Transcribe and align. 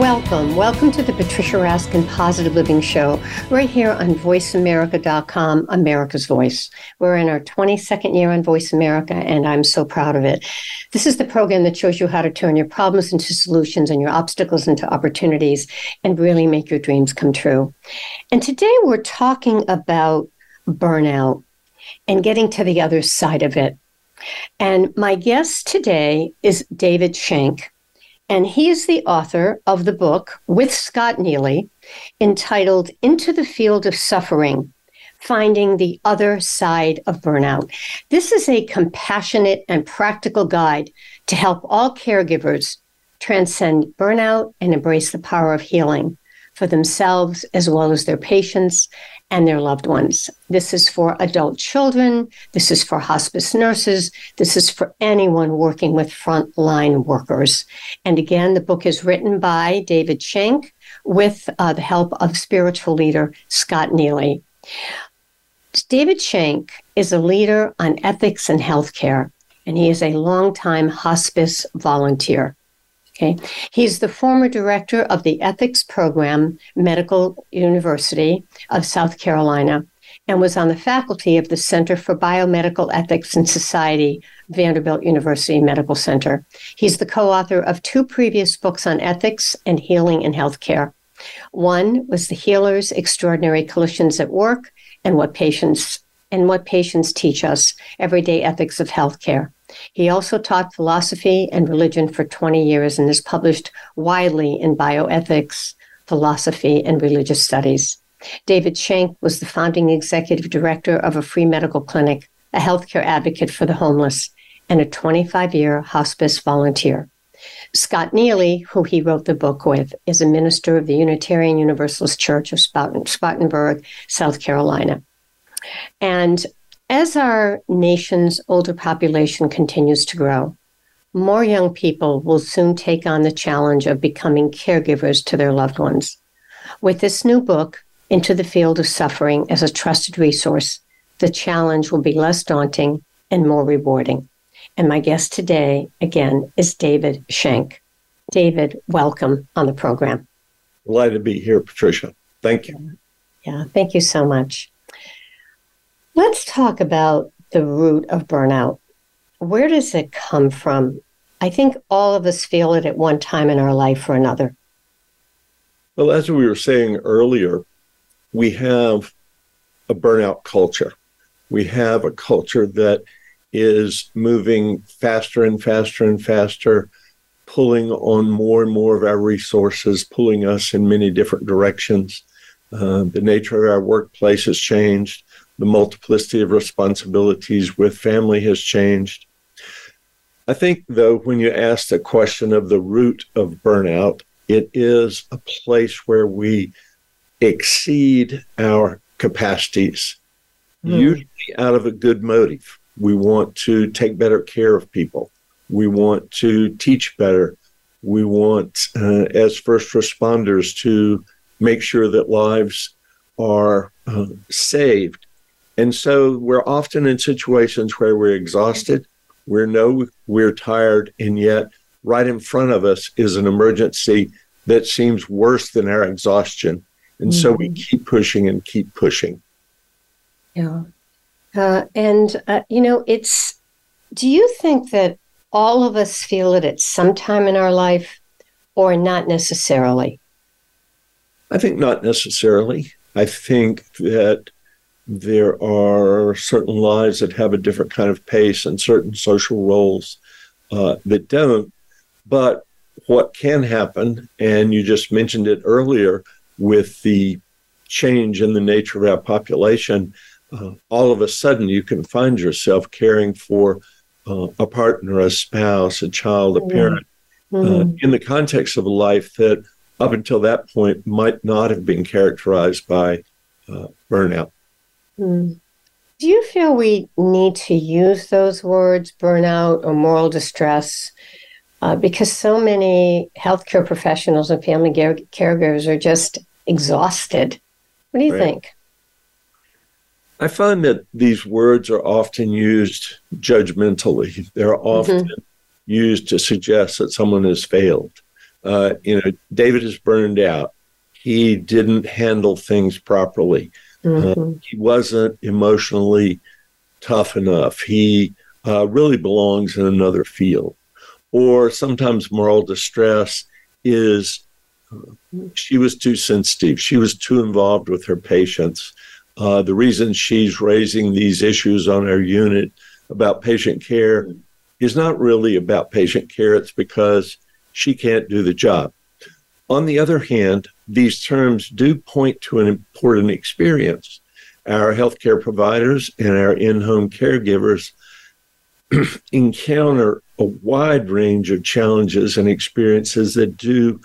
Welcome. 0.00 0.56
Welcome 0.56 0.90
to 0.92 1.02
the 1.02 1.12
Patricia 1.12 1.56
Raskin 1.56 2.08
Positive 2.08 2.54
Living 2.54 2.80
Show, 2.80 3.22
right 3.50 3.68
here 3.68 3.90
on 3.90 4.14
VoiceAmerica.com, 4.14 5.66
America's 5.68 6.24
Voice. 6.24 6.70
We're 6.98 7.18
in 7.18 7.28
our 7.28 7.40
22nd 7.40 8.14
year 8.14 8.30
on 8.30 8.42
Voice 8.42 8.72
America, 8.72 9.12
and 9.12 9.46
I'm 9.46 9.62
so 9.62 9.84
proud 9.84 10.16
of 10.16 10.24
it. 10.24 10.42
This 10.92 11.06
is 11.06 11.18
the 11.18 11.26
program 11.26 11.64
that 11.64 11.76
shows 11.76 12.00
you 12.00 12.06
how 12.06 12.22
to 12.22 12.30
turn 12.30 12.56
your 12.56 12.64
problems 12.64 13.12
into 13.12 13.34
solutions 13.34 13.90
and 13.90 14.00
your 14.00 14.08
obstacles 14.08 14.66
into 14.66 14.90
opportunities 14.90 15.66
and 16.02 16.18
really 16.18 16.46
make 16.46 16.70
your 16.70 16.80
dreams 16.80 17.12
come 17.12 17.34
true. 17.34 17.74
And 18.32 18.42
today 18.42 18.74
we're 18.84 19.02
talking 19.02 19.68
about 19.68 20.30
burnout 20.66 21.44
and 22.08 22.24
getting 22.24 22.48
to 22.52 22.64
the 22.64 22.80
other 22.80 23.02
side 23.02 23.42
of 23.42 23.54
it. 23.54 23.76
And 24.58 24.96
my 24.96 25.14
guest 25.14 25.66
today 25.66 26.32
is 26.42 26.66
David 26.74 27.14
Schenck. 27.14 27.69
And 28.30 28.46
he 28.46 28.70
is 28.70 28.86
the 28.86 29.04
author 29.06 29.60
of 29.66 29.84
the 29.84 29.92
book 29.92 30.40
with 30.46 30.72
Scott 30.72 31.18
Neely 31.18 31.68
entitled 32.20 32.88
Into 33.02 33.32
the 33.32 33.44
Field 33.44 33.86
of 33.86 33.94
Suffering 33.96 34.72
Finding 35.18 35.76
the 35.76 36.00
Other 36.04 36.38
Side 36.38 37.00
of 37.08 37.22
Burnout. 37.22 37.70
This 38.08 38.30
is 38.30 38.48
a 38.48 38.64
compassionate 38.66 39.64
and 39.68 39.84
practical 39.84 40.44
guide 40.44 40.90
to 41.26 41.34
help 41.34 41.60
all 41.64 41.92
caregivers 41.96 42.76
transcend 43.18 43.86
burnout 43.98 44.54
and 44.60 44.72
embrace 44.72 45.10
the 45.10 45.18
power 45.18 45.52
of 45.52 45.60
healing 45.60 46.16
for 46.54 46.68
themselves 46.68 47.44
as 47.52 47.68
well 47.68 47.90
as 47.90 48.04
their 48.04 48.16
patients 48.16 48.88
and 49.30 49.46
their 49.46 49.60
loved 49.60 49.86
ones. 49.86 50.28
This 50.48 50.74
is 50.74 50.88
for 50.88 51.16
adult 51.20 51.58
children. 51.58 52.28
This 52.52 52.70
is 52.70 52.82
for 52.82 52.98
hospice 52.98 53.54
nurses. 53.54 54.10
This 54.36 54.56
is 54.56 54.68
for 54.68 54.94
anyone 55.00 55.52
working 55.52 55.92
with 55.92 56.10
frontline 56.10 57.04
workers. 57.04 57.64
And 58.04 58.18
again, 58.18 58.54
the 58.54 58.60
book 58.60 58.86
is 58.86 59.04
written 59.04 59.38
by 59.38 59.84
David 59.86 60.22
Schenck 60.22 60.74
with 61.04 61.48
uh, 61.58 61.72
the 61.72 61.80
help 61.80 62.12
of 62.14 62.36
spiritual 62.36 62.94
leader 62.94 63.32
Scott 63.48 63.92
Neely. 63.92 64.42
David 65.88 66.20
Schenck 66.20 66.72
is 66.96 67.12
a 67.12 67.18
leader 67.18 67.74
on 67.78 68.04
ethics 68.04 68.48
and 68.48 68.60
healthcare, 68.60 69.30
and 69.66 69.78
he 69.78 69.88
is 69.88 70.02
a 70.02 70.14
longtime 70.14 70.88
hospice 70.88 71.64
volunteer. 71.74 72.56
Okay. 73.20 73.36
He's 73.70 73.98
the 73.98 74.08
former 74.08 74.48
director 74.48 75.02
of 75.02 75.24
the 75.24 75.42
ethics 75.42 75.82
program, 75.82 76.58
Medical 76.74 77.44
University 77.52 78.42
of 78.70 78.86
South 78.86 79.18
Carolina, 79.18 79.84
and 80.26 80.40
was 80.40 80.56
on 80.56 80.68
the 80.68 80.76
faculty 80.76 81.36
of 81.36 81.50
the 81.50 81.56
Center 81.58 81.96
for 81.96 82.16
Biomedical 82.16 82.88
Ethics 82.94 83.36
and 83.36 83.46
Society, 83.46 84.22
Vanderbilt 84.48 85.02
University 85.02 85.60
Medical 85.60 85.94
Center. 85.94 86.46
He's 86.76 86.96
the 86.96 87.04
co 87.04 87.30
author 87.30 87.60
of 87.60 87.82
two 87.82 88.06
previous 88.06 88.56
books 88.56 88.86
on 88.86 89.00
ethics 89.00 89.54
and 89.66 89.78
healing 89.78 90.22
in 90.22 90.32
healthcare. 90.32 90.94
One 91.52 92.06
was 92.06 92.28
The 92.28 92.34
Healer's 92.34 92.90
Extraordinary 92.90 93.64
Clinicians 93.64 94.18
at 94.18 94.30
Work 94.30 94.72
and 95.04 95.16
What 95.16 95.34
Patients 95.34 96.00
and 96.30 96.48
What 96.48 96.64
Patients 96.64 97.12
Teach 97.12 97.44
Us 97.44 97.74
Everyday 97.98 98.42
Ethics 98.42 98.80
of 98.80 98.88
Healthcare. 98.88 99.52
He 99.92 100.08
also 100.08 100.38
taught 100.38 100.74
philosophy 100.74 101.48
and 101.52 101.68
religion 101.68 102.08
for 102.08 102.24
20 102.24 102.64
years 102.64 102.98
and 102.98 103.08
has 103.08 103.20
published 103.20 103.70
widely 103.96 104.60
in 104.60 104.76
bioethics, 104.76 105.74
philosophy, 106.06 106.84
and 106.84 107.00
religious 107.00 107.42
studies. 107.42 107.98
David 108.46 108.76
Schenck 108.76 109.16
was 109.20 109.40
the 109.40 109.46
founding 109.46 109.90
executive 109.90 110.50
director 110.50 110.96
of 110.96 111.16
a 111.16 111.22
free 111.22 111.46
medical 111.46 111.80
clinic, 111.80 112.28
a 112.52 112.58
healthcare 112.58 113.04
advocate 113.04 113.50
for 113.50 113.66
the 113.66 113.74
homeless, 113.74 114.30
and 114.68 114.80
a 114.80 114.84
25 114.84 115.54
year 115.54 115.80
hospice 115.80 116.38
volunteer. 116.38 117.08
Scott 117.72 118.12
Neely, 118.12 118.58
who 118.70 118.82
he 118.82 119.00
wrote 119.00 119.24
the 119.24 119.34
book 119.34 119.64
with, 119.64 119.94
is 120.06 120.20
a 120.20 120.26
minister 120.26 120.76
of 120.76 120.86
the 120.86 120.96
Unitarian 120.96 121.58
Universalist 121.58 122.20
Church 122.20 122.52
of 122.52 122.60
Spartanburg, 122.60 123.84
South 124.08 124.40
Carolina. 124.40 125.02
And 126.00 126.44
as 126.90 127.14
our 127.14 127.62
nation's 127.68 128.40
older 128.48 128.74
population 128.74 129.48
continues 129.48 130.04
to 130.04 130.16
grow, 130.16 130.56
more 131.12 131.44
young 131.44 131.72
people 131.72 132.20
will 132.20 132.40
soon 132.40 132.74
take 132.74 133.06
on 133.06 133.22
the 133.22 133.30
challenge 133.30 133.86
of 133.86 134.00
becoming 134.00 134.50
caregivers 134.50 135.24
to 135.24 135.36
their 135.36 135.52
loved 135.52 135.78
ones. 135.78 136.18
With 136.80 137.00
this 137.00 137.24
new 137.24 137.40
book, 137.40 137.82
Into 138.10 138.34
the 138.34 138.44
Field 138.44 138.80
of 138.80 138.88
Suffering 138.88 139.46
as 139.48 139.62
a 139.62 139.72
trusted 139.72 140.18
resource, 140.18 140.80
the 141.20 141.30
challenge 141.30 141.92
will 141.92 142.02
be 142.02 142.12
less 142.12 142.42
daunting 142.42 143.04
and 143.30 143.46
more 143.46 143.64
rewarding. 143.64 144.28
And 144.76 144.88
my 144.88 144.98
guest 144.98 145.32
today, 145.32 145.88
again, 146.00 146.52
is 146.56 146.74
David 146.74 147.24
Schenck. 147.28 147.80
David, 148.32 148.80
welcome 148.88 149.46
on 149.54 149.66
the 149.66 149.72
program. 149.72 150.26
Glad 150.88 151.10
to 151.10 151.20
be 151.20 151.38
here, 151.38 151.60
Patricia. 151.60 152.14
Thank 152.42 152.66
you. 152.66 152.98
Yeah, 153.46 153.64
thank 153.72 153.94
you 153.94 154.00
so 154.00 154.26
much. 154.26 154.72
Let's 156.14 156.44
talk 156.44 156.80
about 156.80 157.32
the 157.52 157.64
root 157.64 158.06
of 158.08 158.26
burnout. 158.26 158.78
Where 159.38 159.68
does 159.68 159.94
it 159.94 160.12
come 160.12 160.50
from? 160.50 161.00
I 161.40 161.50
think 161.50 161.76
all 161.88 162.14
of 162.14 162.26
us 162.26 162.44
feel 162.44 162.74
it 162.74 162.84
at 162.84 162.98
one 162.98 163.18
time 163.18 163.48
in 163.48 163.58
our 163.58 163.74
life 163.74 164.08
or 164.08 164.14
another. 164.14 164.54
Well, 165.96 166.10
as 166.10 166.30
we 166.30 166.46
were 166.46 166.54
saying 166.54 166.96
earlier, 166.96 167.62
we 168.32 168.50
have 168.52 169.12
a 169.88 169.94
burnout 169.94 170.44
culture. 170.44 170.92
We 171.48 171.64
have 171.64 172.04
a 172.04 172.10
culture 172.10 172.66
that 172.66 173.02
is 173.52 174.10
moving 174.14 174.82
faster 174.82 175.44
and 175.44 175.62
faster 175.62 176.04
and 176.04 176.22
faster, 176.22 176.88
pulling 177.46 177.90
on 177.90 178.30
more 178.30 178.62
and 178.62 178.70
more 178.70 178.96
of 178.96 179.02
our 179.02 179.18
resources, 179.18 180.04
pulling 180.04 180.44
us 180.44 180.74
in 180.74 180.88
many 180.88 181.10
different 181.10 181.46
directions. 181.46 182.22
Uh, 182.72 183.04
the 183.04 183.20
nature 183.20 183.66
of 183.66 183.72
our 183.72 183.80
workplace 183.80 184.44
has 184.44 184.58
changed 184.58 185.24
the 185.60 185.66
multiplicity 185.66 186.40
of 186.40 186.50
responsibilities 186.50 187.76
with 187.76 187.96
family 187.96 188.40
has 188.40 188.58
changed. 188.58 189.26
I 190.48 190.54
think, 190.54 190.84
though, 190.88 191.18
when 191.18 191.38
you 191.38 191.52
ask 191.52 191.88
the 191.88 191.98
question 191.98 192.54
of 192.54 192.70
the 192.70 192.80
root 192.80 193.26
of 193.36 193.60
burnout, 193.62 194.22
it 194.48 194.70
is 194.72 195.24
a 195.30 195.36
place 195.36 196.08
where 196.08 196.26
we 196.26 196.72
exceed 197.42 198.42
our 198.58 199.02
capacities, 199.18 200.16
mm. 200.82 200.98
usually 200.98 201.28
out 201.58 201.74
of 201.74 201.84
a 201.84 201.92
good 201.92 202.22
motive. 202.22 202.78
We 202.98 203.14
want 203.14 203.54
to 203.66 203.90
take 203.90 204.16
better 204.16 204.40
care 204.40 204.74
of 204.74 204.90
people. 204.90 205.30
We 205.68 205.88
want 205.88 206.30
to 206.42 206.74
teach 206.76 207.18
better. 207.18 207.54
We 208.02 208.24
want, 208.24 208.88
uh, 208.96 209.26
as 209.34 209.58
first 209.58 209.92
responders, 209.92 210.74
to 210.78 211.22
make 211.60 211.82
sure 211.82 212.08
that 212.08 212.30
lives 212.30 212.94
are 213.38 213.92
uh, 214.06 214.26
saved. 214.48 215.26
And 215.80 215.94
so 215.94 216.36
we're 216.36 216.66
often 216.66 217.06
in 217.06 217.18
situations 217.18 217.98
where 217.98 218.14
we're 218.14 218.34
exhausted, 218.34 219.06
we 219.46 219.64
know 219.64 220.06
we're 220.26 220.52
tired, 220.52 221.14
and 221.18 221.38
yet 221.38 221.68
right 222.04 222.26
in 222.26 222.38
front 222.38 222.70
of 222.70 222.84
us 222.84 223.10
is 223.16 223.36
an 223.36 223.46
emergency 223.46 224.30
that 224.66 224.84
seems 224.84 225.30
worse 225.30 225.70
than 225.70 225.88
our 225.88 226.04
exhaustion. 226.04 226.84
And 227.18 227.30
mm-hmm. 227.30 227.40
so 227.40 227.52
we 227.52 227.70
mm-hmm. 227.70 227.82
keep 227.82 228.04
pushing 228.04 228.46
and 228.46 228.62
keep 228.62 228.94
pushing. 228.94 229.40
Yeah. 230.54 230.82
Uh, 231.54 231.86
and, 231.94 232.42
uh, 232.46 232.60
you 232.68 232.82
know, 232.82 233.02
it's, 233.06 233.58
do 234.12 234.28
you 234.28 234.54
think 234.60 234.90
that 234.90 235.18
all 235.50 235.82
of 235.84 235.96
us 235.96 236.22
feel 236.22 236.52
it 236.52 236.64
at 236.66 236.78
some 236.78 237.14
time 237.14 237.48
in 237.48 237.56
our 237.56 237.72
life 237.72 238.20
or 238.74 238.98
not 238.98 239.28
necessarily? 239.28 240.20
I 241.50 241.56
think 241.56 241.78
not 241.78 242.04
necessarily. 242.04 242.92
I 243.14 243.24
think 243.24 243.90
that 243.94 244.50
there 245.10 245.60
are 245.60 246.36
certain 246.36 246.76
lives 246.76 247.18
that 247.18 247.32
have 247.32 247.52
a 247.52 247.58
different 247.58 247.90
kind 247.90 248.08
of 248.08 248.24
pace 248.26 248.64
and 248.64 248.80
certain 248.80 249.12
social 249.12 249.66
roles 249.66 250.18
uh, 250.70 250.96
that 251.04 251.26
don't. 251.26 251.72
But 252.26 252.64
what 253.06 253.34
can 253.34 253.64
happen, 253.64 254.28
and 254.38 254.72
you 254.72 254.84
just 254.84 255.10
mentioned 255.10 255.48
it 255.48 255.62
earlier 255.64 256.22
with 256.58 257.02
the 257.02 257.40
change 257.88 258.40
in 258.40 258.52
the 258.52 258.60
nature 258.60 259.04
of 259.04 259.10
our 259.10 259.20
population, 259.20 260.14
uh, 260.52 260.70
all 260.90 261.10
of 261.10 261.22
a 261.22 261.28
sudden 261.28 261.68
you 261.68 261.82
can 261.82 262.04
find 262.04 262.38
yourself 262.38 262.88
caring 262.92 263.34
for 263.34 263.80
uh, 264.28 264.46
a 264.60 264.66
partner, 264.66 265.18
a 265.18 265.30
spouse, 265.30 266.02
a 266.02 266.08
child, 266.08 266.56
a 266.56 266.60
parent, 266.60 267.04
uh, 267.52 267.56
mm-hmm. 267.56 267.96
in 267.98 268.12
the 268.12 268.20
context 268.20 268.76
of 268.76 268.84
a 268.84 268.88
life 268.88 269.34
that 269.34 269.64
up 269.98 270.12
until 270.12 270.38
that 270.38 270.72
point 270.72 271.04
might 271.04 271.44
not 271.44 271.70
have 271.70 271.84
been 271.84 272.04
characterized 272.04 272.86
by 272.86 273.24
uh, 273.68 273.88
burnout. 274.08 274.52
Mm. 275.20 275.60
Do 276.18 276.26
you 276.26 276.44
feel 276.44 276.74
we 276.74 277.08
need 277.16 277.56
to 277.56 277.74
use 277.74 278.28
those 278.28 278.64
words, 278.64 279.12
burnout 279.12 279.84
or 279.84 279.94
moral 279.94 280.28
distress? 280.28 281.12
Uh, 281.82 281.96
because 281.96 282.30
so 282.30 282.60
many 282.60 283.30
healthcare 283.38 283.86
professionals 283.86 284.50
and 284.50 284.62
family 284.62 284.92
care- 284.92 285.14
caregivers 285.32 285.86
are 285.86 285.98
just 285.98 286.38
exhausted. 286.66 287.58
What 288.10 288.20
do 288.20 288.26
you 288.26 288.34
right. 288.34 288.40
think? 288.40 288.68
I 290.40 290.48
find 290.48 290.84
that 290.84 291.06
these 291.12 291.46
words 291.46 291.90
are 291.90 292.00
often 292.00 292.50
used 292.50 293.18
judgmentally. 293.36 294.50
They're 294.54 294.78
often 294.78 295.24
mm-hmm. 295.24 295.40
used 295.86 296.28
to 296.28 296.38
suggest 296.38 296.98
that 296.98 297.12
someone 297.12 297.44
has 297.44 297.64
failed. 297.64 298.12
Uh, 298.64 298.94
you 299.02 299.16
know, 299.16 299.32
David 299.52 299.84
is 299.84 299.98
burned 299.98 300.38
out. 300.38 300.74
He 301.12 301.56
didn't 301.56 302.06
handle 302.06 302.56
things 302.56 302.98
properly. 302.98 303.70
Mm-hmm. 304.04 304.40
Uh, 304.40 304.58
he 304.62 304.76
wasn't 304.76 305.38
emotionally 305.42 306.40
tough 307.00 307.36
enough. 307.36 307.80
He 307.80 308.34
uh, 308.66 308.86
really 308.88 309.16
belongs 309.16 309.76
in 309.76 309.86
another 309.86 310.24
field. 310.24 310.74
Or 311.32 311.70
sometimes 311.70 312.32
moral 312.32 312.62
distress 312.62 313.44
is 313.84 314.40
uh, 314.92 315.12
she 315.54 315.78
was 315.78 315.96
too 315.96 316.16
sensitive. 316.16 316.80
She 316.80 316.96
was 316.96 317.16
too 317.16 317.42
involved 317.42 317.88
with 317.88 318.04
her 318.06 318.16
patients. 318.16 318.92
Uh, 319.36 319.62
the 319.62 319.74
reason 319.74 320.12
she's 320.12 320.60
raising 320.60 321.12
these 321.12 321.42
issues 321.42 321.88
on 321.88 322.08
our 322.08 322.20
unit 322.20 322.72
about 323.08 323.42
patient 323.42 323.84
care 323.84 324.28
is 324.80 324.96
not 324.96 325.18
really 325.18 325.56
about 325.56 325.90
patient 325.90 326.34
care. 326.34 326.54
It's 326.54 326.72
because 326.72 327.36
she 327.72 327.94
can't 327.94 328.28
do 328.28 328.42
the 328.42 328.54
job. 328.54 328.92
On 329.70 329.86
the 329.86 330.00
other 330.00 330.18
hand, 330.18 330.66
these 330.88 331.22
terms 331.22 331.68
do 331.68 331.94
point 331.94 332.40
to 332.40 332.58
an 332.58 332.66
important 332.66 333.30
experience. 333.30 334.20
Our 334.66 334.92
healthcare 334.92 335.40
providers 335.40 336.10
and 336.18 336.36
our 336.36 336.52
in 336.52 336.80
home 336.80 337.08
caregivers 337.08 337.92
encounter 339.32 340.22
a 340.40 340.44
wide 340.44 341.08
range 341.08 341.52
of 341.52 341.62
challenges 341.62 342.36
and 342.36 342.48
experiences 342.48 343.34
that 343.34 343.56
do 343.56 344.00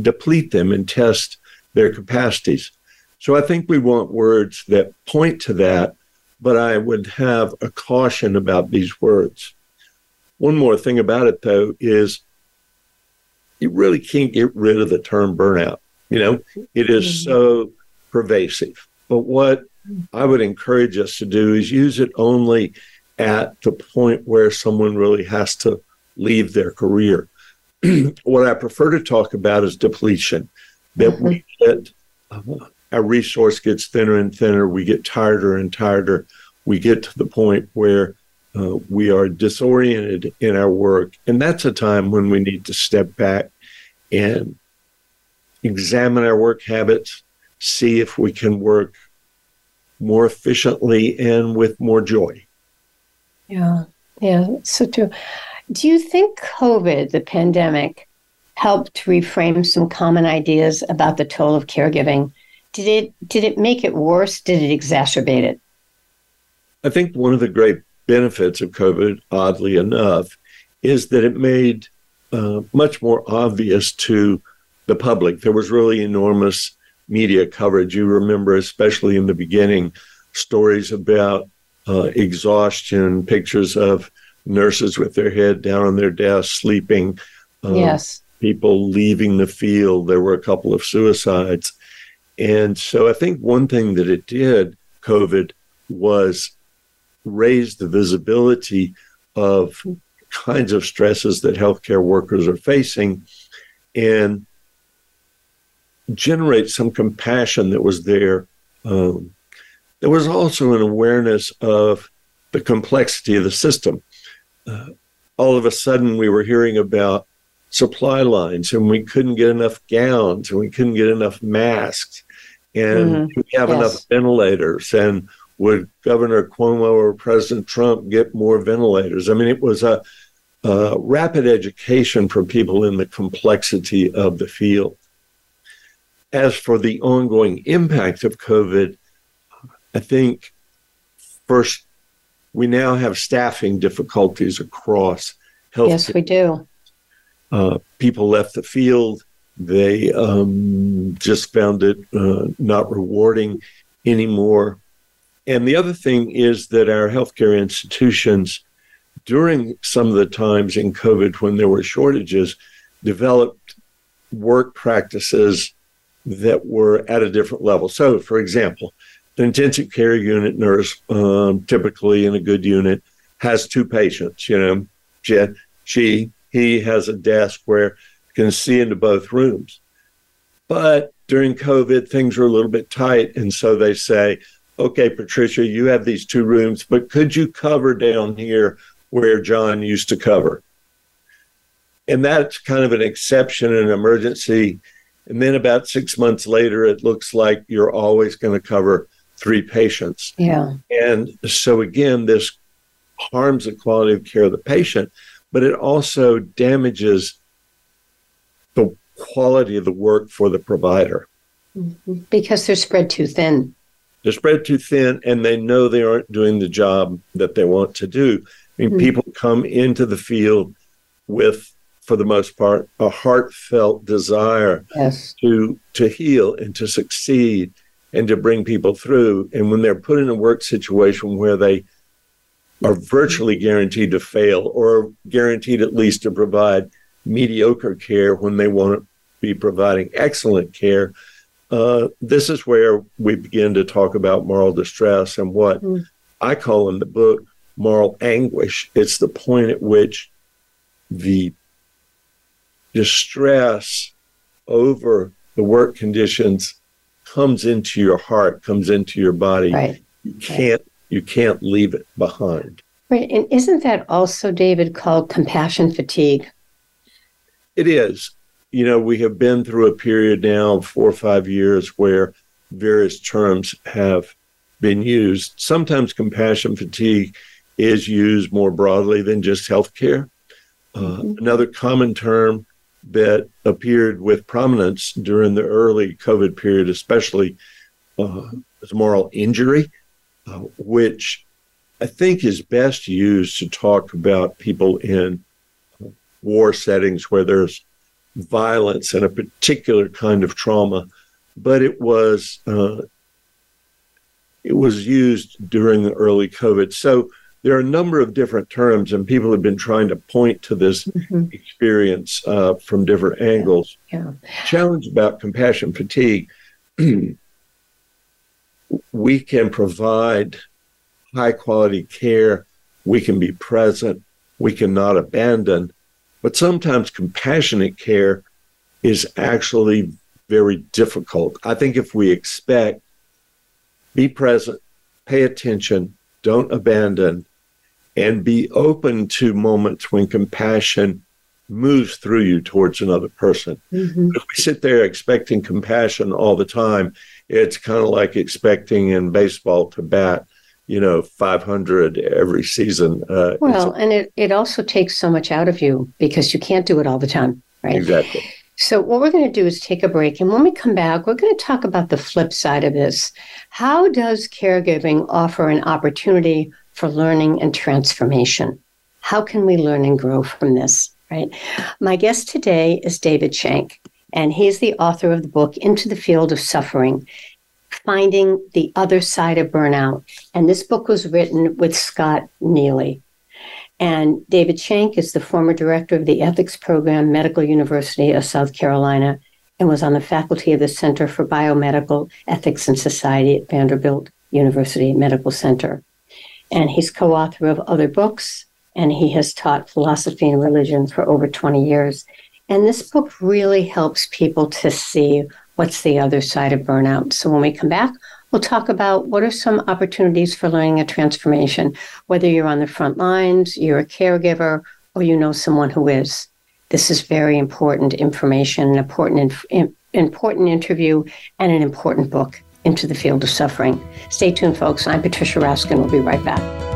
deplete 0.00 0.50
them 0.50 0.72
and 0.72 0.88
test 0.88 1.36
their 1.74 1.92
capacities. 1.92 2.72
So 3.18 3.36
I 3.36 3.42
think 3.42 3.68
we 3.68 3.78
want 3.78 4.10
words 4.10 4.64
that 4.68 4.94
point 5.04 5.42
to 5.42 5.52
that, 5.54 5.94
but 6.40 6.56
I 6.56 6.78
would 6.78 7.06
have 7.08 7.54
a 7.60 7.70
caution 7.70 8.34
about 8.34 8.70
these 8.70 8.98
words. 9.02 9.52
One 10.38 10.56
more 10.56 10.78
thing 10.78 10.98
about 10.98 11.26
it, 11.26 11.42
though, 11.42 11.74
is 11.80 12.20
you 13.58 13.70
really 13.70 13.98
can't 13.98 14.32
get 14.32 14.54
rid 14.54 14.80
of 14.80 14.90
the 14.90 14.98
term 14.98 15.36
burnout. 15.36 15.78
You 16.10 16.18
know, 16.18 16.34
it 16.74 16.90
is 16.90 17.04
mm-hmm. 17.04 17.30
so 17.30 17.72
pervasive. 18.10 18.88
But 19.08 19.20
what 19.20 19.64
I 20.12 20.24
would 20.24 20.40
encourage 20.40 20.98
us 20.98 21.18
to 21.18 21.26
do 21.26 21.54
is 21.54 21.70
use 21.70 22.00
it 22.00 22.10
only 22.16 22.74
at 23.18 23.60
the 23.62 23.72
point 23.72 24.26
where 24.26 24.50
someone 24.50 24.96
really 24.96 25.24
has 25.24 25.56
to 25.56 25.80
leave 26.16 26.52
their 26.52 26.70
career. 26.70 27.28
what 28.24 28.46
I 28.46 28.54
prefer 28.54 28.90
to 28.90 29.02
talk 29.02 29.34
about 29.34 29.64
is 29.64 29.76
depletion, 29.76 30.48
that 30.96 31.10
mm-hmm. 31.10 31.28
we 31.28 31.44
get 31.60 31.90
uh, 32.30 32.40
our 32.92 33.02
resource 33.02 33.60
gets 33.60 33.86
thinner 33.86 34.18
and 34.18 34.34
thinner, 34.34 34.68
we 34.68 34.84
get 34.84 35.04
tireder 35.04 35.56
and 35.56 35.72
tireder, 35.72 36.26
we 36.64 36.78
get 36.78 37.02
to 37.02 37.18
the 37.18 37.26
point 37.26 37.68
where 37.74 38.14
uh, 38.56 38.76
we 38.88 39.10
are 39.10 39.28
disoriented 39.28 40.34
in 40.40 40.56
our 40.56 40.70
work. 40.70 41.14
And 41.26 41.40
that's 41.40 41.64
a 41.64 41.72
time 41.72 42.10
when 42.10 42.30
we 42.30 42.40
need 42.40 42.64
to 42.66 42.74
step 42.74 43.14
back 43.16 43.50
and 44.10 44.56
examine 45.62 46.24
our 46.24 46.36
work 46.36 46.62
habits, 46.62 47.22
see 47.58 48.00
if 48.00 48.18
we 48.18 48.32
can 48.32 48.60
work 48.60 48.94
more 50.00 50.26
efficiently 50.26 51.18
and 51.18 51.56
with 51.56 51.78
more 51.80 52.00
joy. 52.00 52.44
Yeah, 53.48 53.84
yeah, 54.20 54.46
so 54.62 54.86
true. 54.86 55.10
Do 55.72 55.88
you 55.88 55.98
think 55.98 56.40
COVID, 56.40 57.10
the 57.10 57.20
pandemic, 57.20 58.08
helped 58.54 59.04
reframe 59.04 59.66
some 59.66 59.88
common 59.88 60.24
ideas 60.24 60.82
about 60.88 61.16
the 61.16 61.24
toll 61.24 61.54
of 61.54 61.66
caregiving? 61.66 62.32
Did 62.72 62.88
it 62.88 63.28
did 63.28 63.44
it 63.44 63.58
make 63.58 63.84
it 63.84 63.94
worse? 63.94 64.40
Did 64.40 64.62
it 64.62 64.78
exacerbate 64.78 65.42
it? 65.42 65.60
I 66.84 66.90
think 66.90 67.16
one 67.16 67.34
of 67.34 67.40
the 67.40 67.48
great 67.48 67.80
benefits 68.06 68.60
of 68.60 68.70
COVID, 68.70 69.20
oddly 69.30 69.76
enough, 69.76 70.36
is 70.82 71.08
that 71.08 71.24
it 71.24 71.36
made 71.36 71.88
uh, 72.32 72.62
much 72.72 73.02
more 73.02 73.22
obvious 73.26 73.92
to 73.92 74.40
the 74.86 74.96
public. 74.96 75.40
There 75.40 75.52
was 75.52 75.70
really 75.70 76.02
enormous 76.02 76.76
media 77.08 77.46
coverage. 77.46 77.94
You 77.94 78.06
remember, 78.06 78.56
especially 78.56 79.16
in 79.16 79.26
the 79.26 79.34
beginning, 79.34 79.92
stories 80.32 80.92
about 80.92 81.48
uh, 81.88 82.10
exhaustion, 82.16 83.24
pictures 83.24 83.76
of 83.76 84.10
nurses 84.44 84.98
with 84.98 85.14
their 85.14 85.30
head 85.30 85.62
down 85.62 85.86
on 85.86 85.96
their 85.96 86.10
desk 86.10 86.60
sleeping. 86.60 87.18
Um, 87.62 87.76
yes. 87.76 88.22
People 88.40 88.90
leaving 88.90 89.36
the 89.36 89.46
field. 89.46 90.06
There 90.06 90.20
were 90.20 90.34
a 90.34 90.42
couple 90.42 90.74
of 90.74 90.84
suicides. 90.84 91.72
And 92.38 92.76
so 92.76 93.08
I 93.08 93.12
think 93.12 93.40
one 93.40 93.66
thing 93.66 93.94
that 93.94 94.08
it 94.08 94.26
did, 94.26 94.76
COVID, 95.02 95.52
was 95.88 96.50
raise 97.26 97.76
the 97.76 97.88
visibility 97.88 98.94
of 99.34 99.84
kinds 100.30 100.72
of 100.72 100.84
stresses 100.84 101.40
that 101.42 101.56
healthcare 101.56 102.02
workers 102.02 102.48
are 102.48 102.56
facing 102.56 103.26
and 103.94 104.46
generate 106.14 106.70
some 106.70 106.90
compassion 106.90 107.70
that 107.70 107.82
was 107.82 108.04
there. 108.04 108.46
Um, 108.84 109.34
there 110.00 110.10
was 110.10 110.28
also 110.28 110.74
an 110.74 110.82
awareness 110.82 111.50
of 111.60 112.10
the 112.52 112.60
complexity 112.60 113.36
of 113.36 113.44
the 113.44 113.50
system. 113.50 114.02
Uh, 114.66 114.86
all 115.36 115.56
of 115.56 115.66
a 115.66 115.70
sudden, 115.70 116.16
we 116.16 116.28
were 116.28 116.44
hearing 116.44 116.78
about 116.78 117.26
supply 117.70 118.22
lines 118.22 118.72
and 118.72 118.88
we 118.88 119.02
couldn't 119.02 119.34
get 119.34 119.50
enough 119.50 119.80
gowns 119.88 120.50
and 120.50 120.60
we 120.60 120.70
couldn't 120.70 120.94
get 120.94 121.08
enough 121.08 121.42
masks 121.42 122.22
and 122.74 123.10
mm-hmm. 123.10 123.26
we 123.36 123.58
have 123.58 123.68
yes. 123.68 123.78
enough 123.78 124.04
ventilators 124.08 124.94
and 124.94 125.28
would 125.58 125.88
Governor 126.02 126.46
Cuomo 126.46 126.92
or 126.92 127.14
President 127.14 127.66
Trump 127.66 128.08
get 128.10 128.34
more 128.34 128.58
ventilators? 128.58 129.28
I 129.28 129.34
mean, 129.34 129.48
it 129.48 129.62
was 129.62 129.82
a, 129.82 130.02
a 130.64 130.96
rapid 130.98 131.46
education 131.46 132.28
for 132.28 132.44
people 132.44 132.84
in 132.84 132.96
the 132.96 133.06
complexity 133.06 134.12
of 134.12 134.38
the 134.38 134.48
field. 134.48 134.96
As 136.32 136.54
for 136.54 136.78
the 136.78 137.00
ongoing 137.00 137.62
impact 137.64 138.24
of 138.24 138.38
COVID, 138.38 138.96
I 139.94 140.00
think 140.00 140.52
first, 141.46 141.86
we 142.52 142.66
now 142.66 142.94
have 142.94 143.16
staffing 143.16 143.78
difficulties 143.78 144.60
across 144.60 145.34
health. 145.70 145.88
Yes, 145.88 146.12
we 146.12 146.20
do. 146.22 146.66
Uh, 147.52 147.78
people 147.98 148.28
left 148.28 148.54
the 148.54 148.62
field. 148.62 149.22
They 149.56 150.12
um, 150.12 151.16
just 151.18 151.52
found 151.52 151.82
it 151.82 151.98
uh, 152.12 152.48
not 152.58 152.90
rewarding 152.90 153.62
anymore. 154.04 154.78
And 155.46 155.66
the 155.66 155.76
other 155.76 155.92
thing 155.92 156.32
is 156.32 156.68
that 156.68 156.88
our 156.88 157.08
healthcare 157.08 157.58
institutions, 157.58 158.64
during 159.24 159.76
some 159.82 160.08
of 160.08 160.14
the 160.14 160.26
times 160.26 160.76
in 160.76 160.92
COVID 160.92 161.36
when 161.36 161.56
there 161.56 161.68
were 161.68 161.82
shortages, 161.82 162.56
developed 163.04 163.76
work 164.32 164.74
practices 164.74 165.72
that 166.26 166.66
were 166.66 167.08
at 167.08 167.22
a 167.22 167.30
different 167.30 167.62
level. 167.62 167.88
So, 167.88 168.18
for 168.18 168.38
example, 168.38 168.92
the 169.36 169.44
intensive 169.44 169.92
care 169.92 170.16
unit 170.16 170.58
nurse, 170.58 171.00
um, 171.08 171.64
typically 171.64 172.26
in 172.26 172.34
a 172.34 172.40
good 172.40 172.64
unit, 172.64 173.02
has 173.38 173.68
two 173.68 173.84
patients. 173.84 174.48
You 174.48 174.58
know, 174.58 174.86
she, 175.22 175.46
she, 175.84 176.32
he 176.50 176.80
has 176.80 177.08
a 177.08 177.12
desk 177.12 177.60
where 177.66 177.90
you 177.90 178.44
can 178.44 178.50
see 178.50 178.80
into 178.80 178.96
both 178.96 179.32
rooms. 179.32 179.80
But 180.68 181.12
during 181.28 181.54
COVID, 181.54 182.08
things 182.08 182.36
were 182.36 182.46
a 182.46 182.50
little 182.50 182.70
bit 182.70 182.90
tight, 182.90 183.36
and 183.36 183.52
so 183.52 183.76
they 183.76 183.94
say, 183.94 184.38
"Okay, 184.78 185.10
Patricia, 185.10 185.64
you 185.64 185.86
have 185.86 186.04
these 186.04 186.26
two 186.26 186.44
rooms, 186.44 186.82
but 186.82 187.10
could 187.10 187.34
you 187.34 187.48
cover 187.48 187.94
down 187.94 188.36
here 188.36 188.78
where 189.10 189.40
John 189.40 189.82
used 189.82 190.08
to 190.10 190.16
cover?" 190.16 190.62
And 192.08 192.24
that's 192.24 192.58
kind 192.58 192.84
of 192.84 192.92
an 192.92 193.02
exception 193.02 193.74
an 193.74 193.88
emergency 193.88 194.80
and 195.26 195.42
then 195.42 195.54
about 195.54 195.88
six 195.88 196.16
months 196.16 196.46
later, 196.46 196.84
it 196.84 197.02
looks 197.02 197.34
like 197.34 197.64
you're 197.66 197.92
always 197.92 198.36
going 198.36 198.58
to 198.58 198.66
cover 198.66 199.08
three 199.36 199.62
patients. 199.62 200.32
Yeah. 200.38 200.74
And 200.90 201.36
so, 201.46 201.80
again, 201.80 202.26
this 202.26 202.52
harms 203.18 203.64
the 203.64 203.72
quality 203.72 204.12
of 204.12 204.24
care 204.24 204.44
of 204.44 204.52
the 204.52 204.58
patient, 204.58 205.12
but 205.52 205.62
it 205.62 205.74
also 205.74 206.38
damages 206.38 207.38
the 208.74 208.96
quality 209.18 209.76
of 209.76 209.84
the 209.84 209.92
work 209.92 210.30
for 210.30 210.48
the 210.48 210.58
provider. 210.58 211.28
Mm-hmm. 211.76 212.20
Because 212.30 212.66
they're 212.66 212.76
spread 212.76 213.10
too 213.10 213.26
thin. 213.26 213.74
They're 214.26 214.32
spread 214.32 214.64
too 214.64 214.76
thin, 214.76 215.20
and 215.24 215.44
they 215.44 215.56
know 215.56 215.86
they 215.86 216.02
aren't 216.02 216.32
doing 216.32 216.58
the 216.58 216.68
job 216.68 217.20
that 217.36 217.54
they 217.54 217.62
want 217.62 217.94
to 217.94 218.08
do. 218.08 218.44
I 218.44 218.82
mean, 218.82 218.90
mm-hmm. 218.90 218.98
people 218.98 219.24
come 219.36 219.64
into 219.64 220.04
the 220.04 220.16
field 220.16 220.74
with 221.28 221.72
for 222.02 222.16
the 222.16 222.24
most 222.24 222.56
part, 222.56 222.90
a 222.98 223.08
heartfelt 223.08 224.04
desire 224.04 224.84
yes. 224.96 225.32
to 225.42 225.78
to 225.92 226.08
heal 226.08 226.56
and 226.56 226.74
to 226.74 226.88
succeed 226.88 227.72
and 228.12 228.26
to 228.26 228.36
bring 228.36 228.64
people 228.64 228.96
through. 228.96 229.48
And 229.52 229.70
when 229.70 229.82
they're 229.82 229.94
put 229.94 230.18
in 230.18 230.28
a 230.28 230.34
work 230.34 230.64
situation 230.64 231.36
where 231.36 231.56
they 231.56 231.84
are 232.84 232.94
virtually 232.94 233.54
guaranteed 233.54 234.10
to 234.10 234.18
fail 234.18 234.72
or 234.74 235.12
guaranteed 235.28 235.82
at 235.82 235.94
least 235.94 236.22
to 236.22 236.32
provide 236.32 236.90
mediocre 237.24 237.94
care 237.94 238.34
when 238.34 238.56
they 238.56 238.66
want 238.66 238.98
to 238.98 239.06
be 239.40 239.54
providing 239.54 240.10
excellent 240.14 240.72
care, 240.74 241.12
uh, 241.70 242.08
this 242.20 242.48
is 242.48 242.66
where 242.66 243.04
we 243.18 243.34
begin 243.34 243.74
to 243.74 243.84
talk 243.84 244.14
about 244.14 244.46
moral 244.46 244.72
distress 244.72 245.38
and 245.38 245.52
what 245.52 245.82
mm. 245.82 246.04
I 246.40 246.54
call 246.54 246.88
in 246.88 246.98
the 246.98 247.06
book 247.06 247.42
moral 247.76 248.16
anguish. 248.20 248.90
It's 248.94 249.18
the 249.18 249.28
point 249.28 249.70
at 249.70 249.82
which 249.82 250.30
the 251.10 251.52
distress 252.94 254.12
over 254.68 255.32
the 255.56 255.64
work 255.64 255.96
conditions 255.96 256.80
comes 257.24 257.64
into 257.64 258.00
your 258.00 258.16
heart, 258.16 258.62
comes 258.62 258.88
into 258.88 259.20
your 259.20 259.32
body. 259.32 259.72
Right. 259.72 260.02
You 260.24 260.34
can't 260.34 260.80
right. 260.80 260.92
you 261.08 261.22
can't 261.22 261.62
leave 261.62 261.94
it 261.94 262.06
behind. 262.16 262.82
Right. 263.08 263.30
And 263.30 263.46
isn't 263.52 263.82
that 263.84 264.04
also, 264.08 264.50
David, 264.50 264.94
called 264.94 265.30
compassion 265.30 265.92
fatigue? 265.92 266.50
It 267.76 267.86
is. 267.86 268.30
You 268.76 268.84
know, 268.84 269.00
we 269.00 269.16
have 269.20 269.38
been 269.38 269.64
through 269.64 269.86
a 269.86 269.96
period 269.96 270.42
now 270.42 270.74
of 270.74 270.86
four 270.86 271.08
or 271.08 271.12
five 271.12 271.48
years 271.48 271.96
where 271.96 272.34
various 272.70 273.18
terms 273.18 273.74
have 273.86 274.34
been 274.82 275.00
used. 275.00 275.54
Sometimes 275.56 276.12
compassion 276.12 276.76
fatigue 276.76 277.34
is 277.78 278.06
used 278.06 278.52
more 278.52 278.70
broadly 278.70 279.22
than 279.22 279.40
just 279.40 279.66
healthcare. 279.66 280.28
Uh, 280.94 281.00
mm-hmm. 281.00 281.38
Another 281.38 281.66
common 281.66 282.12
term 282.12 282.66
that 283.12 283.48
appeared 283.64 284.20
with 284.20 284.46
prominence 284.46 285.14
during 285.14 285.54
the 285.54 285.64
early 285.64 286.14
COVID 286.14 286.54
period, 286.54 286.90
especially 286.90 287.56
uh, 288.18 288.50
moral 288.92 289.30
injury, 289.32 289.90
uh, 290.46 290.64
which 290.76 291.46
I 292.02 292.04
think 292.04 292.44
is 292.44 292.60
best 292.60 293.08
used 293.08 293.58
to 293.60 293.70
talk 293.70 294.12
about 294.12 294.58
people 294.58 294.98
in 294.98 295.42
war 296.42 296.74
settings 296.74 297.30
where 297.30 297.42
there's 297.42 297.85
violence 298.36 299.14
and 299.14 299.24
a 299.24 299.28
particular 299.28 300.08
kind 300.08 300.44
of 300.44 300.54
trauma. 300.54 301.06
But 301.56 301.82
it 301.82 302.00
was 302.00 302.60
uh, 302.66 303.02
it 304.62 304.74
was 304.74 305.06
used 305.06 305.70
during 305.70 306.02
the 306.02 306.12
early 306.12 306.48
COVID. 306.48 306.92
So 306.92 307.30
there 307.62 307.74
are 307.76 307.80
a 307.80 307.84
number 307.84 308.20
of 308.20 308.34
different 308.34 308.70
terms, 308.70 309.12
and 309.12 309.26
people 309.26 309.50
have 309.50 309.62
been 309.62 309.76
trying 309.76 310.08
to 310.08 310.16
point 310.16 310.62
to 310.62 310.74
this 310.74 311.04
mm-hmm. 311.04 311.46
experience 311.52 312.42
uh, 312.46 312.74
from 312.74 313.04
different 313.04 313.40
angles. 313.40 313.96
Yeah. 314.12 314.32
Challenge 314.66 315.06
about 315.08 315.40
compassion 315.40 315.92
fatigue. 315.92 316.48
we 319.12 319.40
can 319.40 319.70
provide 319.70 320.56
high 321.34 321.52
quality 321.52 322.04
care, 322.04 322.66
we 323.04 323.20
can 323.20 323.38
be 323.38 323.52
present, 323.52 324.22
we 324.58 324.72
cannot 324.72 325.16
abandon, 325.16 325.92
but 326.42 326.56
sometimes 326.56 327.10
compassionate 327.10 327.98
care 327.98 328.42
is 329.02 329.26
actually 329.36 330.12
very 330.48 330.76
difficult. 330.92 331.56
I 331.64 331.74
think 331.74 331.96
if 331.96 332.14
we 332.14 332.30
expect, 332.30 333.00
be 334.14 334.28
present, 334.28 334.80
pay 335.26 335.42
attention, 335.42 336.16
don't 336.42 336.72
abandon, 336.72 337.46
and 338.16 338.44
be 338.44 338.70
open 338.70 339.28
to 339.28 339.52
moments 339.52 340.10
when 340.10 340.26
compassion 340.26 341.22
moves 341.68 342.16
through 342.16 342.42
you 342.42 342.60
towards 342.60 343.00
another 343.00 343.28
person. 343.28 343.80
Mm-hmm. 343.92 344.28
If 344.34 344.42
we 344.42 344.62
sit 344.62 344.82
there 344.82 345.04
expecting 345.04 345.62
compassion 345.62 346.32
all 346.32 346.56
the 346.56 346.64
time, 346.64 347.14
it's 347.48 347.76
kind 347.76 347.98
of 347.98 348.08
like 348.08 348.36
expecting 348.36 349.08
in 349.08 349.32
baseball 349.32 349.88
to 349.90 350.02
bat, 350.02 350.46
you 350.86 351.00
know, 351.00 351.22
500 351.22 352.18
every 352.18 352.62
season. 352.62 353.22
Uh, 353.28 353.56
well, 353.60 353.92
and 353.92 354.12
it, 354.12 354.32
it 354.36 354.52
also 354.52 354.82
takes 354.82 355.16
so 355.16 355.30
much 355.30 355.50
out 355.50 355.68
of 355.68 355.82
you 355.82 356.12
because 356.18 356.54
you 356.54 356.60
can't 356.60 356.86
do 356.86 357.00
it 357.00 357.06
all 357.06 357.18
the 357.18 357.26
time, 357.26 357.62
right? 357.82 357.96
Exactly. 357.96 358.42
So, 358.78 359.00
what 359.00 359.20
we're 359.20 359.30
going 359.30 359.46
to 359.46 359.60
do 359.60 359.66
is 359.66 359.80
take 359.80 360.02
a 360.02 360.08
break. 360.08 360.38
And 360.38 360.52
when 360.52 360.62
we 360.62 360.70
come 360.70 360.94
back, 360.94 361.26
we're 361.26 361.34
going 361.34 361.56
to 361.56 361.64
talk 361.64 361.84
about 361.84 362.10
the 362.10 362.18
flip 362.18 362.52
side 362.52 362.84
of 362.84 362.92
this. 362.92 363.32
How 363.70 364.08
does 364.08 364.48
caregiving 364.48 365.24
offer 365.30 365.70
an 365.70 365.82
opportunity 365.84 366.70
for 366.96 367.08
learning 367.10 367.60
and 367.60 367.74
transformation. 367.74 368.78
How 369.20 369.42
can 369.42 369.66
we 369.66 369.76
learn 369.76 370.04
and 370.04 370.18
grow 370.18 370.42
from 370.42 370.74
this? 370.74 371.14
Right. 371.30 371.54
My 372.00 372.16
guest 372.16 372.48
today 372.48 373.00
is 373.04 373.18
David 373.18 373.54
Schenck, 373.54 374.00
and 374.32 374.52
he's 374.52 374.78
the 374.78 374.94
author 374.94 375.30
of 375.32 375.42
the 375.42 375.48
book 375.48 375.76
Into 375.76 376.08
the 376.08 376.16
Field 376.16 376.52
of 376.52 376.60
Suffering 376.60 377.28
Finding 378.04 378.64
the 378.74 378.92
Other 378.96 379.20
Side 379.20 379.58
of 379.58 379.68
Burnout. 379.68 380.24
And 380.54 380.68
this 380.68 380.82
book 380.82 381.08
was 381.08 381.28
written 381.28 381.76
with 381.76 381.96
Scott 381.96 382.48
Neely. 382.60 383.22
And 383.98 384.46
David 384.48 384.78
Schenck 384.78 385.16
is 385.16 385.32
the 385.32 385.40
former 385.40 385.72
director 385.72 386.16
of 386.16 386.26
the 386.26 386.42
ethics 386.42 386.76
program, 386.76 387.32
Medical 387.32 387.62
University 387.62 388.32
of 388.32 388.44
South 388.44 388.72
Carolina, 388.74 389.40
and 389.78 389.88
was 389.88 390.02
on 390.02 390.12
the 390.12 390.20
faculty 390.20 390.72
of 390.72 390.80
the 390.80 390.88
Center 390.88 391.26
for 391.26 391.46
Biomedical 391.46 392.30
Ethics 392.46 392.88
and 392.88 392.98
Society 392.98 393.56
at 393.56 393.70
Vanderbilt 393.70 394.30
University 394.50 395.12
Medical 395.12 395.50
Center 395.50 396.02
and 396.70 396.90
he's 396.90 397.10
co 397.10 397.34
author 397.34 397.66
of 397.66 397.80
other 397.80 398.08
books, 398.08 398.66
and 398.94 399.12
he 399.12 399.30
has 399.32 399.54
taught 399.54 399.90
philosophy 399.90 400.48
and 400.48 400.62
religion 400.62 401.06
for 401.06 401.28
over 401.28 401.46
20 401.46 401.86
years. 401.86 402.24
And 402.68 402.84
this 402.84 403.08
book 403.10 403.40
really 403.40 403.86
helps 403.86 404.28
people 404.32 404.68
to 404.70 404.90
see 404.90 405.44
what's 405.76 406.02
the 406.02 406.18
other 406.18 406.40
side 406.40 406.72
of 406.72 406.80
burnout. 406.80 407.32
So 407.32 407.50
when 407.50 407.60
we 407.60 407.72
come 407.72 407.88
back, 407.88 408.12
we'll 408.50 408.60
talk 408.60 408.88
about 408.88 409.28
what 409.28 409.42
are 409.42 409.50
some 409.50 409.80
opportunities 409.86 410.54
for 410.54 410.68
learning 410.68 411.00
a 411.00 411.04
transformation, 411.04 411.94
whether 412.26 412.48
you're 412.48 412.66
on 412.66 412.80
the 412.80 412.86
front 412.86 413.18
lines, 413.18 413.76
you're 413.76 413.98
a 413.98 414.04
caregiver, 414.04 414.82
or 415.14 415.22
you 415.22 415.36
know 415.36 415.52
someone 415.52 415.90
who 415.90 416.08
is. 416.08 416.48
This 416.90 417.10
is 417.10 417.22
very 417.22 417.58
important 417.58 418.14
information, 418.14 418.88
an 418.88 418.98
important, 418.98 419.52
important 420.12 420.68
interview, 420.68 421.24
and 421.58 421.72
an 421.72 421.82
important 421.82 422.30
book 422.30 422.62
into 422.84 423.06
the 423.06 423.14
field 423.14 423.42
of 423.42 423.50
suffering. 423.50 424.00
Stay 424.30 424.52
tuned, 424.52 424.76
folks. 424.76 425.06
I'm 425.06 425.22
Patricia 425.22 425.58
Raskin. 425.58 425.98
We'll 425.98 426.10
be 426.10 426.20
right 426.20 426.42
back. 426.44 426.95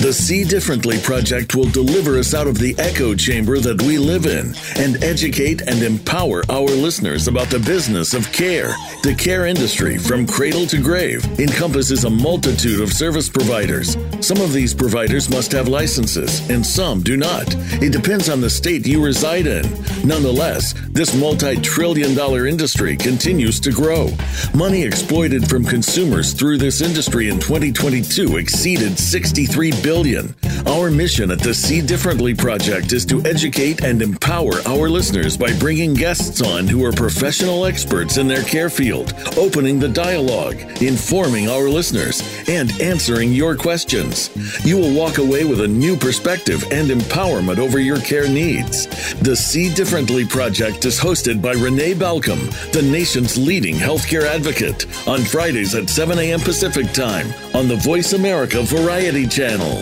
The 0.00 0.12
See 0.12 0.44
Differently 0.44 0.96
Project 1.00 1.56
will 1.56 1.68
deliver 1.70 2.20
us 2.20 2.32
out 2.32 2.46
of 2.46 2.56
the 2.56 2.72
echo 2.78 3.16
chamber 3.16 3.58
that 3.58 3.82
we 3.82 3.98
live 3.98 4.26
in 4.26 4.54
and 4.76 5.02
educate 5.02 5.60
and 5.62 5.82
empower 5.82 6.44
our 6.48 6.68
listeners 6.68 7.26
about 7.26 7.48
the 7.48 7.58
business 7.58 8.14
of 8.14 8.32
care. 8.32 8.68
The 9.02 9.16
care 9.18 9.46
industry, 9.46 9.98
from 9.98 10.24
cradle 10.24 10.66
to 10.66 10.80
grave, 10.80 11.24
encompasses 11.40 12.04
a 12.04 12.10
multitude 12.10 12.80
of 12.80 12.92
service 12.92 13.28
providers. 13.28 13.96
Some 14.20 14.40
of 14.40 14.52
these 14.52 14.72
providers 14.72 15.28
must 15.28 15.50
have 15.50 15.66
licenses, 15.66 16.48
and 16.48 16.64
some 16.64 17.02
do 17.02 17.16
not. 17.16 17.52
It 17.82 17.92
depends 17.92 18.28
on 18.28 18.40
the 18.40 18.50
state 18.50 18.86
you 18.86 19.04
reside 19.04 19.48
in. 19.48 19.64
Nonetheless, 20.06 20.74
this 20.90 21.12
multi 21.16 21.56
trillion 21.56 22.14
dollar 22.14 22.46
industry 22.46 22.96
continues 22.96 23.58
to 23.58 23.72
grow. 23.72 24.12
Money 24.54 24.84
exploited 24.84 25.50
from 25.50 25.64
consumers 25.64 26.34
through 26.34 26.58
this 26.58 26.82
industry 26.82 27.30
in 27.30 27.40
2022 27.40 28.36
exceeded 28.36 28.96
63 28.96 29.72
billion 29.72 29.87
billion. 29.88 30.34
Our 30.66 30.90
mission 30.90 31.30
at 31.30 31.38
the 31.38 31.54
See 31.54 31.80
Differently 31.80 32.34
Project 32.34 32.92
is 32.92 33.06
to 33.06 33.24
educate 33.24 33.82
and 33.82 34.02
empower 34.02 34.52
our 34.66 34.90
listeners 34.90 35.34
by 35.34 35.58
bringing 35.58 35.94
guests 35.94 36.42
on 36.42 36.68
who 36.68 36.84
are 36.84 36.92
professional 36.92 37.64
experts 37.64 38.18
in 38.18 38.28
their 38.28 38.42
care 38.42 38.68
field, 38.68 39.14
opening 39.38 39.78
the 39.78 39.88
dialogue, 39.88 40.56
informing 40.82 41.48
our 41.48 41.70
listeners, 41.70 42.22
and 42.48 42.70
answering 42.82 43.32
your 43.32 43.56
questions. 43.56 44.28
You 44.62 44.76
will 44.76 44.92
walk 44.92 45.16
away 45.16 45.46
with 45.46 45.62
a 45.62 45.68
new 45.68 45.96
perspective 45.96 46.62
and 46.70 46.90
empowerment 46.90 47.56
over 47.56 47.78
your 47.78 48.00
care 48.00 48.28
needs. 48.28 48.88
The 49.20 49.36
See 49.36 49.72
Differently 49.72 50.26
Project 50.26 50.84
is 50.84 51.00
hosted 51.00 51.40
by 51.40 51.52
Renee 51.52 51.94
Balcom, 51.94 52.40
the 52.72 52.82
nation's 52.82 53.38
leading 53.38 53.76
healthcare 53.76 54.26
advocate, 54.26 54.84
on 55.08 55.20
Fridays 55.20 55.74
at 55.74 55.88
7 55.88 56.18
a.m. 56.18 56.40
Pacific 56.40 56.92
Time 56.92 57.32
on 57.54 57.68
the 57.68 57.76
Voice 57.76 58.12
America 58.12 58.62
Variety 58.62 59.26
Channel. 59.26 59.77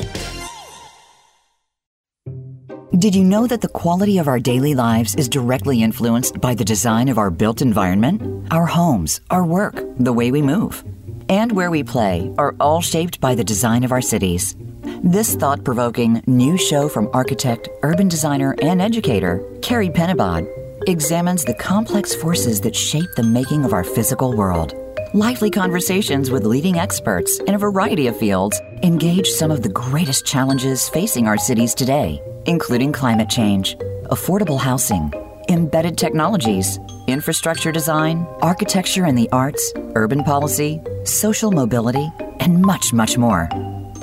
Did 2.98 3.14
you 3.14 3.24
know 3.24 3.46
that 3.46 3.60
the 3.60 3.68
quality 3.68 4.16
of 4.16 4.26
our 4.26 4.38
daily 4.40 4.74
lives 4.74 5.14
is 5.16 5.28
directly 5.28 5.82
influenced 5.82 6.40
by 6.40 6.54
the 6.54 6.64
design 6.64 7.08
of 7.08 7.18
our 7.18 7.30
built 7.30 7.60
environment? 7.60 8.48
Our 8.50 8.64
homes, 8.64 9.20
our 9.30 9.44
work, 9.44 9.84
the 9.98 10.14
way 10.14 10.30
we 10.30 10.40
move, 10.40 10.82
and 11.28 11.52
where 11.52 11.70
we 11.70 11.82
play 11.82 12.32
are 12.38 12.56
all 12.58 12.80
shaped 12.80 13.20
by 13.20 13.34
the 13.34 13.44
design 13.44 13.84
of 13.84 13.92
our 13.92 14.00
cities. 14.00 14.56
This 15.02 15.34
thought 15.34 15.62
provoking 15.62 16.22
new 16.26 16.56
show 16.56 16.88
from 16.88 17.10
architect, 17.12 17.68
urban 17.82 18.08
designer, 18.08 18.56
and 18.62 18.80
educator, 18.80 19.44
Carie 19.60 19.90
Penabad, 19.90 20.48
examines 20.88 21.44
the 21.44 21.54
complex 21.54 22.14
forces 22.14 22.62
that 22.62 22.74
shape 22.74 23.10
the 23.14 23.22
making 23.22 23.64
of 23.64 23.74
our 23.74 23.84
physical 23.84 24.34
world. 24.34 24.74
Lively 25.16 25.50
conversations 25.50 26.30
with 26.30 26.44
leading 26.44 26.78
experts 26.78 27.38
in 27.46 27.54
a 27.54 27.58
variety 27.58 28.08
of 28.08 28.14
fields 28.18 28.60
engage 28.82 29.26
some 29.26 29.50
of 29.50 29.62
the 29.62 29.70
greatest 29.70 30.26
challenges 30.26 30.90
facing 30.90 31.26
our 31.26 31.38
cities 31.38 31.74
today, 31.74 32.20
including 32.44 32.92
climate 32.92 33.30
change, 33.30 33.78
affordable 34.10 34.60
housing, 34.60 35.10
embedded 35.48 35.96
technologies, 35.96 36.78
infrastructure 37.06 37.72
design, 37.72 38.26
architecture 38.42 39.06
and 39.06 39.16
the 39.16 39.26
arts, 39.32 39.72
urban 39.94 40.22
policy, 40.22 40.82
social 41.04 41.50
mobility, 41.50 42.12
and 42.40 42.60
much, 42.60 42.92
much 42.92 43.16
more. 43.16 43.48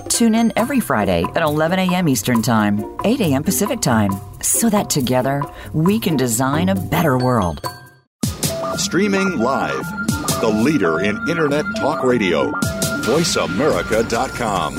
Tune 0.09 0.33
in 0.33 0.51
every 0.55 0.79
Friday 0.79 1.25
at 1.35 1.43
11 1.43 1.77
a.m. 1.77 2.09
Eastern 2.09 2.41
Time, 2.41 2.83
8 3.05 3.21
a.m. 3.21 3.43
Pacific 3.43 3.81
Time, 3.81 4.19
so 4.41 4.67
that 4.67 4.89
together 4.89 5.43
we 5.73 5.99
can 5.99 6.17
design 6.17 6.69
a 6.69 6.75
better 6.89 7.19
world. 7.19 7.61
Streaming 8.77 9.37
live, 9.37 10.02
the 10.43 10.49
leader 10.49 10.99
in 10.99 11.15
Internet 11.29 11.63
Talk 11.77 12.03
Radio, 12.03 12.51
VoiceAmerica.com. 13.05 14.75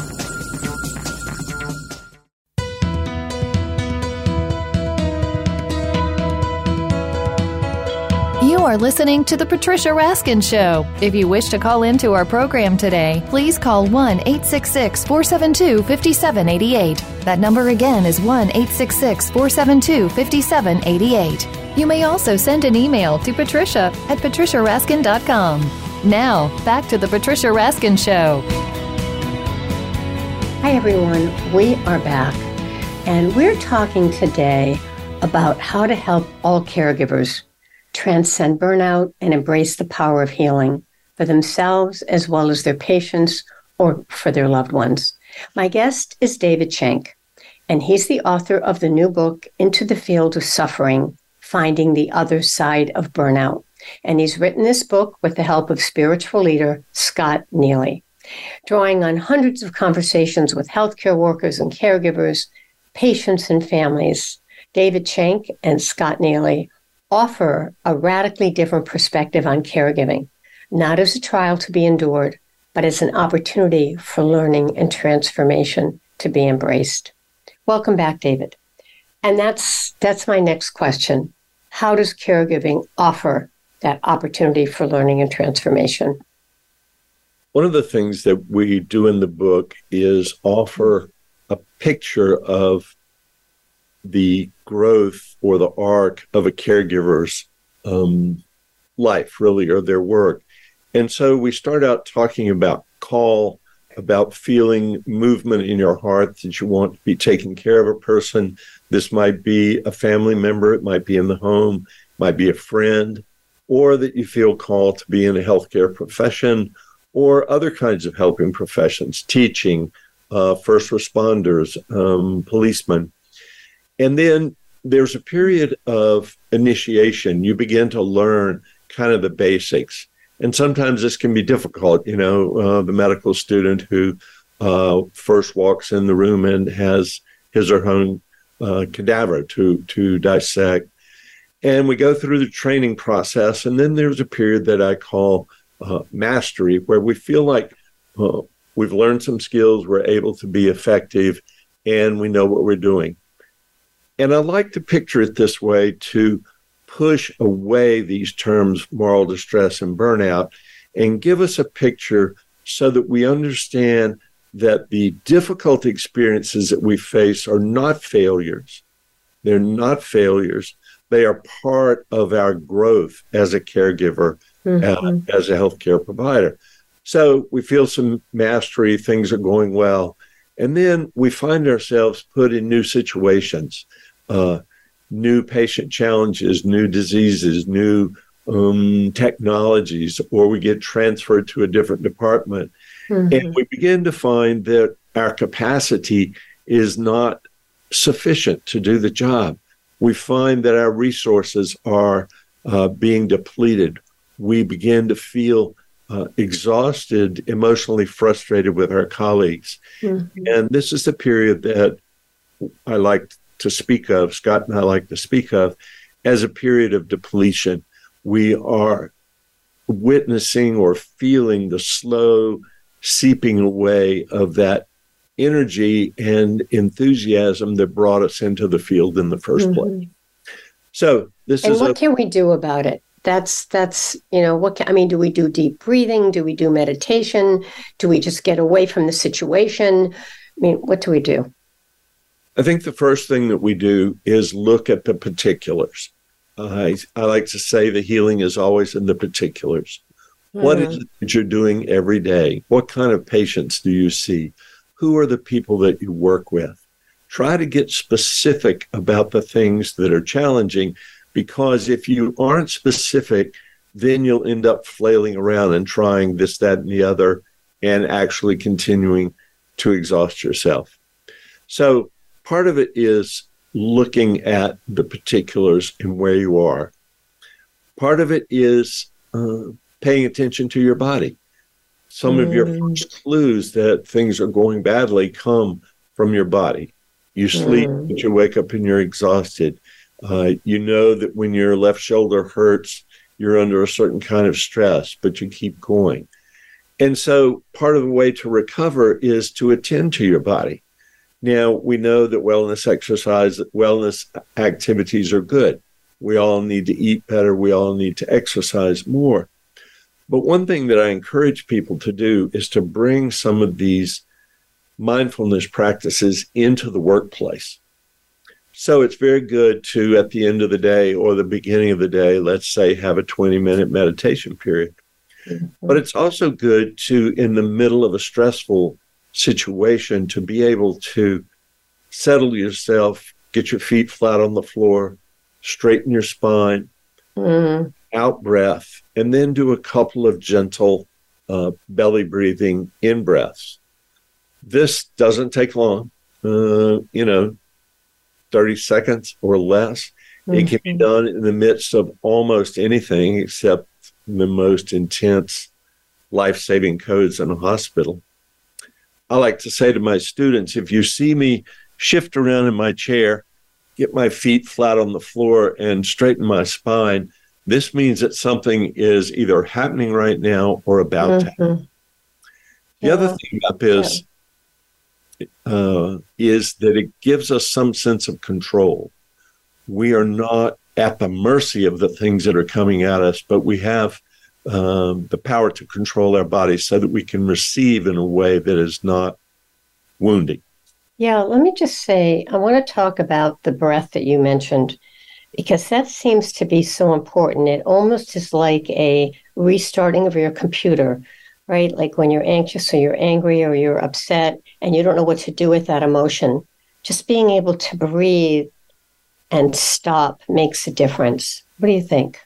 You 8.47 8.59
are 8.59 8.77
listening 8.77 9.25
to 9.25 9.39
The 9.39 9.47
Patricia 9.47 9.89
Raskin 9.89 10.43
Show. 10.43 10.87
If 11.01 11.15
you 11.15 11.27
wish 11.27 11.49
to 11.49 11.59
call 11.59 11.83
into 11.83 12.13
our 12.13 12.27
program 12.27 12.77
today, 12.77 13.23
please 13.29 13.57
call 13.57 13.87
1 13.87 14.19
866 14.19 15.07
472 15.07 15.79
5788. 15.85 17.25
That 17.25 17.39
number 17.39 17.69
again 17.69 18.05
is 18.05 18.21
1 18.21 18.49
866 18.49 19.31
472 19.31 20.11
5788. 20.11 21.64
You 21.77 21.87
may 21.87 22.05
also 22.05 22.37
send 22.37 22.65
an 22.65 22.77
email 22.77 23.19
to 23.19 23.33
patricia 23.33 23.93
at 24.09 24.19
patriciaraskin.com. 24.19 26.09
Now, 26.09 26.65
back 26.65 26.89
to 26.89 26.99
The 26.99 27.09
Patricia 27.09 27.49
Raskin 27.49 27.99
Show. 27.99 28.43
Hi, 30.61 30.71
everyone. 30.71 31.33
We 31.53 31.75
are 31.87 31.99
back, 31.99 32.33
and 33.09 33.35
we're 33.35 33.57
talking 33.57 34.13
today 34.13 34.79
about 35.21 35.59
how 35.59 35.89
to 35.89 35.97
help 35.97 36.29
all 36.45 36.65
caregivers 36.65 37.43
transcend 37.93 38.61
burnout 38.61 39.13
and 39.21 39.35
embrace 39.35 39.75
the 39.75 39.85
power 39.87 40.23
of 40.23 40.31
healing 40.31 40.85
for 41.17 41.25
themselves 41.25 42.03
as 42.03 42.29
well 42.29 42.51
as 42.51 42.63
their 42.63 42.75
patients 42.75 43.43
or 43.79 44.07
for 44.09 44.31
their 44.31 44.49
loved 44.49 44.71
ones. 44.71 45.13
My 45.57 45.67
guest 45.67 46.17
is 46.21 46.39
David 46.39 46.73
Schenck, 46.73 47.17
and 47.69 47.83
he's 47.83 48.07
the 48.07 48.21
author 48.21 48.59
of 48.59 48.79
the 48.79 48.89
new 48.89 49.09
book, 49.09 49.49
Into 49.59 49.85
the 49.85 49.97
Field 49.97 50.37
of 50.37 50.45
Suffering 50.45 51.19
Finding 51.45 51.93
the 51.93 52.11
Other 52.11 52.41
Side 52.41 52.91
of 52.95 53.13
Burnout. 53.13 53.65
And 54.03 54.19
he's 54.19 54.39
written 54.39 54.63
this 54.63 54.83
book 54.83 55.19
with 55.21 55.37
the 55.37 55.43
help 55.43 55.69
of 55.69 55.79
spiritual 55.79 56.43
leader 56.43 56.83
Scott 56.93 57.45
Neely, 57.53 58.03
drawing 58.67 59.05
on 59.05 59.19
hundreds 59.19 59.63
of 59.63 59.75
conversations 59.75 60.55
with 60.55 60.69
healthcare 60.69 61.17
workers 61.17 61.61
and 61.61 61.71
caregivers, 61.71 62.47
patients, 62.95 63.51
and 63.51 63.63
families. 63.69 64.41
David 64.73 65.07
Schenck 65.07 65.49
and 65.63 65.83
Scott 65.83 66.19
Neely 66.19 66.71
offer 67.11 67.75
a 67.85 67.95
radically 67.95 68.51
different 68.51 68.87
perspective 68.87 69.47
on 69.47 69.63
caregiving, 69.63 70.29
not 70.71 70.99
as 70.99 71.15
a 71.15 71.21
trial 71.21 71.59
to 71.59 71.71
be 71.71 71.85
endured, 71.85 72.39
but 72.73 72.87
as 72.87 73.03
an 73.03 73.15
opportunity 73.15 73.97
for 73.97 74.25
learning 74.25 74.79
and 74.79 74.91
transformation 74.91 76.01
to 76.19 76.31
be 76.31 76.49
embraced. 76.49 77.13
Welcome 77.67 77.97
back, 77.97 78.21
David. 78.21 78.57
And 79.25 79.39
that's 79.39 79.95
that's 80.01 80.29
my 80.29 80.39
next 80.39 80.71
question. 80.71 81.33
How 81.71 81.97
does 81.97 82.13
caregiving 82.13 82.85
offer 82.99 83.51
that 83.81 83.99
opportunity 84.05 84.67
for 84.67 84.87
learning 84.87 85.23
and 85.23 85.33
transformation? 85.33 86.21
One 87.53 87.65
of 87.65 87.73
the 87.73 87.83
things 87.83 88.23
that 88.25 88.51
we 88.51 88.81
do 88.81 89.07
in 89.07 89.21
the 89.21 89.27
book 89.27 89.75
is 89.91 90.35
offer 90.43 91.11
a 91.49 91.57
picture 91.79 92.37
of 92.37 92.95
the 94.05 94.51
growth 94.67 95.37
or 95.41 95.57
the 95.57 95.71
arc 95.71 96.29
of 96.35 96.45
a 96.45 96.53
caregiver's 96.53 97.49
um, 97.87 98.45
life, 98.99 99.41
really, 99.41 99.71
or 99.71 99.81
their 99.81 100.03
work. 100.03 100.43
And 100.93 101.11
so 101.11 101.37
we 101.37 101.51
start 101.51 101.83
out 101.83 102.05
talking 102.05 102.51
about 102.51 102.85
call, 103.01 103.59
about 103.97 104.35
feeling 104.35 105.03
movement 105.07 105.63
in 105.65 105.79
your 105.79 105.97
heart 105.97 106.41
that 106.41 106.61
you 106.61 106.67
want 106.67 106.95
to 106.95 107.01
be 107.05 107.17
taking 107.17 107.55
care 107.55 107.81
of 107.81 107.89
a 107.89 107.99
person. 107.99 108.59
This 108.91 109.13
might 109.13 109.43
be 109.43 109.81
a 109.85 109.93
family 109.93 110.35
member, 110.35 110.75
it 110.75 110.83
might 110.83 111.05
be 111.05 111.17
in 111.17 111.29
the 111.29 111.37
home, 111.37 111.87
might 112.19 112.37
be 112.37 112.51
a 112.51 112.55
friend, 112.55 113.23
or 113.69 113.97
that 113.97 114.15
you 114.15 114.27
feel 114.27 114.57
called 114.57 114.99
to 114.99 115.11
be 115.11 115.27
in 115.27 115.37
a 115.37 115.41
healthcare 115.41 115.93
profession 115.95 116.75
or 117.13 117.51
other 117.51 117.71
kinds 117.71 118.07
of 118.07 118.17
helping 118.17 118.53
professions, 118.53 119.23
teaching, 119.23 119.91
uh, 120.31 120.55
first 120.55 120.91
responders, 120.91 121.79
um, 121.95 122.43
policemen. 122.43 123.13
And 123.99 124.19
then 124.19 124.57
there's 124.85 125.15
a 125.15 125.21
period 125.21 125.77
of 125.87 126.37
initiation. 126.53 127.45
You 127.45 127.55
begin 127.55 127.89
to 127.91 128.03
learn 128.03 128.63
kind 128.89 129.13
of 129.13 129.23
the 129.23 129.31
basics. 129.31 130.09
And 130.41 130.55
sometimes 130.55 131.01
this 131.01 131.17
can 131.17 131.33
be 131.33 131.43
difficult. 131.43 132.07
You 132.07 132.17
know, 132.17 132.59
uh, 132.59 132.83
the 132.83 132.93
medical 132.93 133.35
student 133.35 133.83
who 133.83 134.19
uh, 134.61 135.03
first 135.13 135.57
walks 135.57 135.93
in 135.93 136.07
the 136.07 136.15
room 136.15 136.45
and 136.45 136.69
has 136.69 137.21
his 137.53 137.71
or 137.71 137.81
her 137.81 137.91
own 137.91 138.21
uh, 138.61 138.87
cadaver 138.93 139.43
to, 139.43 139.83
to 139.83 140.19
dissect. 140.19 140.89
And 141.63 141.89
we 141.89 141.97
go 141.97 142.15
through 142.15 142.41
the 142.41 142.51
training 142.51 142.97
process. 142.97 143.65
And 143.65 143.79
then 143.79 143.95
there's 143.95 144.21
a 144.21 144.27
period 144.27 144.67
that 144.67 144.83
I 144.83 144.97
call 144.97 145.49
uh, 145.81 146.01
mastery, 146.13 146.79
where 146.79 147.01
we 147.01 147.15
feel 147.15 147.45
like 147.45 147.73
uh, 148.19 148.41
we've 148.75 148.93
learned 148.93 149.23
some 149.23 149.41
skills, 149.41 149.87
we're 149.87 150.05
able 150.05 150.35
to 150.37 150.47
be 150.47 150.69
effective, 150.69 151.41
and 151.85 152.21
we 152.21 152.29
know 152.29 152.47
what 152.47 152.65
we're 152.65 152.77
doing. 152.77 153.17
And 154.19 154.33
I 154.33 154.39
like 154.39 154.73
to 154.73 154.81
picture 154.81 155.21
it 155.21 155.35
this 155.35 155.61
way 155.61 155.93
to 155.93 156.43
push 156.95 157.29
away 157.41 158.01
these 158.01 158.33
terms, 158.33 158.87
moral 158.93 159.25
distress 159.25 159.83
and 159.83 159.99
burnout, 159.99 160.53
and 160.95 161.21
give 161.21 161.41
us 161.41 161.59
a 161.59 161.65
picture 161.65 162.37
so 162.63 162.89
that 162.89 163.09
we 163.09 163.27
understand 163.27 164.21
that 164.55 164.91
the 164.91 165.11
difficult 165.25 165.85
experiences 165.85 166.71
that 166.71 166.83
we 166.83 166.97
face 166.97 167.49
are 167.49 167.59
not 167.59 168.01
failures. 168.03 168.85
They're 169.43 169.59
not 169.59 170.05
failures. 170.05 170.77
They 171.11 171.25
are 171.25 171.43
part 171.63 172.07
of 172.13 172.33
our 172.33 172.55
growth 172.55 173.25
as 173.33 173.55
a 173.55 173.61
caregiver, 173.61 174.39
mm-hmm. 174.65 174.85
uh, 174.85 175.37
as 175.37 175.49
a 175.49 175.57
healthcare 175.57 176.03
provider. 176.03 176.59
So 177.03 177.49
we 177.51 177.61
feel 177.61 177.89
some 177.89 178.23
mastery, 178.33 178.97
things 178.97 179.33
are 179.33 179.39
going 179.39 179.75
well. 179.75 180.17
And 180.57 180.77
then 180.77 181.13
we 181.17 181.31
find 181.31 181.67
ourselves 181.67 182.23
put 182.23 182.55
in 182.55 182.69
new 182.69 182.85
situations 182.85 183.85
uh, 184.29 184.61
new 185.11 185.43
patient 185.43 185.93
challenges, 185.93 186.65
new 186.65 186.89
diseases, 186.89 187.67
new 187.67 188.15
um, 188.49 189.13
technologies, 189.13 190.21
or 190.31 190.49
we 190.49 190.59
get 190.59 190.81
transferred 190.81 191.49
to 191.49 191.63
a 191.63 191.69
different 191.69 192.03
department. 192.03 192.73
Mm-hmm. 193.09 193.33
And 193.33 193.55
we 193.55 193.65
begin 193.71 194.05
to 194.05 194.13
find 194.13 194.65
that 194.67 194.97
our 195.15 195.33
capacity 195.33 196.35
is 196.67 196.99
not 196.99 197.41
sufficient 197.93 198.65
to 198.67 198.81
do 198.81 198.99
the 198.99 199.11
job. 199.11 199.59
We 200.01 200.15
find 200.15 200.65
that 200.65 200.77
our 200.77 200.91
resources 200.91 201.77
are 201.85 202.29
uh, 202.67 202.89
being 202.89 203.29
depleted. 203.29 203.99
We 204.39 204.65
begin 204.65 205.09
to 205.09 205.15
feel 205.15 205.77
uh, 206.11 206.27
exhausted, 206.37 207.49
emotionally 207.49 208.05
frustrated 208.07 208.75
with 208.75 208.93
our 208.93 209.07
colleagues. 209.07 209.79
Mm-hmm. 210.03 210.47
And 210.47 210.69
this 210.71 210.93
is 210.93 211.05
the 211.05 211.13
period 211.13 211.63
that 211.63 211.99
I 212.87 212.97
like 212.97 213.33
to 213.59 213.71
speak 213.71 214.11
of, 214.11 214.35
Scott 214.35 214.69
and 214.69 214.79
I 214.79 214.83
like 214.83 215.09
to 215.09 215.17
speak 215.17 215.53
of, 215.53 215.77
as 216.25 216.43
a 216.43 216.49
period 216.49 216.95
of 216.95 217.09
depletion. 217.09 217.85
We 218.25 218.55
are 218.55 219.13
witnessing 219.87 220.77
or 220.77 220.95
feeling 220.95 221.69
the 221.69 221.79
slow 221.79 222.61
seeping 223.03 223.59
away 223.59 224.25
of 224.31 224.55
that 224.55 224.87
energy 225.37 226.15
and 226.17 226.63
enthusiasm 226.71 227.75
that 227.75 227.95
brought 227.95 228.23
us 228.23 228.41
into 228.41 228.67
the 228.67 228.79
field 228.79 229.19
in 229.19 229.29
the 229.29 229.37
1st 229.37 229.61
mm-hmm. 229.61 229.75
place. 229.75 230.09
So 230.93 231.31
this 231.47 231.65
and 231.65 231.75
is 231.75 231.81
what 231.81 231.91
a, 231.91 231.95
can 231.95 232.15
we 232.15 232.25
do 232.25 232.53
about 232.53 232.87
it? 232.87 233.03
That's 233.25 233.65
that's 233.67 234.17
you 234.31 234.43
know 234.43 234.57
what 234.57 234.77
can, 234.77 234.89
I 234.89 234.93
mean. 234.93 235.09
Do 235.09 235.19
we 235.19 235.31
do 235.31 235.49
deep 235.49 235.79
breathing? 235.81 236.31
Do 236.31 236.45
we 236.45 236.55
do 236.55 236.71
meditation? 236.71 237.65
Do 237.99 238.09
we 238.09 238.21
just 238.21 238.45
get 238.45 238.59
away 238.59 238.87
from 238.87 239.07
the 239.07 239.13
situation? 239.13 240.15
I 240.15 240.61
mean, 240.61 240.77
what 240.77 241.01
do 241.01 241.11
we 241.11 241.21
do? 241.21 241.53
I 242.57 242.63
think 242.63 242.85
the 242.85 242.93
first 242.93 243.29
thing 243.29 243.49
that 243.49 243.59
we 243.59 243.75
do 243.75 244.19
is 244.25 244.55
look 244.55 244.89
at 244.89 245.05
the 245.05 245.15
particulars. 245.15 246.11
I, 246.57 246.97
I 247.17 247.25
like 247.25 247.47
to 247.47 247.59
say 247.59 247.91
the 247.91 248.01
healing 248.01 248.41
is 248.41 248.57
always 248.57 248.95
in 248.95 249.07
the 249.07 249.15
particulars. 249.15 250.01
Mm-hmm. 250.55 250.65
What 250.65 250.79
is 250.79 250.97
it 250.99 251.09
that 251.19 251.35
you're 251.35 251.43
doing 251.43 251.89
every 251.89 252.21
day? 252.21 252.63
What 252.69 252.87
kind 252.87 253.11
of 253.11 253.27
patients 253.27 253.81
do 253.81 253.91
you 253.91 254.09
see? 254.09 254.53
who 254.95 255.19
are 255.19 255.27
the 255.27 255.39
people 255.39 255.79
that 255.79 256.01
you 256.01 256.13
work 256.13 256.53
with? 256.53 256.81
Try 257.29 257.57
to 257.57 257.67
get 257.67 257.91
specific 257.91 258.89
about 258.93 259.31
the 259.31 259.43
things 259.43 259.95
that 259.97 260.13
are 260.13 260.23
challenging 260.23 260.97
because 261.33 261.89
if 261.89 262.09
you 262.09 262.35
aren't 262.39 262.71
specific, 262.71 263.55
then 263.95 264.25
you'll 264.25 264.47
end 264.47 264.67
up 264.67 264.87
flailing 264.87 265.37
around 265.37 265.75
and 265.75 265.87
trying 265.87 266.37
this, 266.37 266.59
that, 266.59 266.79
and 266.79 266.89
the 266.89 267.03
other, 267.03 267.43
and 267.83 268.07
actually 268.07 268.57
continuing 268.57 269.35
to 269.77 269.93
exhaust 269.93 270.43
yourself. 270.43 270.97
So, 271.67 272.11
part 272.45 272.69
of 272.69 272.79
it 272.79 272.93
is 272.95 273.45
looking 273.75 274.41
at 274.43 274.79
the 274.87 275.05
particulars 275.05 275.95
and 276.01 276.17
where 276.17 276.37
you 276.37 276.59
are. 276.59 276.93
Part 277.97 278.21
of 278.21 278.31
it 278.31 278.47
is 278.49 279.07
uh, 279.33 279.73
paying 280.01 280.27
attention 280.27 280.69
to 280.71 280.81
your 280.81 280.95
body. 280.95 281.37
Some 282.09 282.37
mm. 282.37 282.47
of 282.47 282.55
your 282.55 282.67
mm. 282.67 282.79
first 282.79 283.23
clues 283.23 283.73
that 283.73 284.07
things 284.07 284.41
are 284.41 284.47
going 284.47 284.83
badly 284.83 285.29
come 285.31 285.83
from 286.15 286.33
your 286.33 286.45
body. 286.45 286.93
You 287.35 287.49
sleep, 287.49 287.89
mm. 287.89 288.09
but 288.09 288.23
you 288.23 288.31
wake 288.31 288.57
up 288.57 288.73
and 288.73 288.85
you're 288.85 289.01
exhausted. 289.01 289.81
Uh, 290.23 290.53
you 290.63 290.79
know 290.79 291.15
that 291.15 291.35
when 291.35 291.53
your 291.53 291.77
left 291.77 292.01
shoulder 292.01 292.45
hurts, 292.45 293.05
you're 293.39 293.59
under 293.59 293.83
a 293.83 293.89
certain 293.89 294.21
kind 294.21 294.47
of 294.47 294.57
stress, 294.57 295.17
but 295.21 295.41
you 295.41 295.49
keep 295.49 295.81
going. 295.81 296.29
And 297.01 297.19
so 297.19 297.65
part 297.73 297.97
of 297.97 298.03
the 298.03 298.11
way 298.11 298.31
to 298.31 298.49
recover 298.49 299.17
is 299.19 299.51
to 299.53 299.73
attend 299.73 300.13
to 300.15 300.25
your 300.25 300.39
body. 300.39 300.84
Now, 301.45 301.73
we 301.73 301.99
know 301.99 302.27
that 302.27 302.43
wellness 302.43 302.91
exercise, 302.91 303.61
wellness 303.75 304.25
activities 304.57 305.31
are 305.31 305.43
good. 305.43 305.83
We 306.19 306.39
all 306.39 306.63
need 306.63 306.87
to 306.87 306.97
eat 306.97 307.27
better. 307.27 307.55
We 307.55 307.71
all 307.71 307.93
need 307.93 308.17
to 308.17 308.33
exercise 308.33 309.07
more. 309.07 309.51
But 310.27 310.47
one 310.47 310.67
thing 310.67 310.87
that 310.87 310.99
I 310.99 311.09
encourage 311.09 311.67
people 311.67 311.99
to 311.99 312.13
do 312.13 312.51
is 312.55 312.71
to 312.71 312.81
bring 312.81 313.31
some 313.31 313.61
of 313.61 313.77
these 313.77 314.23
mindfulness 314.97 315.67
practices 315.67 316.47
into 316.55 316.91
the 316.91 316.99
workplace. 316.99 317.79
So 318.73 319.03
it's 319.03 319.17
very 319.17 319.43
good 319.43 319.85
to, 319.93 320.17
at 320.17 320.31
the 320.31 320.47
end 320.47 320.63
of 320.63 320.71
the 320.71 320.79
day 320.79 321.13
or 321.13 321.35
the 321.35 321.45
beginning 321.45 321.91
of 321.91 321.99
the 321.99 322.09
day, 322.09 322.39
let's 322.39 322.69
say, 322.69 322.95
have 322.95 323.19
a 323.19 323.23
20 323.23 323.59
minute 323.59 323.91
meditation 323.91 324.57
period. 324.57 324.95
Mm-hmm. 325.45 325.67
But 325.83 325.99
it's 325.99 326.15
also 326.15 326.51
good 326.51 326.97
to, 327.09 327.35
in 327.37 327.55
the 327.55 327.63
middle 327.63 328.03
of 328.03 328.15
a 328.15 328.19
stressful 328.19 328.97
situation, 329.35 330.27
to 330.29 330.41
be 330.41 330.63
able 330.63 330.95
to 331.01 331.45
settle 332.09 332.57
yourself, 332.57 333.35
get 333.53 333.71
your 333.71 333.81
feet 333.81 334.11
flat 334.11 334.41
on 334.41 334.55
the 334.55 334.63
floor, 334.63 335.19
straighten 335.61 336.11
your 336.11 336.23
spine, 336.23 336.89
mm. 337.37 337.93
out 338.15 338.43
breath, 338.43 339.03
and 339.17 339.35
then 339.35 339.53
do 339.53 339.73
a 339.73 339.79
couple 339.79 340.27
of 340.27 340.39
gentle 340.39 341.07
uh, 341.49 341.73
belly 341.89 342.25
breathing 342.25 342.91
in 343.03 343.25
breaths. 343.25 343.79
This 344.63 345.05
doesn't 345.17 345.53
take 345.53 345.77
long. 345.77 346.11
Uh, 346.43 347.01
you 347.13 347.25
know, 347.25 347.57
30 348.53 348.77
seconds 348.77 349.37
or 349.43 349.59
less. 349.59 350.13
Mm-hmm. 350.47 350.55
It 350.55 350.69
can 350.69 350.81
be 350.85 350.91
mm-hmm. 350.91 350.99
done 350.99 351.27
in 351.27 351.41
the 351.41 351.53
midst 351.53 351.95
of 351.95 352.17
almost 352.23 352.79
anything 352.79 353.39
except 353.39 353.89
the 354.29 354.47
most 354.47 354.93
intense 354.93 355.69
life 356.31 356.59
saving 356.59 356.99
codes 356.99 357.41
in 357.41 357.51
a 357.51 357.57
hospital. 357.57 358.23
I 359.31 359.37
like 359.37 359.59
to 359.61 359.71
say 359.71 359.93
to 359.93 360.01
my 360.01 360.19
students 360.19 360.77
if 360.77 360.93
you 360.93 361.03
see 361.03 361.35
me 361.35 361.65
shift 361.97 362.37
around 362.37 362.67
in 362.67 362.75
my 362.75 362.93
chair, 362.93 363.45
get 363.97 364.15
my 364.15 364.29
feet 364.29 364.67
flat 364.67 364.99
on 364.99 365.13
the 365.13 365.21
floor, 365.21 365.77
and 365.79 366.05
straighten 366.05 366.45
my 366.45 366.65
spine, 366.65 367.33
this 367.67 367.95
means 367.95 368.21
that 368.21 368.35
something 368.35 368.93
is 368.95 369.33
either 369.33 369.63
happening 369.63 370.13
right 370.13 370.41
now 370.41 370.83
or 370.85 370.99
about 370.99 371.31
mm-hmm. 371.31 371.39
to 371.41 371.51
happen. 371.51 371.89
The 373.01 373.09
yeah. 373.09 373.15
other 373.15 373.29
thing 373.29 373.61
about 373.63 373.81
this 373.81 374.23
uh, 375.67 376.19
is 376.39 376.75
that 376.75 376.97
it 376.97 377.11
gives 377.21 377.51
us 377.51 377.69
some 377.69 377.95
sense 377.95 378.29
of 378.29 378.41
control. 378.41 379.11
We 379.89 380.15
are 380.15 380.25
not 380.25 380.79
at 380.97 381.19
the 381.19 381.29
mercy 381.29 381.87
of 381.87 381.99
the 381.99 382.09
things 382.09 382.45
that 382.45 382.57
are 382.57 382.65
coming 382.65 383.03
at 383.03 383.21
us, 383.21 383.43
but 383.43 383.61
we 383.61 383.79
have 383.79 384.21
um, 384.67 385.27
the 385.31 385.39
power 385.39 385.71
to 385.71 385.87
control 385.87 386.37
our 386.37 386.45
bodies 386.45 386.85
so 386.85 386.99
that 386.99 387.09
we 387.09 387.23
can 387.23 387.47
receive 387.47 388.07
in 388.07 388.17
a 388.17 388.25
way 388.25 388.59
that 388.59 388.79
is 388.79 389.05
not 389.05 389.39
wounding. 390.19 390.63
Yeah, 391.19 391.43
let 391.43 391.61
me 391.61 391.73
just 391.77 392.03
say, 392.03 392.45
I 392.51 392.57
want 392.57 392.85
to 392.85 392.93
talk 392.93 393.19
about 393.19 393.63
the 393.63 393.73
breath 393.73 394.13
that 394.13 394.25
you 394.25 394.39
mentioned 394.39 394.99
because 395.57 395.89
that 395.89 396.09
seems 396.09 396.53
to 396.55 396.65
be 396.65 396.83
so 396.83 397.15
important. 397.15 397.69
It 397.69 397.83
almost 397.87 398.35
is 398.35 398.53
like 398.53 398.91
a 398.91 399.33
restarting 399.55 400.27
of 400.27 400.35
your 400.35 400.51
computer 400.51 401.23
right? 401.67 401.93
Like 401.93 402.19
when 402.19 402.31
you're 402.31 402.47
anxious 402.47 402.93
or 402.93 402.99
you're 402.99 403.17
angry 403.19 403.65
or 403.65 403.75
you're 403.75 404.03
upset 404.03 404.61
and 404.81 404.95
you 404.95 405.03
don't 405.03 405.17
know 405.17 405.25
what 405.25 405.39
to 405.39 405.51
do 405.51 405.71
with 405.71 405.87
that 405.87 406.03
emotion, 406.03 406.67
just 407.03 407.27
being 407.27 407.51
able 407.51 407.77
to 407.77 407.97
breathe 407.97 408.67
and 409.51 409.75
stop 409.75 410.41
makes 410.49 410.87
a 410.87 410.91
difference. 410.91 411.63
What 411.79 411.89
do 411.89 411.93
you 411.93 412.03
think? 412.03 412.39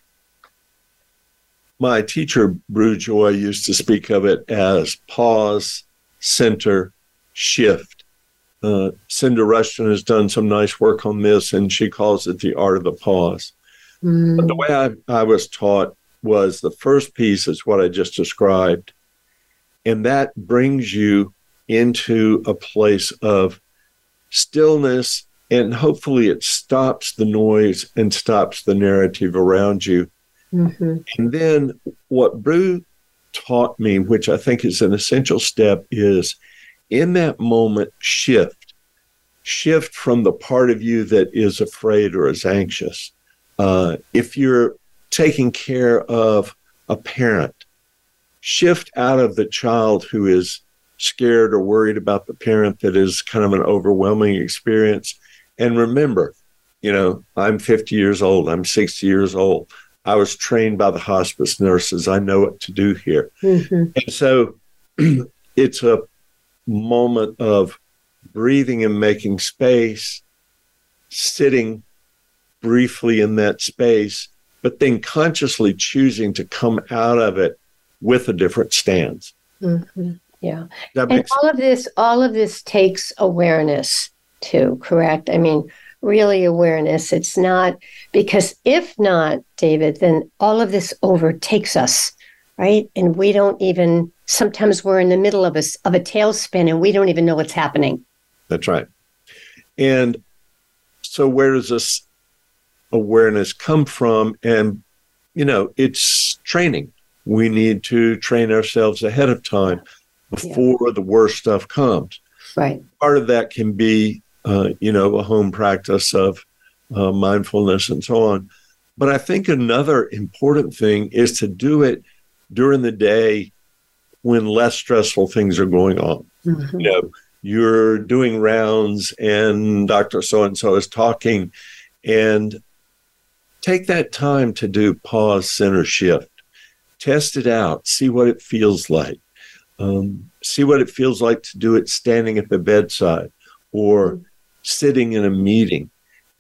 My 1.81 2.03
teacher, 2.03 2.57
Brugh 2.71 2.99
Joy, 2.99 3.29
used 3.29 3.67
to 3.67 3.75
speak 3.75 4.11
of 4.11 4.25
it 4.25 4.49
as 4.51 4.97
pause, 5.09 5.85
center, 6.21 6.93
shift. 7.33 8.05
Uh, 8.63 8.91
Cynda 9.09 9.47
Rushton 9.47 9.89
has 9.89 10.03
done 10.03 10.29
some 10.29 10.49
nice 10.49 10.81
work 10.81 11.07
on 11.07 11.23
this, 11.23 11.53
and 11.53 11.73
she 11.73 11.89
calls 11.89 12.27
it 12.27 12.41
the 12.41 12.55
art 12.55 12.77
of 12.77 12.85
the 12.85 12.93
pause. 12.93 13.53
Mm. 14.03 14.37
But 14.37 14.49
the 14.49 14.57
way 14.57 14.69
I, 14.69 14.91
I 15.13 15.23
was 15.23 15.47
taught 15.47 15.97
was 16.23 16.61
the 16.61 16.73
first 16.73 17.15
piece 17.15 17.47
is 17.47 17.65
what 17.65 17.81
I 17.81 17.89
just 17.89 18.17
described, 18.17 18.93
and 19.87 20.05
that 20.05 20.35
brings 20.35 20.93
you 20.93 21.33
into 21.69 22.43
a 22.47 22.55
place 22.55 23.13
of 23.23 23.61
stillness. 24.31 25.25
And 25.51 25.73
hopefully, 25.73 26.29
it 26.29 26.43
stops 26.43 27.15
the 27.15 27.25
noise 27.25 27.91
and 27.97 28.13
stops 28.13 28.65
the 28.65 28.75
narrative 28.75 29.35
around 29.35 29.87
you. 29.87 30.11
Mm-hmm. 30.53 30.97
And 31.19 31.33
then, 31.33 31.81
what 32.09 32.43
Brugh 32.43 32.85
taught 33.33 33.79
me, 33.79 33.99
which 33.99 34.29
I 34.29 34.37
think 34.37 34.65
is 34.65 34.83
an 34.83 34.93
essential 34.93 35.41
step, 35.41 35.87
is 35.91 36.37
in 36.91 37.13
that 37.15 37.39
moment, 37.39 37.93
shift. 37.99 38.75
Shift 39.43 39.95
from 39.95 40.23
the 40.23 40.33
part 40.33 40.71
of 40.71 40.83
you 40.83 41.05
that 41.05 41.31
is 41.33 41.61
afraid 41.61 42.15
or 42.15 42.29
is 42.29 42.45
anxious. 42.45 43.13
Uh, 43.59 43.97
if 44.13 44.37
you're 44.37 44.77
taking 45.11 45.51
care 45.51 46.03
of 46.03 46.55
a 46.89 46.97
parent, 46.97 47.55
shift 48.41 48.91
out 48.97 49.19
of 49.19 49.37
the 49.37 49.47
child 49.47 50.05
who 50.05 50.27
is 50.27 50.61
scared 50.99 51.55
or 51.55 51.61
worried 51.61 51.97
about 51.97 52.27
the 52.27 52.35
parent 52.35 52.81
that 52.81 52.97
is 52.97 53.23
kind 53.23 53.45
of 53.45 53.53
an 53.53 53.63
overwhelming 53.63 54.35
experience. 54.35 55.19
And 55.59 55.79
remember, 55.79 56.35
you 56.83 56.93
know, 56.93 57.25
I'm 57.37 57.59
50 57.59 57.95
years 57.95 58.23
old, 58.23 58.49
I'm 58.49 58.65
60 58.65 59.07
years 59.07 59.35
old. 59.35 59.73
I 60.09 60.15
was 60.15 60.35
trained 60.35 60.79
by 60.79 60.91
the 60.91 60.99
hospice 60.99 61.61
nurses. 61.61 62.09
I 62.09 62.19
know 62.19 62.41
what 62.41 62.61
to 62.61 62.73
do 62.73 62.95
here. 62.95 63.31
Mm-hmm. 63.43 63.91
And 63.95 64.11
so 64.11 64.55
it's 65.57 65.83
a 65.83 66.01
moment 66.67 67.39
of 67.39 67.79
breathing 68.33 68.83
and 68.87 68.99
making 68.99 69.39
space, 69.39 70.23
sitting 71.11 71.83
briefly 72.63 73.21
in 73.21 73.37
that 73.37 73.61
space, 73.61 74.29
but 74.63 74.79
then 74.81 74.99
consciously 75.03 75.75
choosing 75.75 76.33
to 76.33 76.45
come 76.47 76.81
out 76.91 77.19
of 77.19 77.37
it 77.37 77.61
with 78.01 78.31
a 78.31 78.33
different 78.33 78.73
stance. 78.73 79.35
Mm-hmm. 79.61 80.13
Yeah. 80.41 80.69
and 80.95 81.27
all 81.37 81.51
of 81.51 81.59
this, 81.59 81.87
all 81.99 82.23
of 82.23 82.33
this 82.33 82.63
takes 82.63 83.13
awareness 83.19 84.09
too, 84.41 84.79
correct? 84.81 85.29
I 85.29 85.37
mean, 85.37 85.71
really 86.01 86.45
awareness. 86.45 87.13
It's 87.13 87.37
not 87.37 87.77
because 88.13 88.55
if 88.65 88.99
not, 88.99 89.41
David, 89.57 90.01
then 90.01 90.31
all 90.41 90.61
of 90.61 90.71
this 90.71 90.95
overtakes 91.03 91.77
us, 91.77 92.13
right? 92.57 92.89
And 92.95 93.17
we 93.17 93.33
don't 93.33 93.61
even 93.61 94.13
sometimes 94.27 94.85
we're 94.85 95.01
in 95.01 95.09
the 95.09 95.17
middle 95.17 95.45
of 95.45 95.57
a 95.57 95.63
of 95.85 95.95
a 95.95 96.01
tailspin 96.01 96.69
and 96.69 96.81
we 96.81 96.93
don't 96.93 97.09
even 97.09 97.25
know 97.25 97.37
what's 97.37 97.53
happening. 97.53 98.05
That's 98.49 98.69
right. 98.69 98.87
And 99.77 100.23
so 101.03 101.29
where 101.29 101.53
does 101.53 101.69
this 101.69 102.03
awareness 102.93 103.53
come 103.53 103.85
from? 103.85 104.37
And 104.43 104.83
you 105.35 105.45
know, 105.45 105.73
it's 105.77 106.39
training 106.45 106.93
we 107.29 107.51
need 107.51 107.83
to 107.85 108.17
train 108.17 108.51
ourselves 108.51 109.03
ahead 109.03 109.29
of 109.29 109.45
time 109.45 109.83
before 110.31 110.79
yeah. 110.87 110.93
the 110.95 111.03
worst 111.03 111.37
stuff 111.37 111.69
comes. 111.69 112.21
Right. 112.57 112.83
Part 113.01 113.19
of 113.19 113.27
that 113.27 113.51
can 113.51 113.75
be, 113.75 114.23
uh, 114.49 114.71
you 114.81 114.93
know, 114.93 115.17
a 115.17 115.23
home 115.23 115.51
practice 115.51 116.15
of 116.15 116.45
uh, 116.95 117.13
mindfulness 117.13 117.89
and 117.89 118.03
so 118.03 118.25
on. 118.25 118.51
But 118.97 119.09
I 119.09 119.19
think 119.19 119.49
another 119.49 120.09
important 120.11 120.75
thing 120.75 121.09
is 121.09 121.39
to 121.39 121.49
do 121.49 121.83
it 121.83 122.03
during 122.53 122.83
the 122.83 122.93
day 122.93 123.53
when 124.23 124.47
less 124.47 124.75
stressful 124.75 125.29
things 125.29 125.59
are 125.59 125.67
going 125.67 125.99
on. 125.99 126.27
Mm-hmm. 126.45 126.81
You 126.81 126.91
know, 126.91 127.11
you're 127.43 127.99
doing 127.99 128.41
rounds 128.41 129.13
and 129.13 129.87
Dr. 129.87 130.23
So 130.23 130.45
and 130.45 130.59
so 130.59 130.75
is 130.75 130.89
talking, 130.89 131.53
and 132.05 132.61
take 133.61 133.87
that 133.87 134.13
time 134.13 134.53
to 134.55 134.67
do 134.67 134.95
pause, 134.95 135.51
center, 135.51 135.85
shift 135.85 136.29
test 136.99 137.37
it 137.37 137.47
out, 137.47 137.87
see 137.87 138.09
what 138.09 138.29
it 138.29 138.43
feels 138.43 138.91
like. 138.91 139.21
Um, 139.79 140.31
see 140.43 140.65
what 140.65 140.81
it 140.81 140.91
feels 140.91 141.23
like 141.23 141.43
to 141.45 141.59
do 141.59 141.77
it 141.77 141.89
standing 141.89 142.37
at 142.37 142.49
the 142.49 142.59
bedside 142.59 143.31
or 143.71 144.13
mm-hmm. 144.13 144.23
Sitting 144.69 145.15
in 145.15 145.25
a 145.25 145.31
meeting. 145.31 145.91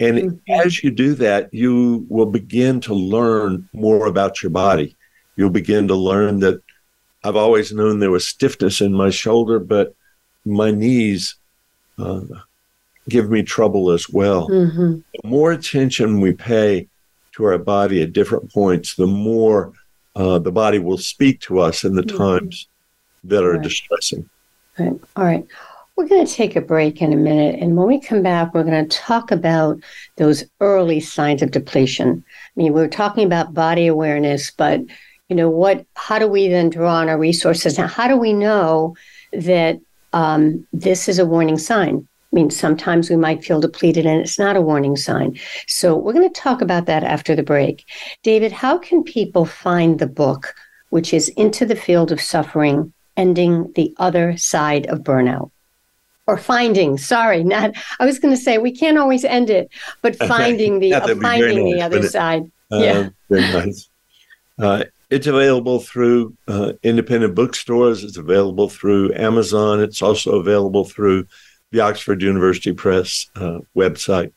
And 0.01 0.19
mm-hmm. 0.19 0.67
as 0.67 0.83
you 0.83 0.91
do 0.91 1.15
that, 1.15 1.53
you 1.53 2.07
will 2.09 2.27
begin 2.27 2.81
to 2.83 2.95
learn 2.95 3.69
more 3.73 4.07
about 4.07 4.43
your 4.43 4.51
body. 4.51 4.97
You'll 5.37 5.51
begin 5.51 5.89
to 5.89 5.95
learn 5.95 6.41
that 6.41 6.61
I've 7.25 7.37
always 7.37 7.73
known 7.73 7.99
there 7.99 8.11
was 8.11 8.27
stiffness 8.27 8.81
in 8.81 8.93
my 8.93 9.11
shoulder, 9.11 9.59
but 9.59 9.95
my 10.45 10.71
knees 10.71 11.35
uh, 11.99 12.21
give 13.09 13.29
me 13.31 13.43
trouble 13.43 13.91
as 13.91 14.09
well. 14.09 14.49
Mm-hmm. 14.49 14.99
The 15.23 15.29
more 15.29 15.53
attention 15.53 16.21
we 16.21 16.33
pay 16.33 16.89
to 17.33 17.45
our 17.45 17.59
body 17.59 18.03
at 18.03 18.13
different 18.13 18.53
points, 18.53 18.95
the 18.95 19.07
more 19.07 19.73
uh, 20.15 20.39
the 20.39 20.53
body 20.53 20.79
will 20.79 20.99
speak 20.99 21.41
to 21.41 21.61
us 21.61 21.85
in 21.85 21.95
the 21.95 22.03
mm-hmm. 22.03 22.17
times 22.17 22.69
that 23.25 23.45
are 23.45 23.55
right. 23.55 23.63
distressing. 23.63 24.29
Right. 24.79 25.01
All 25.17 25.25
right. 25.25 25.47
We're 25.99 26.07
going 26.07 26.25
to 26.25 26.33
take 26.33 26.55
a 26.55 26.61
break 26.61 27.03
in 27.03 27.13
a 27.13 27.17
minute. 27.17 27.61
And 27.61 27.77
when 27.77 27.89
we 27.89 27.99
come 28.01 28.23
back, 28.23 28.55
we're 28.55 28.63
going 28.63 28.89
to 28.89 28.97
talk 28.97 29.33
about 29.33 29.81
those 30.15 30.45
early 30.61 31.01
signs 31.01 31.43
of 31.43 31.51
depletion. 31.51 32.25
I 32.25 32.51
mean, 32.55 32.73
we 32.73 32.81
are 32.83 32.89
talking 32.89 33.27
about 33.27 33.53
body 33.53 33.89
awareness, 33.89 34.53
but 34.53 34.81
you 35.29 35.35
know 35.35 35.51
what 35.51 35.85
how 35.97 36.21
do 36.21 36.29
we 36.29 36.47
then 36.47 36.71
draw 36.71 36.95
on 36.95 37.09
our 37.09 37.19
resources 37.19 37.77
now 37.77 37.87
how 37.87 38.09
do 38.09 38.17
we 38.17 38.33
know 38.33 38.97
that 39.33 39.79
um, 40.15 40.67
this 40.73 41.07
is 41.07 41.19
a 41.19 41.27
warning 41.27 41.59
sign 41.59 42.07
I 42.33 42.37
mean, 42.37 42.51
sometimes 42.51 43.11
we 43.11 43.17
might 43.17 43.45
feel 43.45 43.61
depleted 43.61 44.07
and 44.07 44.21
it's 44.21 44.39
not 44.39 44.55
a 44.55 44.61
warning 44.61 44.97
sign. 44.97 45.39
So, 45.67 45.97
we're 45.97 46.13
going 46.13 46.31
to 46.31 46.41
talk 46.41 46.61
about 46.61 46.85
that 46.85 47.03
after 47.03 47.35
the 47.35 47.43
break. 47.43 47.87
David, 48.23 48.53
how 48.53 48.77
can 48.77 49.03
people 49.03 49.47
find 49.47 49.99
the 49.99 50.07
book, 50.07 50.55
which 50.91 51.15
is 51.15 51.31
Into 51.31 51.65
the 51.65 51.75
Field 51.75 52.13
of 52.13 52.21
Suffering 52.21 52.93
Ending 53.17 53.73
the 53.77 53.95
Other 53.97 54.37
Side 54.37 54.87
of 54.89 54.99
Burnout? 54.99 55.51
Or 56.29 56.37
finding, 56.37 56.99
sorry, 56.99 57.43
not, 57.43 57.75
I 57.99 58.05
was 58.05 58.19
going 58.19 58.35
to 58.35 58.41
say 58.41 58.59
we 58.59 58.71
can't 58.71 58.99
always 58.99 59.25
end 59.25 59.49
it, 59.51 59.71
but 60.03 60.15
finding 60.29 60.79
the, 60.79 60.95
uh, 60.95 61.17
finding 61.17 61.65
nice, 61.65 61.75
the 61.75 61.83
other 61.83 62.03
side. 62.07 62.53
Uh, 62.71 62.77
yeah. 62.77 63.09
Very 63.31 63.41
nice. 63.41 63.89
Uh, 64.59 64.85
it's 65.11 65.27
available 65.27 65.81
through 65.81 66.37
uh, 66.47 66.75
independent 66.83 67.35
bookstores. 67.35 68.05
It's 68.05 68.19
available 68.19 68.69
through 68.69 69.15
Amazon. 69.15 69.81
It's 69.81 70.03
also 70.03 70.39
available 70.39 70.85
through 70.85 71.27
the 71.71 71.81
Oxford 71.81 72.23
University 72.23 72.73
Press 72.73 73.27
uh, 73.37 73.61
website. 73.75 74.33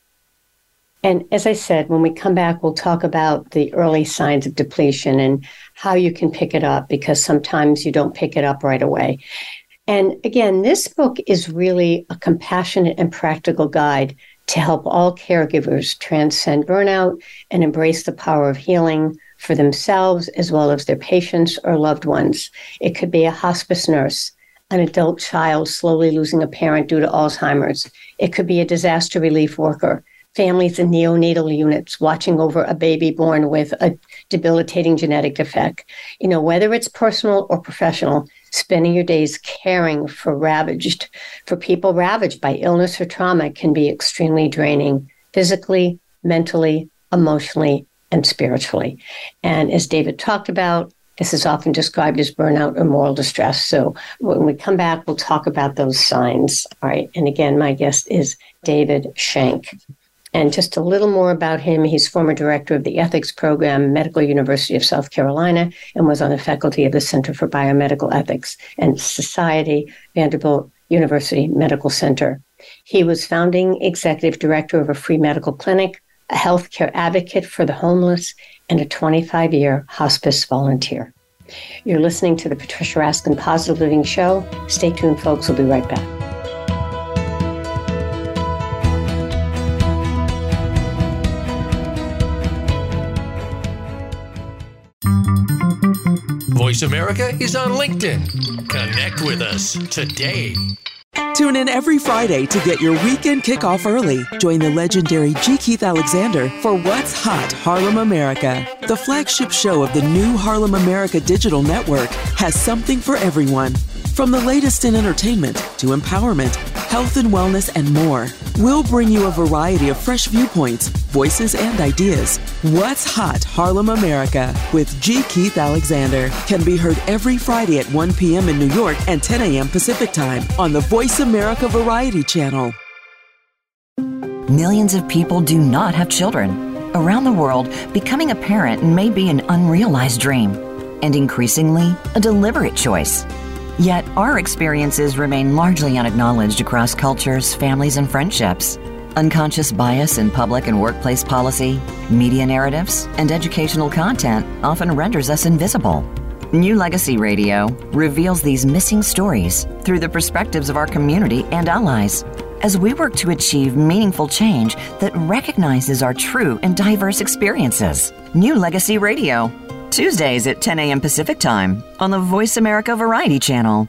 And 1.04 1.24
as 1.32 1.46
I 1.46 1.52
said, 1.52 1.88
when 1.88 2.00
we 2.00 2.12
come 2.12 2.34
back, 2.34 2.62
we'll 2.62 2.74
talk 2.74 3.02
about 3.02 3.50
the 3.50 3.74
early 3.74 4.04
signs 4.04 4.46
of 4.46 4.54
depletion 4.54 5.18
and 5.18 5.44
how 5.74 5.94
you 5.94 6.12
can 6.12 6.30
pick 6.30 6.54
it 6.54 6.62
up 6.62 6.88
because 6.88 7.22
sometimes 7.22 7.84
you 7.84 7.90
don't 7.90 8.14
pick 8.14 8.36
it 8.36 8.44
up 8.44 8.62
right 8.62 8.82
away. 8.82 9.18
And 9.92 10.16
again, 10.24 10.62
this 10.62 10.88
book 10.88 11.18
is 11.26 11.50
really 11.50 12.06
a 12.08 12.16
compassionate 12.16 12.98
and 12.98 13.12
practical 13.12 13.68
guide 13.68 14.16
to 14.46 14.58
help 14.58 14.86
all 14.86 15.14
caregivers 15.14 15.98
transcend 15.98 16.66
burnout 16.66 17.20
and 17.50 17.62
embrace 17.62 18.04
the 18.04 18.12
power 18.12 18.48
of 18.48 18.56
healing 18.56 19.18
for 19.36 19.54
themselves 19.54 20.28
as 20.28 20.50
well 20.50 20.70
as 20.70 20.86
their 20.86 20.96
patients 20.96 21.58
or 21.62 21.76
loved 21.76 22.06
ones. 22.06 22.50
It 22.80 22.94
could 22.94 23.10
be 23.10 23.26
a 23.26 23.30
hospice 23.30 23.86
nurse, 23.86 24.32
an 24.70 24.80
adult 24.80 25.20
child 25.20 25.68
slowly 25.68 26.10
losing 26.10 26.42
a 26.42 26.48
parent 26.48 26.88
due 26.88 27.00
to 27.00 27.06
Alzheimer's. 27.06 27.90
It 28.18 28.32
could 28.32 28.46
be 28.46 28.62
a 28.62 28.64
disaster 28.64 29.20
relief 29.20 29.58
worker, 29.58 30.02
families 30.34 30.78
in 30.78 30.90
neonatal 30.90 31.54
units 31.54 32.00
watching 32.00 32.40
over 32.40 32.64
a 32.64 32.72
baby 32.72 33.10
born 33.10 33.50
with 33.50 33.72
a 33.72 33.98
debilitating 34.30 34.96
genetic 34.96 35.34
defect. 35.34 35.84
You 36.18 36.28
know, 36.28 36.40
whether 36.40 36.72
it's 36.72 36.88
personal 36.88 37.46
or 37.50 37.60
professional, 37.60 38.26
spending 38.52 38.94
your 38.94 39.04
days 39.04 39.38
caring 39.38 40.06
for 40.06 40.36
ravaged, 40.36 41.08
for 41.46 41.56
people 41.56 41.94
ravaged 41.94 42.40
by 42.40 42.54
illness 42.54 43.00
or 43.00 43.04
trauma 43.04 43.50
can 43.50 43.72
be 43.72 43.88
extremely 43.88 44.48
draining 44.48 45.10
physically, 45.32 45.98
mentally, 46.22 46.88
emotionally, 47.12 47.86
and 48.10 48.26
spiritually. 48.26 48.98
And 49.42 49.72
as 49.72 49.86
David 49.86 50.18
talked 50.18 50.48
about, 50.48 50.92
this 51.18 51.34
is 51.34 51.46
often 51.46 51.72
described 51.72 52.20
as 52.20 52.34
burnout 52.34 52.78
or 52.78 52.84
moral 52.84 53.14
distress. 53.14 53.64
So 53.64 53.94
when 54.20 54.44
we 54.44 54.54
come 54.54 54.76
back, 54.76 55.06
we'll 55.06 55.16
talk 55.16 55.46
about 55.46 55.76
those 55.76 56.02
signs. 56.04 56.66
All 56.82 56.88
right. 56.88 57.10
And 57.14 57.28
again, 57.28 57.58
my 57.58 57.74
guest 57.74 58.08
is 58.10 58.36
David 58.64 59.12
Schenck. 59.14 59.68
And 60.34 60.52
just 60.52 60.76
a 60.76 60.82
little 60.82 61.10
more 61.10 61.30
about 61.30 61.60
him. 61.60 61.84
He's 61.84 62.08
former 62.08 62.32
director 62.32 62.74
of 62.74 62.84
the 62.84 62.98
ethics 62.98 63.30
program, 63.30 63.92
Medical 63.92 64.22
University 64.22 64.74
of 64.74 64.84
South 64.84 65.10
Carolina, 65.10 65.70
and 65.94 66.06
was 66.06 66.22
on 66.22 66.30
the 66.30 66.38
faculty 66.38 66.84
of 66.84 66.92
the 66.92 67.00
Center 67.00 67.34
for 67.34 67.48
Biomedical 67.48 68.12
Ethics 68.14 68.56
and 68.78 68.98
Society, 68.98 69.92
Vanderbilt 70.14 70.70
University 70.88 71.48
Medical 71.48 71.90
Center. 71.90 72.40
He 72.84 73.04
was 73.04 73.26
founding 73.26 73.80
executive 73.82 74.38
director 74.38 74.80
of 74.80 74.88
a 74.88 74.94
free 74.94 75.18
medical 75.18 75.52
clinic, 75.52 76.00
a 76.30 76.34
healthcare 76.34 76.90
advocate 76.94 77.44
for 77.44 77.66
the 77.66 77.72
homeless, 77.72 78.34
and 78.68 78.80
a 78.80 78.86
25 78.86 79.52
year 79.52 79.84
hospice 79.88 80.44
volunteer. 80.44 81.12
You're 81.84 82.00
listening 82.00 82.36
to 82.38 82.48
the 82.48 82.56
Patricia 82.56 83.00
Raskin 83.00 83.38
Positive 83.38 83.80
Living 83.80 84.04
Show. 84.04 84.48
Stay 84.68 84.90
tuned, 84.90 85.20
folks. 85.20 85.48
We'll 85.48 85.58
be 85.58 85.64
right 85.64 85.86
back. 85.88 86.21
Voice 96.72 96.82
America 96.84 97.36
is 97.38 97.54
on 97.54 97.72
LinkedIn. 97.72 98.66
Connect 98.66 99.20
with 99.20 99.42
us 99.42 99.74
today. 99.94 100.54
Tune 101.34 101.54
in 101.54 101.68
every 101.68 101.98
Friday 101.98 102.46
to 102.46 102.58
get 102.60 102.80
your 102.80 102.92
weekend 103.04 103.42
kickoff 103.42 103.84
early. 103.84 104.24
Join 104.38 104.58
the 104.58 104.70
legendary 104.70 105.34
G. 105.42 105.58
Keith 105.58 105.82
Alexander 105.82 106.48
for 106.62 106.74
What's 106.74 107.12
Hot 107.12 107.52
Harlem 107.52 107.98
America. 107.98 108.66
The 108.88 108.96
flagship 108.96 109.50
show 109.50 109.82
of 109.82 109.92
the 109.92 110.00
new 110.00 110.34
Harlem 110.34 110.74
America 110.74 111.20
Digital 111.20 111.62
Network 111.62 112.08
has 112.38 112.58
something 112.58 113.00
for 113.00 113.18
everyone. 113.18 113.74
From 114.10 114.30
the 114.30 114.40
latest 114.40 114.84
in 114.84 114.94
entertainment 114.94 115.56
to 115.78 115.88
empowerment, 115.88 116.54
health 116.90 117.16
and 117.16 117.28
wellness, 117.28 117.70
and 117.74 117.92
more, 117.94 118.28
we'll 118.58 118.82
bring 118.82 119.08
you 119.08 119.26
a 119.26 119.30
variety 119.30 119.88
of 119.88 119.96
fresh 119.96 120.26
viewpoints, 120.26 120.88
voices, 120.88 121.54
and 121.54 121.80
ideas. 121.80 122.36
What's 122.62 123.04
Hot 123.14 123.42
Harlem 123.42 123.88
America 123.88 124.54
with 124.74 125.00
G. 125.00 125.22
Keith 125.30 125.56
Alexander 125.56 126.28
can 126.46 126.62
be 126.62 126.76
heard 126.76 126.98
every 127.06 127.38
Friday 127.38 127.78
at 127.78 127.86
1 127.86 128.12
p.m. 128.14 128.50
in 128.50 128.58
New 128.58 128.68
York 128.68 128.98
and 129.08 129.22
10 129.22 129.40
a.m. 129.40 129.68
Pacific 129.68 130.12
Time 130.12 130.42
on 130.58 130.72
the 130.74 130.80
Voice 130.80 131.20
America 131.20 131.66
Variety 131.68 132.22
Channel. 132.22 132.74
Millions 134.50 134.92
of 134.92 135.08
people 135.08 135.40
do 135.40 135.58
not 135.58 135.94
have 135.94 136.10
children. 136.10 136.72
Around 136.94 137.24
the 137.24 137.32
world, 137.32 137.72
becoming 137.94 138.32
a 138.32 138.34
parent 138.34 138.84
may 138.84 139.08
be 139.08 139.30
an 139.30 139.40
unrealized 139.48 140.20
dream, 140.20 140.50
and 141.02 141.16
increasingly, 141.16 141.96
a 142.14 142.20
deliberate 142.20 142.76
choice. 142.76 143.24
Yet, 143.78 144.06
our 144.16 144.38
experiences 144.38 145.18
remain 145.18 145.56
largely 145.56 145.98
unacknowledged 145.98 146.60
across 146.60 146.94
cultures, 146.94 147.54
families, 147.54 147.96
and 147.96 148.10
friendships. 148.10 148.76
Unconscious 149.16 149.72
bias 149.72 150.18
in 150.18 150.30
public 150.30 150.66
and 150.68 150.80
workplace 150.80 151.24
policy, 151.24 151.80
media 152.10 152.46
narratives, 152.46 153.08
and 153.18 153.30
educational 153.30 153.90
content 153.90 154.46
often 154.64 154.92
renders 154.92 155.30
us 155.30 155.46
invisible. 155.46 156.02
New 156.52 156.76
Legacy 156.76 157.16
Radio 157.16 157.68
reveals 157.92 158.42
these 158.42 158.66
missing 158.66 159.02
stories 159.02 159.66
through 159.82 160.00
the 160.00 160.08
perspectives 160.08 160.68
of 160.68 160.76
our 160.76 160.86
community 160.86 161.44
and 161.44 161.68
allies 161.68 162.24
as 162.62 162.78
we 162.78 162.94
work 162.94 163.14
to 163.16 163.30
achieve 163.30 163.76
meaningful 163.76 164.28
change 164.28 164.76
that 165.00 165.16
recognizes 165.16 166.02
our 166.02 166.14
true 166.14 166.58
and 166.62 166.76
diverse 166.76 167.20
experiences. 167.20 168.12
New 168.34 168.54
Legacy 168.54 168.98
Radio 168.98 169.48
Tuesdays 169.92 170.46
at 170.46 170.62
10 170.62 170.78
a.m. 170.78 171.00
Pacific 171.00 171.38
Time 171.38 171.84
on 172.00 172.10
the 172.10 172.18
Voice 172.18 172.56
America 172.56 172.96
Variety 172.96 173.38
Channel. 173.38 173.88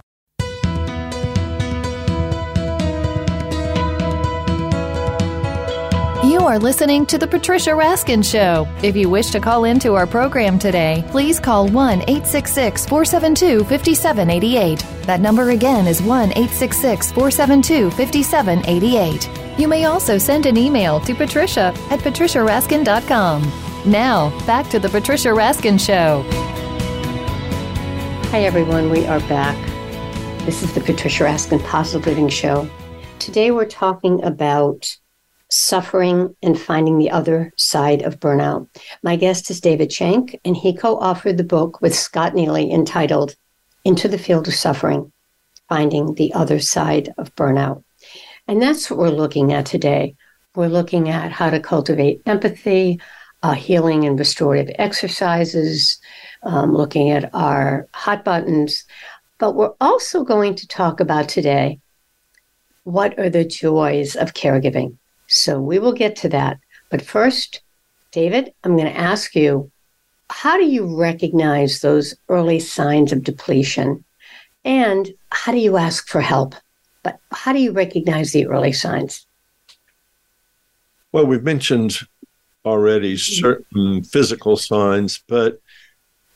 You 6.31 6.39
are 6.47 6.57
listening 6.57 7.05
to 7.07 7.17
The 7.17 7.27
Patricia 7.27 7.71
Raskin 7.71 8.23
Show. 8.23 8.65
If 8.81 8.95
you 8.95 9.09
wish 9.09 9.31
to 9.31 9.41
call 9.41 9.65
into 9.65 9.95
our 9.95 10.07
program 10.07 10.57
today, 10.57 11.03
please 11.09 11.41
call 11.41 11.67
1 11.67 12.03
866 12.03 12.85
472 12.85 13.65
5788. 13.65 14.79
That 15.07 15.19
number 15.19 15.49
again 15.49 15.87
is 15.87 16.01
1 16.01 16.29
866 16.29 17.11
472 17.11 17.91
5788. 17.91 19.59
You 19.59 19.67
may 19.67 19.83
also 19.83 20.17
send 20.17 20.45
an 20.45 20.55
email 20.55 21.01
to 21.01 21.13
patricia 21.13 21.73
at 21.89 21.99
patriciaraskin.com. 21.99 23.91
Now, 23.91 24.29
back 24.47 24.69
to 24.69 24.79
The 24.79 24.87
Patricia 24.87 25.29
Raskin 25.31 25.77
Show. 25.77 26.23
Hi, 28.29 28.43
everyone. 28.43 28.89
We 28.89 29.05
are 29.05 29.19
back. 29.27 29.57
This 30.45 30.63
is 30.63 30.73
the 30.73 30.79
Patricia 30.79 31.25
Raskin 31.25 31.61
Positive 31.65 32.07
Living 32.07 32.29
Show. 32.29 32.69
Today, 33.19 33.51
we're 33.51 33.65
talking 33.65 34.23
about 34.23 34.95
suffering 35.51 36.35
and 36.41 36.59
finding 36.59 36.97
the 36.97 37.11
other 37.11 37.51
side 37.57 38.01
of 38.01 38.19
burnout. 38.19 38.67
My 39.03 39.15
guest 39.15 39.51
is 39.51 39.61
David 39.61 39.91
Schenck, 39.91 40.39
and 40.45 40.55
he 40.55 40.73
co 40.73 40.97
authored 40.99 41.37
the 41.37 41.43
book 41.43 41.81
with 41.81 41.93
Scott 41.93 42.33
Neely 42.33 42.71
entitled 42.71 43.35
Into 43.83 44.07
the 44.07 44.17
Field 44.17 44.47
of 44.47 44.53
Suffering 44.53 45.11
Finding 45.67 46.15
the 46.15 46.33
Other 46.33 46.59
Side 46.59 47.13
of 47.17 47.35
Burnout. 47.35 47.83
And 48.47 48.61
that's 48.61 48.89
what 48.89 48.99
we're 48.99 49.09
looking 49.09 49.53
at 49.53 49.65
today. 49.65 50.15
We're 50.55 50.67
looking 50.67 51.09
at 51.09 51.31
how 51.31 51.49
to 51.49 51.59
cultivate 51.59 52.21
empathy, 52.25 52.99
uh, 53.43 53.53
healing 53.53 54.05
and 54.05 54.17
restorative 54.17 54.73
exercises, 54.79 55.99
um, 56.43 56.73
looking 56.73 57.11
at 57.11 57.29
our 57.33 57.87
hot 57.93 58.23
buttons. 58.23 58.85
But 59.37 59.55
we're 59.55 59.73
also 59.81 60.23
going 60.23 60.55
to 60.55 60.67
talk 60.67 60.99
about 60.99 61.29
today 61.29 61.79
what 62.83 63.17
are 63.19 63.29
the 63.29 63.45
joys 63.45 64.15
of 64.15 64.33
caregiving? 64.33 64.97
So 65.31 65.61
we 65.61 65.79
will 65.79 65.93
get 65.93 66.17
to 66.17 66.29
that. 66.29 66.59
But 66.89 67.01
first, 67.01 67.61
David, 68.11 68.53
I'm 68.65 68.75
going 68.75 68.91
to 68.91 68.99
ask 68.99 69.33
you 69.33 69.71
how 70.29 70.57
do 70.57 70.65
you 70.65 70.85
recognize 70.97 71.79
those 71.79 72.13
early 72.27 72.59
signs 72.59 73.13
of 73.13 73.23
depletion? 73.23 74.03
And 74.65 75.09
how 75.31 75.53
do 75.53 75.57
you 75.57 75.77
ask 75.77 76.09
for 76.09 76.19
help? 76.19 76.55
But 77.01 77.17
how 77.31 77.53
do 77.53 77.59
you 77.59 77.71
recognize 77.71 78.33
the 78.33 78.45
early 78.45 78.73
signs? 78.73 79.25
Well, 81.13 81.25
we've 81.25 81.43
mentioned 81.43 81.99
already 82.65 83.15
certain 83.15 84.03
physical 84.03 84.57
signs, 84.57 85.23
but 85.27 85.61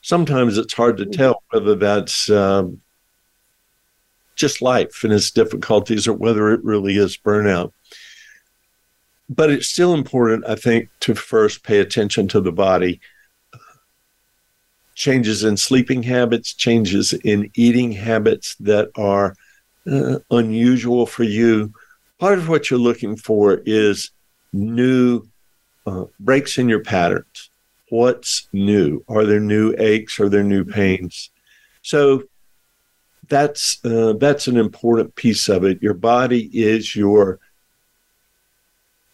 sometimes 0.03 0.57
it's 0.57 0.73
hard 0.73 0.95
to 0.97 1.05
tell 1.05 1.43
whether 1.51 1.75
that's 1.75 2.29
um, 2.29 2.79
just 4.37 4.61
life 4.61 5.03
and 5.03 5.11
its 5.11 5.31
difficulties 5.31 6.07
or 6.07 6.13
whether 6.13 6.49
it 6.49 6.63
really 6.63 6.95
is 6.95 7.17
burnout 7.17 7.73
but 9.29 9.49
it's 9.49 9.67
still 9.67 9.93
important, 9.93 10.45
I 10.47 10.55
think, 10.55 10.89
to 11.01 11.15
first 11.15 11.63
pay 11.63 11.79
attention 11.79 12.27
to 12.29 12.41
the 12.41 12.51
body. 12.51 12.99
Changes 14.93 15.43
in 15.43 15.57
sleeping 15.57 16.03
habits, 16.03 16.53
changes 16.53 17.13
in 17.13 17.51
eating 17.55 17.91
habits 17.91 18.55
that 18.55 18.89
are 18.95 19.35
uh, 19.91 20.19
unusual 20.31 21.05
for 21.05 21.23
you. 21.23 21.73
Part 22.19 22.37
of 22.37 22.47
what 22.47 22.69
you're 22.69 22.79
looking 22.79 23.17
for 23.17 23.61
is 23.65 24.11
new 24.53 25.27
uh, 25.85 26.05
breaks 26.19 26.57
in 26.57 26.69
your 26.69 26.83
patterns. 26.83 27.49
What's 27.89 28.47
new? 28.53 29.03
Are 29.07 29.25
there 29.25 29.39
new 29.39 29.75
aches? 29.77 30.19
Are 30.19 30.29
there 30.29 30.43
new 30.43 30.63
pains? 30.63 31.29
So 31.81 32.23
that's 33.27 33.83
uh, 33.85 34.13
that's 34.13 34.47
an 34.47 34.57
important 34.57 35.15
piece 35.15 35.49
of 35.49 35.63
it. 35.63 35.81
Your 35.81 35.93
body 35.93 36.49
is 36.53 36.95
your 36.95 37.39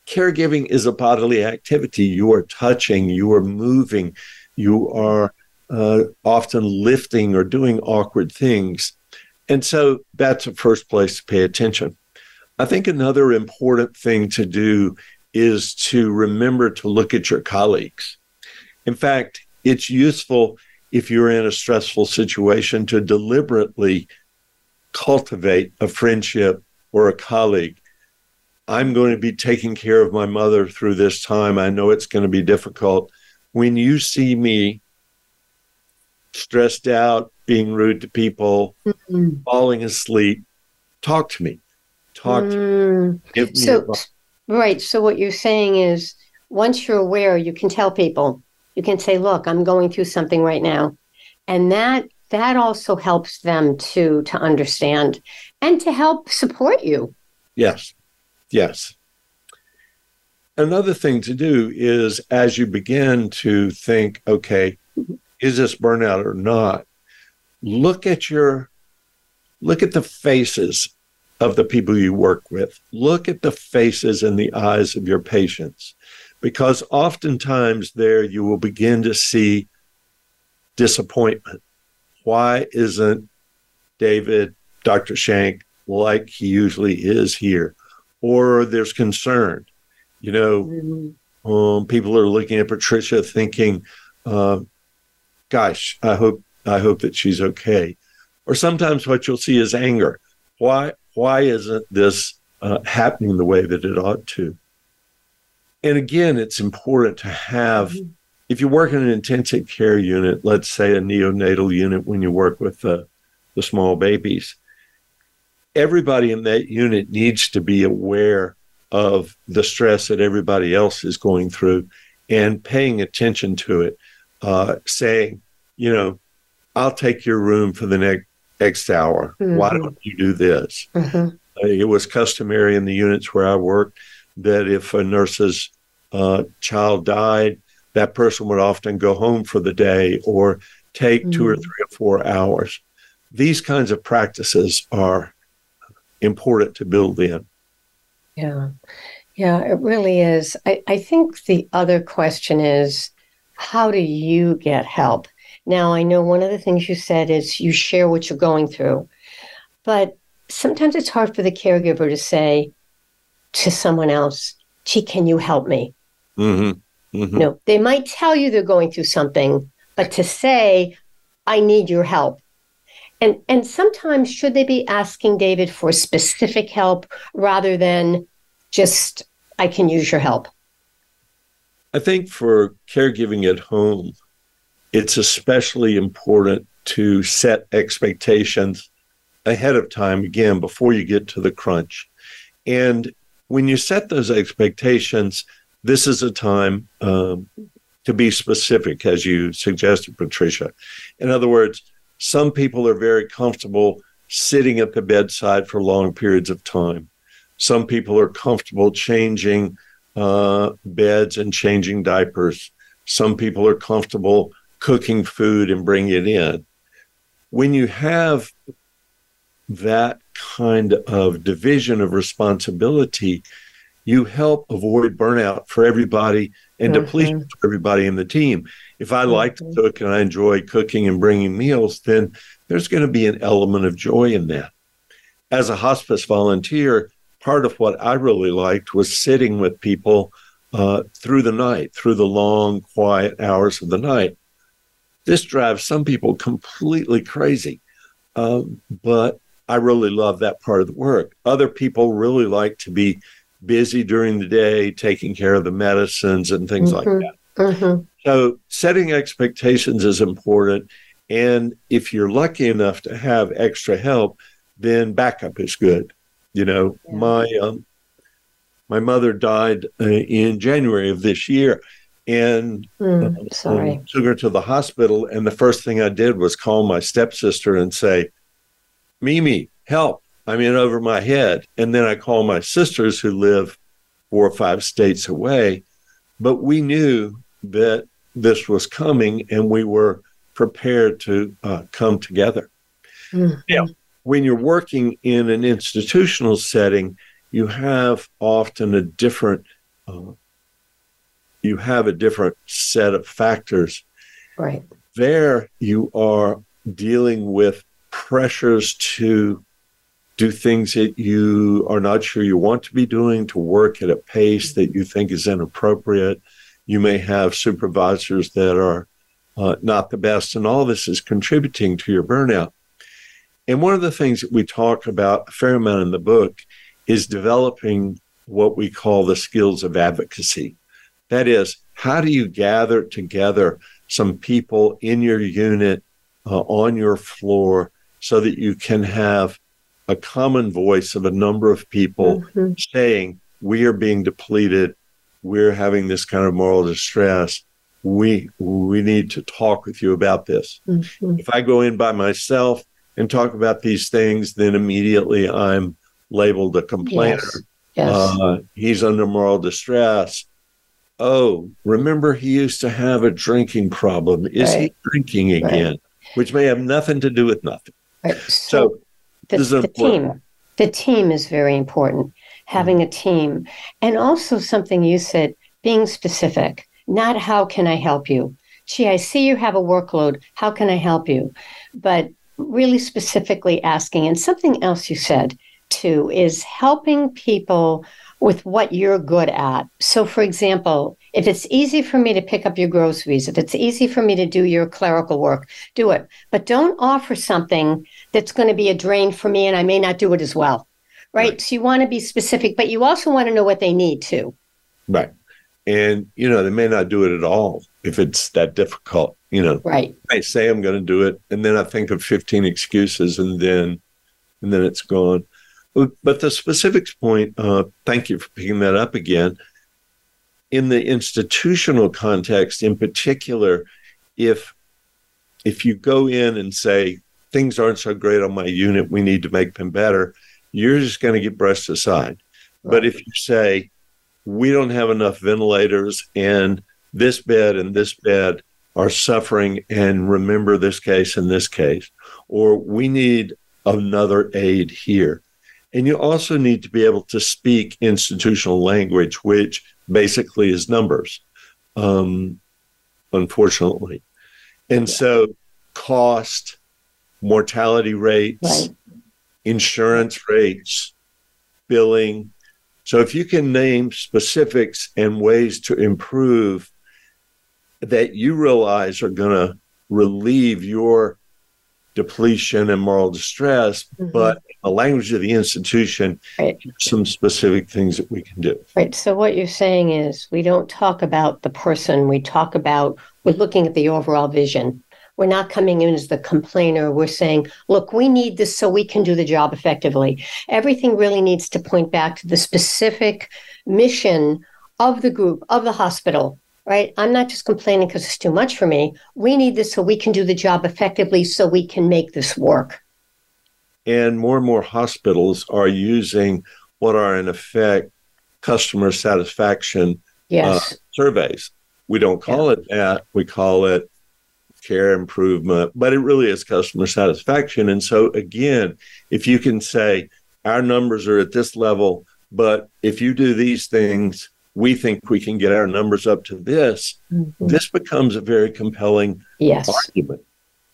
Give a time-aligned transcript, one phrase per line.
[0.07, 2.05] caregiving is a bodily activity.
[2.05, 4.15] You are touching, you are moving,
[4.55, 5.33] you are
[5.69, 8.93] uh, often lifting or doing awkward things.
[9.47, 11.97] And so that's the first place to pay attention.
[12.59, 14.95] I think another important thing to do
[15.33, 18.17] is to remember to look at your colleagues.
[18.85, 20.57] In fact, it's useful
[20.91, 24.07] if you're in a stressful situation to deliberately
[24.91, 26.61] cultivate a friendship
[26.91, 27.80] or a colleague
[28.67, 31.57] I'm going to be taking care of my mother through this time.
[31.57, 33.11] I know it's going to be difficult.
[33.51, 34.81] When you see me
[36.33, 39.41] stressed out, being rude to people, mm-hmm.
[39.43, 40.43] falling asleep,
[41.01, 41.59] talk to me.
[42.13, 42.51] Talk mm.
[42.51, 43.19] to me.
[43.33, 43.93] Give me so,
[44.47, 44.81] right.
[44.81, 46.15] So, what you're saying is
[46.49, 48.41] once you're aware, you can tell people,
[48.75, 50.97] you can say, look, I'm going through something right now.
[51.47, 55.21] And that that also helps them to to understand
[55.61, 57.13] and to help support you.
[57.55, 57.93] Yes.
[58.51, 58.95] Yes.
[60.57, 64.77] Another thing to do is as you begin to think, okay,
[65.39, 66.85] is this burnout or not?
[67.63, 68.69] Look at your
[69.61, 70.95] look at the faces
[71.39, 72.79] of the people you work with.
[72.91, 75.95] Look at the faces and the eyes of your patients.
[76.41, 79.67] Because oftentimes there you will begin to see
[80.75, 81.61] disappointment.
[82.23, 83.29] Why isn't
[83.97, 85.15] David, Dr.
[85.15, 87.75] Schenck, like he usually is here?
[88.21, 89.65] Or there's concern.
[90.21, 91.51] You know, mm-hmm.
[91.51, 93.85] um, people are looking at Patricia thinking,
[94.25, 94.61] uh,
[95.49, 97.97] "Gosh, I hope I hope that she's okay."
[98.45, 100.19] Or sometimes what you'll see is anger.
[100.59, 104.57] Why why isn't this uh, happening the way that it ought to?
[105.83, 107.91] And again, it's important to have.
[107.91, 108.09] Mm-hmm.
[108.49, 112.31] If you work in an intensive care unit, let's say a neonatal unit, when you
[112.31, 113.07] work with the,
[113.55, 114.57] the small babies,
[115.75, 118.55] everybody in that unit needs to be aware
[118.91, 121.87] of the stress that everybody else is going through
[122.29, 123.97] and paying attention to it,
[124.41, 125.41] uh, saying,
[125.77, 126.19] you know,
[126.75, 128.25] I'll take your room for the next
[128.59, 129.35] X hour.
[129.39, 129.57] Mm-hmm.
[129.57, 130.87] Why don't you do this?
[130.93, 131.35] Mm-hmm.
[131.63, 133.97] Uh, it was customary in the units where I worked
[134.37, 135.69] that if a nurse's
[136.11, 137.61] uh, child died,
[137.93, 140.59] that person would often go home for the day or
[140.93, 141.31] take mm-hmm.
[141.31, 141.61] two or mm-hmm.
[141.61, 142.79] three or four hours.
[143.31, 145.33] These kinds of practices are
[146.21, 147.45] important to build in.
[148.35, 148.69] Yeah.
[149.35, 150.57] Yeah, it really is.
[150.65, 153.11] I, I think the other question is
[153.55, 155.27] how do you get help?
[155.65, 158.67] Now, I know one of the things you said is you share what you're going
[158.67, 159.07] through,
[159.83, 160.17] but
[160.49, 162.71] sometimes it's hard for the caregiver to say
[163.53, 164.55] to someone else,
[164.85, 165.93] gee, can you help me?
[166.37, 166.79] Mm-hmm.
[167.17, 167.37] Mm-hmm.
[167.37, 170.97] No, they might tell you they're going through something, but to say,
[171.45, 172.39] I need your help,
[173.21, 178.27] and and sometimes should they be asking David for specific help rather than
[178.71, 179.23] just
[179.59, 180.47] I can use your help?
[181.93, 184.13] I think for caregiving at home,
[184.91, 188.89] it's especially important to set expectations
[189.45, 192.09] ahead of time, again, before you get to the crunch.
[192.65, 193.13] And
[193.47, 195.45] when you set those expectations,
[195.83, 197.49] this is a time um,
[198.05, 200.71] to be specific, as you suggested, Patricia.
[201.19, 201.90] In other words,
[202.21, 207.09] some people are very comfortable sitting at the bedside for long periods of time.
[207.57, 209.75] Some people are comfortable changing
[210.15, 212.69] uh, beds and changing diapers.
[213.05, 216.63] Some people are comfortable cooking food and bringing it in.
[217.49, 218.51] When you have
[219.67, 223.41] that kind of division of responsibility,
[224.05, 227.03] you help avoid burnout for everybody and mm-hmm.
[227.03, 228.67] depletion for everybody in the team.
[228.99, 229.31] If I mm-hmm.
[229.31, 232.33] like to cook and I enjoy cooking and bringing meals, then
[232.67, 234.71] there's going to be an element of joy in that.
[235.51, 240.31] As a hospice volunteer, part of what I really liked was sitting with people
[240.73, 244.37] uh, through the night, through the long, quiet hours of the night.
[245.25, 247.81] This drives some people completely crazy,
[248.35, 251.35] um, but I really love that part of the work.
[251.45, 253.19] Other people really like to be
[253.65, 257.09] busy during the day, taking care of the medicines and things mm-hmm.
[257.09, 257.63] like that.
[257.63, 258.03] Mm-hmm.
[258.25, 260.89] So, setting expectations is important.
[261.29, 264.39] And if you're lucky enough to have extra help,
[264.77, 266.13] then backup is good.
[266.53, 267.15] You know, yeah.
[267.15, 267.85] my um,
[268.89, 271.81] my mother died uh, in January of this year,
[272.27, 273.91] and mm, uh, sorry.
[273.91, 275.25] Um, took her to the hospital.
[275.25, 278.29] And the first thing I did was call my stepsister and say,
[279.21, 280.21] "Mimi, help!
[280.51, 283.77] I'm in over my head." And then I call my sisters who live
[284.29, 285.83] four or five states away.
[286.39, 290.21] But we knew that this was coming, and we were
[290.53, 292.69] prepared to uh, come together.
[293.31, 293.59] Mm-hmm.
[293.67, 293.85] Yeah
[294.23, 297.17] when you're working in an institutional setting,
[297.51, 299.65] you have often a different
[300.07, 300.31] uh,
[301.63, 304.03] you have a different set of factors.
[304.57, 304.83] Right.
[305.15, 306.61] There you are
[306.95, 309.63] dealing with pressures to
[310.41, 314.09] do things that you are not sure you want to be doing, to work at
[314.09, 316.41] a pace that you think is inappropriate.
[316.87, 319.07] You may have supervisors that are
[319.55, 322.71] uh, not the best, and all this is contributing to your burnout.
[323.67, 326.61] And one of the things that we talk about a fair amount in the book
[327.05, 330.75] is developing what we call the skills of advocacy.
[331.29, 336.03] That is, how do you gather together some people in your unit,
[336.47, 339.59] uh, on your floor, so that you can have
[340.11, 342.73] a common voice of a number of people mm-hmm.
[342.77, 344.95] saying, We are being depleted.
[345.43, 347.63] We're having this kind of moral distress.
[348.03, 350.81] We we need to talk with you about this.
[350.87, 351.39] Mm-hmm.
[351.39, 352.83] If I go in by myself,
[353.17, 355.95] and talk about these things, then immediately I'm
[356.29, 357.35] labeled a complainer.
[357.35, 357.61] Yes.
[357.93, 358.09] Yes.
[358.09, 360.45] Uh, he's under moral distress.
[361.19, 364.47] Oh, remember he used to have a drinking problem.
[364.47, 364.81] Is right.
[364.81, 365.91] he drinking again?
[365.91, 365.99] Right.
[366.35, 367.93] Which may have nothing to do with nothing.
[368.23, 368.37] Right.
[368.37, 368.99] So, so
[369.51, 370.41] the, the team,
[370.77, 372.33] the team is very important.
[372.65, 373.07] Having mm-hmm.
[373.07, 373.67] a team,
[374.01, 376.87] and also something you said, being specific.
[377.07, 378.55] Not how can I help you?
[378.85, 380.41] Gee, I see you have a workload.
[380.53, 381.53] How can I help you?
[381.93, 385.57] But really specifically asking, and something else you said
[385.89, 388.05] too is helping people
[388.39, 389.87] with what you're good at.
[389.99, 393.75] So, for example, if it's easy for me to pick up your groceries, if it's
[393.75, 396.27] easy for me to do your clerical work, do it.
[396.51, 399.99] But don't offer something that's going to be a drain for me and I may
[399.99, 400.87] not do it as well.
[401.33, 401.49] Right.
[401.49, 401.61] right.
[401.61, 404.21] So, you want to be specific, but you also want to know what they need
[404.21, 404.53] too.
[405.07, 405.31] Right.
[405.87, 409.37] And, you know, they may not do it at all if it's that difficult.
[409.49, 410.15] You know, right?
[410.29, 413.59] I say I'm going to do it, and then I think of 15 excuses, and
[413.59, 414.01] then
[414.61, 415.45] and then it's gone.
[415.93, 419.57] But the specifics point, uh, thank you for picking that up again.
[420.71, 423.85] In the institutional context, in particular,
[424.37, 424.73] if
[425.63, 427.19] if you go in and say
[427.51, 430.33] things aren't so great on my unit, we need to make them better,
[430.71, 432.37] you're just going to get brushed aside.
[432.83, 432.91] Right.
[432.91, 433.91] But if you say
[434.45, 436.81] we don't have enough ventilators and
[437.13, 438.63] this bed and this bed
[438.95, 442.09] are suffering and remember this case and this case,
[442.47, 443.53] or we need
[443.85, 445.41] another aid here.
[445.93, 451.41] And you also need to be able to speak institutional language, which basically is numbers,
[451.95, 452.59] um,
[453.31, 454.21] unfortunately.
[454.89, 455.13] And yeah.
[455.13, 455.47] so,
[455.93, 456.77] cost,
[457.41, 458.95] mortality rates, right.
[459.65, 461.13] insurance rates,
[461.87, 462.51] billing.
[463.03, 466.91] So, if you can name specifics and ways to improve
[468.01, 469.77] that you realize are going to
[470.09, 471.37] relieve your
[472.15, 474.31] depletion and moral distress, mm-hmm.
[474.31, 476.77] but the language of the institution, right.
[476.99, 478.79] some specific things that we can do.
[478.95, 479.13] Right.
[479.13, 482.27] So what you're saying is we don't talk about the person.
[482.27, 485.03] We talk about we're looking at the overall vision.
[485.37, 487.11] We're not coming in as the complainer.
[487.11, 490.43] We're saying, look, we need this so we can do the job effectively.
[490.69, 493.49] Everything really needs to point back to the specific
[493.85, 494.63] mission
[494.99, 497.13] of the group, of the hospital, right?
[497.17, 499.13] I'm not just complaining because it's too much for me.
[499.33, 502.55] We need this so we can do the job effectively so we can make this
[502.57, 503.00] work.
[504.05, 506.63] And more and more hospitals are using
[506.99, 508.11] what are, in effect,
[508.61, 510.15] customer satisfaction uh,
[510.49, 510.93] yes.
[510.93, 511.71] uh, surveys.
[512.07, 512.73] We don't call yeah.
[512.73, 513.25] it that.
[513.33, 514.09] We call it
[514.81, 517.89] care improvement, but it really is customer satisfaction.
[517.89, 518.97] And so, again,
[519.29, 520.29] if you can say,
[520.65, 525.39] our numbers are at this level, but if you do these things, we think we
[525.39, 527.67] can get our numbers up to this, mm-hmm.
[527.67, 529.89] this becomes a very compelling yes.
[529.89, 530.43] argument.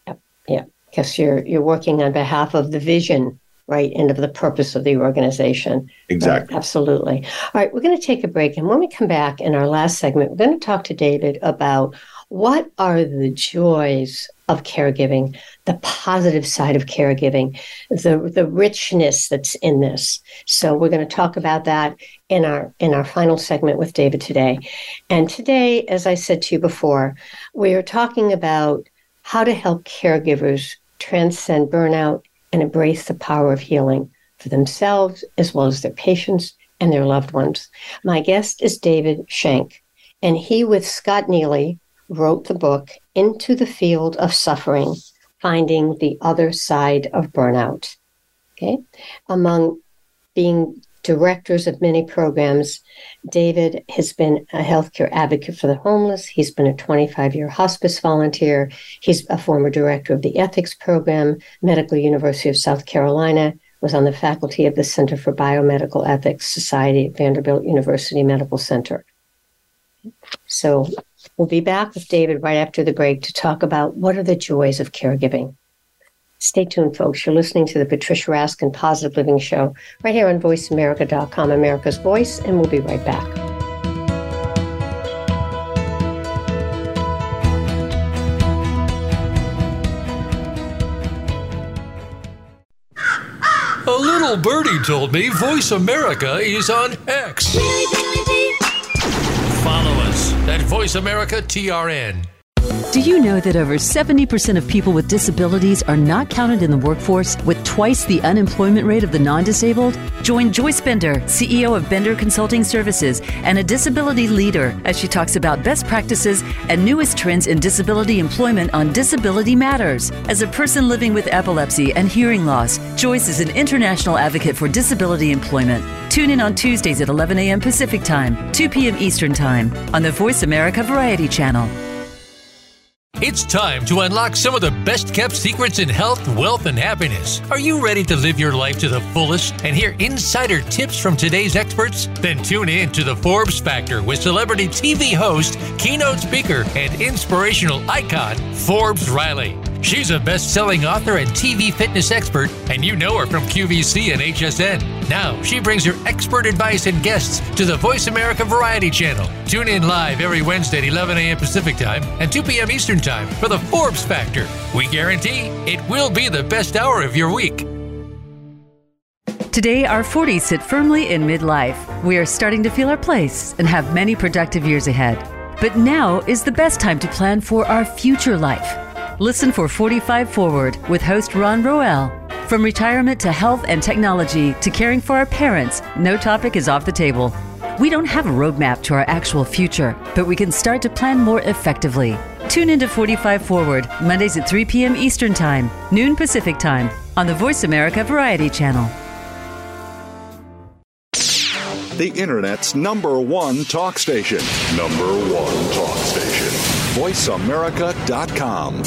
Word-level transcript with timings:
Yep. 0.08 0.20
Yeah. 0.47 0.66
Because 0.89 1.17
you're 1.17 1.45
you're 1.45 1.61
working 1.61 2.01
on 2.01 2.11
behalf 2.11 2.53
of 2.53 2.71
the 2.71 2.79
vision, 2.79 3.39
right, 3.67 3.91
and 3.95 4.09
of 4.09 4.17
the 4.17 4.29
purpose 4.29 4.75
of 4.75 4.83
the 4.83 4.97
organization. 4.97 5.89
Exactly. 6.09 6.53
Right? 6.53 6.57
Absolutely. 6.57 7.25
All 7.25 7.51
right, 7.53 7.73
we're 7.73 7.81
going 7.81 7.97
to 7.97 8.05
take 8.05 8.23
a 8.23 8.27
break. 8.27 8.57
And 8.57 8.67
when 8.67 8.79
we 8.79 8.88
come 8.88 9.07
back 9.07 9.41
in 9.41 9.55
our 9.55 9.67
last 9.67 9.99
segment, 9.99 10.31
we're 10.31 10.38
going 10.38 10.59
to 10.59 10.65
talk 10.65 10.83
to 10.85 10.93
David 10.93 11.39
about 11.41 11.95
what 12.29 12.69
are 12.77 13.03
the 13.03 13.29
joys 13.29 14.29
of 14.49 14.63
caregiving, 14.63 15.38
the 15.65 15.75
positive 15.81 16.45
side 16.45 16.75
of 16.75 16.85
caregiving, 16.85 17.59
the 17.89 18.31
the 18.33 18.47
richness 18.47 19.27
that's 19.27 19.55
in 19.55 19.81
this. 19.81 20.21
So 20.45 20.73
we're 20.73 20.89
going 20.89 21.07
to 21.07 21.15
talk 21.15 21.35
about 21.35 21.65
that 21.65 21.97
in 22.29 22.45
our 22.45 22.73
in 22.79 22.93
our 22.93 23.03
final 23.03 23.38
segment 23.38 23.77
with 23.77 23.93
David 23.93 24.21
today. 24.21 24.59
And 25.09 25.29
today, 25.29 25.83
as 25.83 26.07
I 26.07 26.15
said 26.15 26.41
to 26.43 26.55
you 26.55 26.59
before, 26.59 27.15
we 27.53 27.73
are 27.73 27.83
talking 27.83 28.31
about 28.31 28.88
how 29.28 29.43
to 29.43 29.53
help 29.53 29.84
caregivers 29.84 30.78
transcend 30.99 31.69
burnout 31.69 32.23
and 32.53 32.61
embrace 32.61 33.09
the 33.09 33.13
power 33.13 33.51
of 33.51 33.59
healing 33.59 34.09
for 34.38 34.47
themselves 34.47 35.21
as 35.38 35.53
well 35.53 35.65
as 35.65 35.82
their 35.82 35.91
patients 35.91 36.55
and 36.80 36.93
their 36.93 37.03
loved 37.03 37.34
ones. 37.34 37.67
My 38.05 38.21
guest 38.21 38.63
is 38.63 38.78
David 38.78 39.25
Schenck, 39.28 39.84
and 40.21 40.38
he 40.38 40.63
with 40.63 40.88
Scott 40.88 41.28
Neely 41.28 41.78
wrote 42.07 42.47
the 42.47 42.53
book 42.53 42.91
Into 43.15 43.53
the 43.53 43.65
Field 43.65 44.15
of 44.15 44.34
Suffering 44.34 44.95
Finding 45.41 45.97
the 45.97 46.17
Other 46.21 46.53
Side 46.53 47.07
of 47.07 47.34
Burnout. 47.34 47.97
Okay. 48.53 48.78
Among 49.28 49.82
being 50.36 50.82
directors 51.08 51.66
of 51.66 51.82
many 51.82 52.05
programs, 52.05 52.82
David 53.30 53.84
has 53.89 54.14
been 54.14 54.45
a 54.53 54.62
healthcare 54.62 55.10
advocate 55.12 55.58
for 55.58 55.66
the 55.66 55.76
homeless. 55.76 56.28
He's 56.28 56.51
been 56.51 56.68
a 56.68 56.76
25 56.76 57.34
year 57.34 57.47
hospice 57.47 57.99
volunteer. 57.99 58.70
He's 59.01 59.28
a 59.30 59.38
former 59.38 59.72
director 59.72 60.14
of 60.14 60.22
the 60.22 60.38
ethics 60.38 60.76
program, 60.76 61.38
Medical 61.64 61.97
University 61.97 62.49
of 62.49 62.58
South 62.58 62.86
Carolina, 62.86 63.55
was 63.82 63.95
on 63.95 64.03
the 64.03 64.14
faculty 64.14 64.68
of 64.68 64.76
the 64.76 64.84
Center 64.84 65.18
for 65.18 65.34
Biomedical 65.34 66.08
Ethics 66.08 66.45
Society 66.47 67.08
at 67.08 67.18
Vanderbilt 67.18 67.64
University 67.64 68.22
Medical 68.22 68.60
Center. 68.60 69.03
So 70.45 70.88
We'll 71.36 71.47
be 71.47 71.60
back 71.60 71.93
with 71.93 72.08
David 72.08 72.41
right 72.41 72.55
after 72.55 72.84
the 72.84 72.93
break 72.93 73.22
to 73.24 73.34
talk 73.34 73.62
about 73.62 73.95
what 73.95 74.18
are 74.18 74.24
the 74.24 74.36
joys 74.36 74.80
of 74.80 74.91
caregiving. 74.91 75.55
Stay 76.39 76.65
tuned, 76.65 76.95
folks. 76.95 77.25
You're 77.25 77.33
listening 77.33 77.65
to 77.67 77.79
the 77.79 77.85
Patricia 77.85 78.31
Raskin 78.31 78.71
Positive 78.71 79.17
Living 79.17 79.39
Show 79.39 79.73
right 80.03 80.13
here 80.13 80.27
on 80.27 80.39
VoiceAmerica.com, 80.39 81.51
America's 81.51 81.97
Voice, 81.97 82.39
and 82.39 82.59
we'll 82.59 82.69
be 82.69 82.79
right 82.79 83.03
back. 83.03 83.25
A 93.88 93.97
little 93.97 94.38
birdie 94.38 94.83
told 94.83 95.13
me 95.13 95.29
Voice 95.29 95.71
America 95.71 96.35
is 96.35 96.69
on 96.69 96.95
X. 97.07 97.55
Follow 99.63 99.91
us 100.01 100.33
at 100.47 100.61
Voice 100.67 100.95
America 100.95 101.41
TRN. 101.41 102.25
Do 102.91 103.01
you 103.01 103.20
know 103.20 103.39
that 103.39 103.55
over 103.55 103.76
70% 103.76 104.58
of 104.58 104.68
people 104.68 104.91
with 104.91 105.08
disabilities 105.08 105.84
are 105.84 105.97
not 105.97 106.30
counted 106.30 106.64
in 106.64 106.72
the 106.72 106.78
workforce 106.78 107.38
with 107.43 107.64
twice 107.64 108.05
the 108.05 108.20
unemployment 108.22 108.88
rate 108.88 109.03
of 109.03 109.12
the 109.12 109.20
non 109.20 109.43
disabled? 109.43 109.99
Join 110.24 110.51
Joyce 110.51 110.82
Bender, 110.82 111.16
CEO 111.28 111.76
of 111.76 111.88
Bender 111.89 112.16
Consulting 112.16 112.64
Services 112.64 113.22
and 113.43 113.60
a 113.60 113.64
disability 113.64 114.28
leader, 114.28 114.76
as 114.86 114.97
she 114.97 115.08
talks 115.08 115.36
about 115.36 115.64
best 115.64 115.86
practices 115.86 116.43
and 116.70 116.84
newest 116.84 117.18
trends 117.18 117.45
in 117.45 117.60
disability 117.60 118.20
employment 118.20 118.74
on 118.74 118.93
Disability 118.93 119.55
Matters. 119.55 120.10
As 120.28 120.41
a 120.41 120.47
person 120.47 120.88
living 120.88 121.14
with 121.14 121.28
epilepsy 121.28 121.93
and 121.93 122.08
hearing 122.08 122.45
loss, 122.45 122.80
Joyce 122.95 123.28
is 123.28 123.39
an 123.39 123.49
international 123.51 124.18
advocate 124.18 124.55
for 124.55 124.68
disability 124.68 125.32
employment. 125.32 125.86
Tune 126.10 126.32
in 126.32 126.39
on 126.39 126.55
Tuesdays 126.55 127.01
at 127.01 127.10
11 127.10 127.38
a.m. 127.38 127.60
Pacific 127.60 128.03
Time, 128.03 128.51
2 128.53 128.70
p.m. 128.70 128.97
Eastern 128.97 129.34
Time 129.34 129.72
on 129.93 130.01
the 130.01 130.12
Voice 130.12 130.41
America 130.41 130.82
Variety 130.82 131.28
Channel. 131.28 131.70
It's 133.20 133.43
time 133.43 133.84
to 133.88 134.01
unlock 134.01 134.36
some 134.36 134.53
of 134.53 134.61
the 134.61 134.70
best 134.70 135.11
kept 135.11 135.36
secrets 135.36 135.80
in 135.80 135.89
health, 135.89 136.28
wealth, 136.36 136.68
and 136.68 136.78
happiness. 136.78 137.41
Are 137.49 137.57
you 137.57 137.84
ready 137.84 138.03
to 138.03 138.15
live 138.15 138.39
your 138.39 138.53
life 138.53 138.78
to 138.82 138.89
the 138.89 139.01
fullest 139.01 139.65
and 139.65 139.76
hear 139.76 139.95
insider 139.97 140.61
tips 140.61 140.99
from 140.99 141.18
today's 141.18 141.55
experts? 141.55 142.07
Then 142.20 142.43
tune 142.43 142.70
in 142.70 142.91
to 142.91 143.03
the 143.03 143.15
Forbes 143.15 143.59
Factor 143.59 144.03
with 144.03 144.22
celebrity 144.22 144.68
TV 144.68 145.15
host, 145.15 145.57
keynote 145.80 146.20
speaker, 146.20 146.63
and 146.76 147.01
inspirational 147.01 147.89
icon, 147.89 148.36
Forbes 148.53 149.09
Riley. 149.09 149.57
She's 149.82 150.11
a 150.11 150.19
best 150.19 150.53
selling 150.53 150.86
author 150.86 151.17
and 151.17 151.30
TV 151.30 151.73
fitness 151.73 152.11
expert, 152.11 152.49
and 152.69 152.84
you 152.84 152.95
know 152.95 153.17
her 153.17 153.25
from 153.25 153.43
QVC 153.43 154.11
and 154.11 154.21
HSN. 154.21 155.09
Now, 155.09 155.41
she 155.43 155.59
brings 155.59 155.86
her 155.86 155.93
expert 156.07 156.45
advice 156.45 156.88
and 156.88 157.01
guests 157.01 157.39
to 157.55 157.65
the 157.65 157.78
Voice 157.78 158.07
America 158.07 158.43
Variety 158.43 158.89
Channel. 158.89 159.30
Tune 159.45 159.67
in 159.67 159.88
live 159.88 160.19
every 160.19 160.41
Wednesday 160.41 160.80
at 160.80 160.84
11 160.84 161.17
a.m. 161.17 161.38
Pacific 161.38 161.78
Time 161.78 162.03
and 162.19 162.32
2 162.32 162.43
p.m. 162.43 162.71
Eastern 162.71 162.99
Time 162.99 163.28
for 163.36 163.47
the 163.47 163.59
Forbes 163.59 164.03
Factor. 164.03 164.47
We 164.75 164.88
guarantee 164.88 165.47
it 165.65 165.88
will 165.89 166.09
be 166.09 166.28
the 166.28 166.43
best 166.43 166.75
hour 166.75 167.01
of 167.03 167.15
your 167.15 167.34
week. 167.34 167.65
Today, 169.51 169.86
our 169.86 170.03
40s 170.03 170.41
sit 170.41 170.61
firmly 170.61 171.09
in 171.09 171.23
midlife. 171.23 172.03
We 172.03 172.17
are 172.17 172.25
starting 172.25 172.61
to 172.63 172.69
feel 172.69 172.89
our 172.89 172.97
place 172.97 173.55
and 173.57 173.67
have 173.67 173.93
many 173.93 174.15
productive 174.15 174.65
years 174.65 174.88
ahead. 174.88 175.17
But 175.59 175.75
now 175.75 176.19
is 176.28 176.43
the 176.43 176.51
best 176.51 176.80
time 176.80 176.99
to 176.99 177.07
plan 177.07 177.41
for 177.41 177.65
our 177.65 177.84
future 177.84 178.38
life. 178.38 178.86
Listen 179.20 179.51
for 179.51 179.68
45 179.68 180.30
Forward 180.30 180.78
with 180.89 181.01
host 181.01 181.34
Ron 181.34 181.63
Roel. 181.63 182.11
From 182.47 182.63
retirement 182.63 183.20
to 183.22 183.32
health 183.32 183.65
and 183.68 183.82
technology 183.82 184.53
to 184.61 184.70
caring 184.70 185.01
for 185.01 185.15
our 185.18 185.26
parents, 185.26 185.82
no 185.97 186.18
topic 186.18 186.55
is 186.55 186.70
off 186.70 186.86
the 186.86 186.91
table. 186.91 187.34
We 187.80 187.89
don't 187.89 188.05
have 188.05 188.28
a 188.28 188.30
roadmap 188.30 188.84
to 188.84 188.93
our 188.93 189.05
actual 189.07 189.43
future, 189.43 189.95
but 190.13 190.28
we 190.28 190.36
can 190.36 190.51
start 190.51 190.84
to 190.84 190.89
plan 190.91 191.18
more 191.18 191.41
effectively. 191.41 192.15
Tune 192.47 192.70
into 192.70 192.88
45 192.88 193.41
Forward, 193.41 193.89
Mondays 194.03 194.38
at 194.38 194.47
3 194.47 194.65
p.m. 194.65 194.95
Eastern 194.95 195.34
Time, 195.34 195.72
noon 195.91 196.15
Pacific 196.15 196.59
Time, 196.59 196.91
on 197.18 197.26
the 197.26 197.34
Voice 197.34 197.63
America 197.63 198.03
Variety 198.03 198.51
Channel. 198.51 198.88
The 201.97 202.13
Internet's 202.15 202.76
number 202.76 203.20
one 203.20 203.63
talk 203.63 203.97
station. 203.97 204.38
Number 204.78 205.07
one 205.34 205.74
talk 205.74 205.97
station. 205.97 206.53
VoiceAmerica.com. 206.97 208.84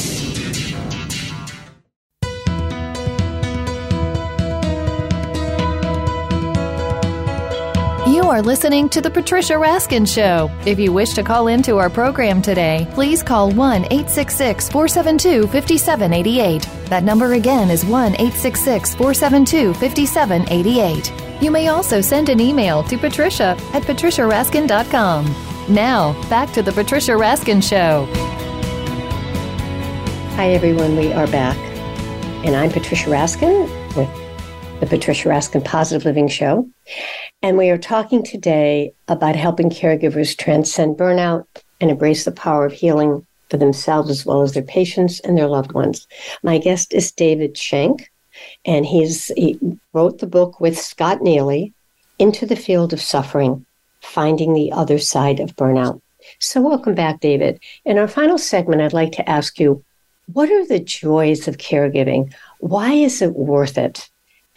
You 8.10 8.24
are 8.24 8.42
listening 8.42 8.88
to 8.88 9.00
The 9.00 9.08
Patricia 9.08 9.52
Raskin 9.52 10.04
Show. 10.04 10.50
If 10.66 10.80
you 10.80 10.92
wish 10.92 11.12
to 11.14 11.22
call 11.22 11.46
into 11.46 11.76
our 11.76 11.88
program 11.88 12.42
today, 12.42 12.88
please 12.90 13.22
call 13.22 13.52
1 13.52 13.84
866 13.84 14.68
472 14.68 15.46
5788. 15.46 16.68
That 16.86 17.04
number 17.04 17.34
again 17.34 17.70
is 17.70 17.84
1 17.84 18.14
866 18.14 18.96
472 18.96 19.74
5788. 19.74 21.40
You 21.40 21.52
may 21.52 21.68
also 21.68 22.00
send 22.00 22.30
an 22.30 22.40
email 22.40 22.82
to 22.82 22.98
patricia 22.98 23.56
at 23.74 23.84
patriciaraskin.com. 23.84 25.72
Now, 25.72 26.20
back 26.28 26.52
to 26.54 26.62
The 26.62 26.72
Patricia 26.72 27.12
Raskin 27.12 27.62
Show. 27.62 28.06
Hi, 30.34 30.50
everyone. 30.50 30.96
We 30.96 31.12
are 31.12 31.28
back. 31.28 31.56
And 32.44 32.56
I'm 32.56 32.72
Patricia 32.72 33.08
Raskin 33.08 33.68
with 33.94 34.10
the 34.80 34.86
Patricia 34.86 35.28
Raskin 35.28 35.64
Positive 35.64 36.04
Living 36.04 36.26
Show. 36.26 36.68
And 37.42 37.56
we 37.56 37.70
are 37.70 37.78
talking 37.78 38.22
today 38.22 38.92
about 39.08 39.34
helping 39.34 39.70
caregivers 39.70 40.36
transcend 40.36 40.98
burnout 40.98 41.46
and 41.80 41.90
embrace 41.90 42.26
the 42.26 42.32
power 42.32 42.66
of 42.66 42.72
healing 42.74 43.26
for 43.48 43.56
themselves 43.56 44.10
as 44.10 44.26
well 44.26 44.42
as 44.42 44.52
their 44.52 44.62
patients 44.62 45.20
and 45.20 45.38
their 45.38 45.46
loved 45.46 45.72
ones. 45.72 46.06
My 46.42 46.58
guest 46.58 46.92
is 46.92 47.10
David 47.10 47.56
Schenck, 47.56 48.10
and 48.66 48.84
he's, 48.84 49.28
he 49.38 49.58
wrote 49.94 50.18
the 50.18 50.26
book 50.26 50.60
with 50.60 50.78
Scott 50.78 51.22
Neely, 51.22 51.72
Into 52.18 52.44
the 52.44 52.56
Field 52.56 52.92
of 52.92 53.00
Suffering 53.00 53.64
Finding 54.02 54.52
the 54.52 54.70
Other 54.70 54.98
Side 54.98 55.40
of 55.40 55.56
Burnout. 55.56 56.02
So, 56.40 56.60
welcome 56.60 56.94
back, 56.94 57.20
David. 57.20 57.58
In 57.86 57.96
our 57.96 58.08
final 58.08 58.36
segment, 58.36 58.82
I'd 58.82 58.92
like 58.92 59.12
to 59.12 59.28
ask 59.28 59.58
you 59.58 59.82
what 60.34 60.50
are 60.50 60.66
the 60.66 60.78
joys 60.78 61.48
of 61.48 61.56
caregiving? 61.56 62.34
Why 62.58 62.92
is 62.92 63.22
it 63.22 63.34
worth 63.34 63.78
it? 63.78 64.09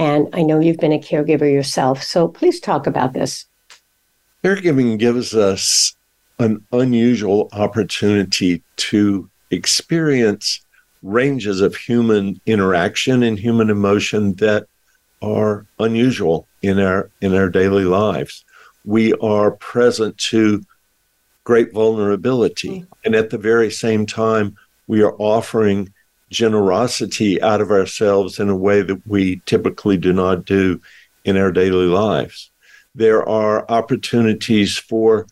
And 0.04 0.28
I 0.34 0.42
know 0.42 0.60
you've 0.60 0.80
been 0.80 0.92
a 0.92 1.00
caregiver 1.00 1.50
yourself, 1.50 2.04
so 2.04 2.28
please 2.28 2.60
talk 2.60 2.88
about 2.88 3.14
this. 3.14 3.46
Caregiving 4.44 5.00
gives 5.00 5.34
us 5.34 5.96
an 6.40 6.66
unusual 6.74 7.48
opportunity 7.54 8.62
to 8.76 9.30
experience 9.50 10.60
ranges 11.04 11.62
of 11.62 11.78
human 11.78 12.42
interaction 12.46 13.24
and 13.24 13.40
human 13.40 13.70
emotion 13.70 14.34
that 14.34 14.68
are 15.22 15.66
unusual 15.80 16.50
in 16.62 16.80
our 16.80 17.10
in 17.22 17.34
our 17.34 17.48
daily 17.48 17.86
lives. 17.86 18.44
We 18.84 19.14
are 19.22 19.52
present 19.52 20.18
to 20.32 20.66
great 21.46 21.72
vulnerability 21.72 22.82
mm-hmm. 22.82 22.94
and 23.06 23.16
at 23.16 23.30
the 23.30 23.38
very 23.38 23.72
same 23.72 24.06
time 24.06 24.58
we 24.88 25.02
are 25.02 25.16
offering 25.18 25.93
generosity 26.34 27.42
out 27.42 27.62
of 27.62 27.72
ourselves 27.72 28.40
in 28.40 28.50
a 28.50 28.56
way 28.56 28.82
that 28.82 29.02
we 29.08 29.42
typically 29.46 29.98
do 29.98 30.12
not 30.12 30.46
do 30.46 30.82
in 31.24 31.38
our 31.38 31.52
daily 31.52 31.86
lives. 31.86 32.52
There 32.96 33.28
are 33.28 33.70
opportunities 33.70 34.78
for 34.78 35.26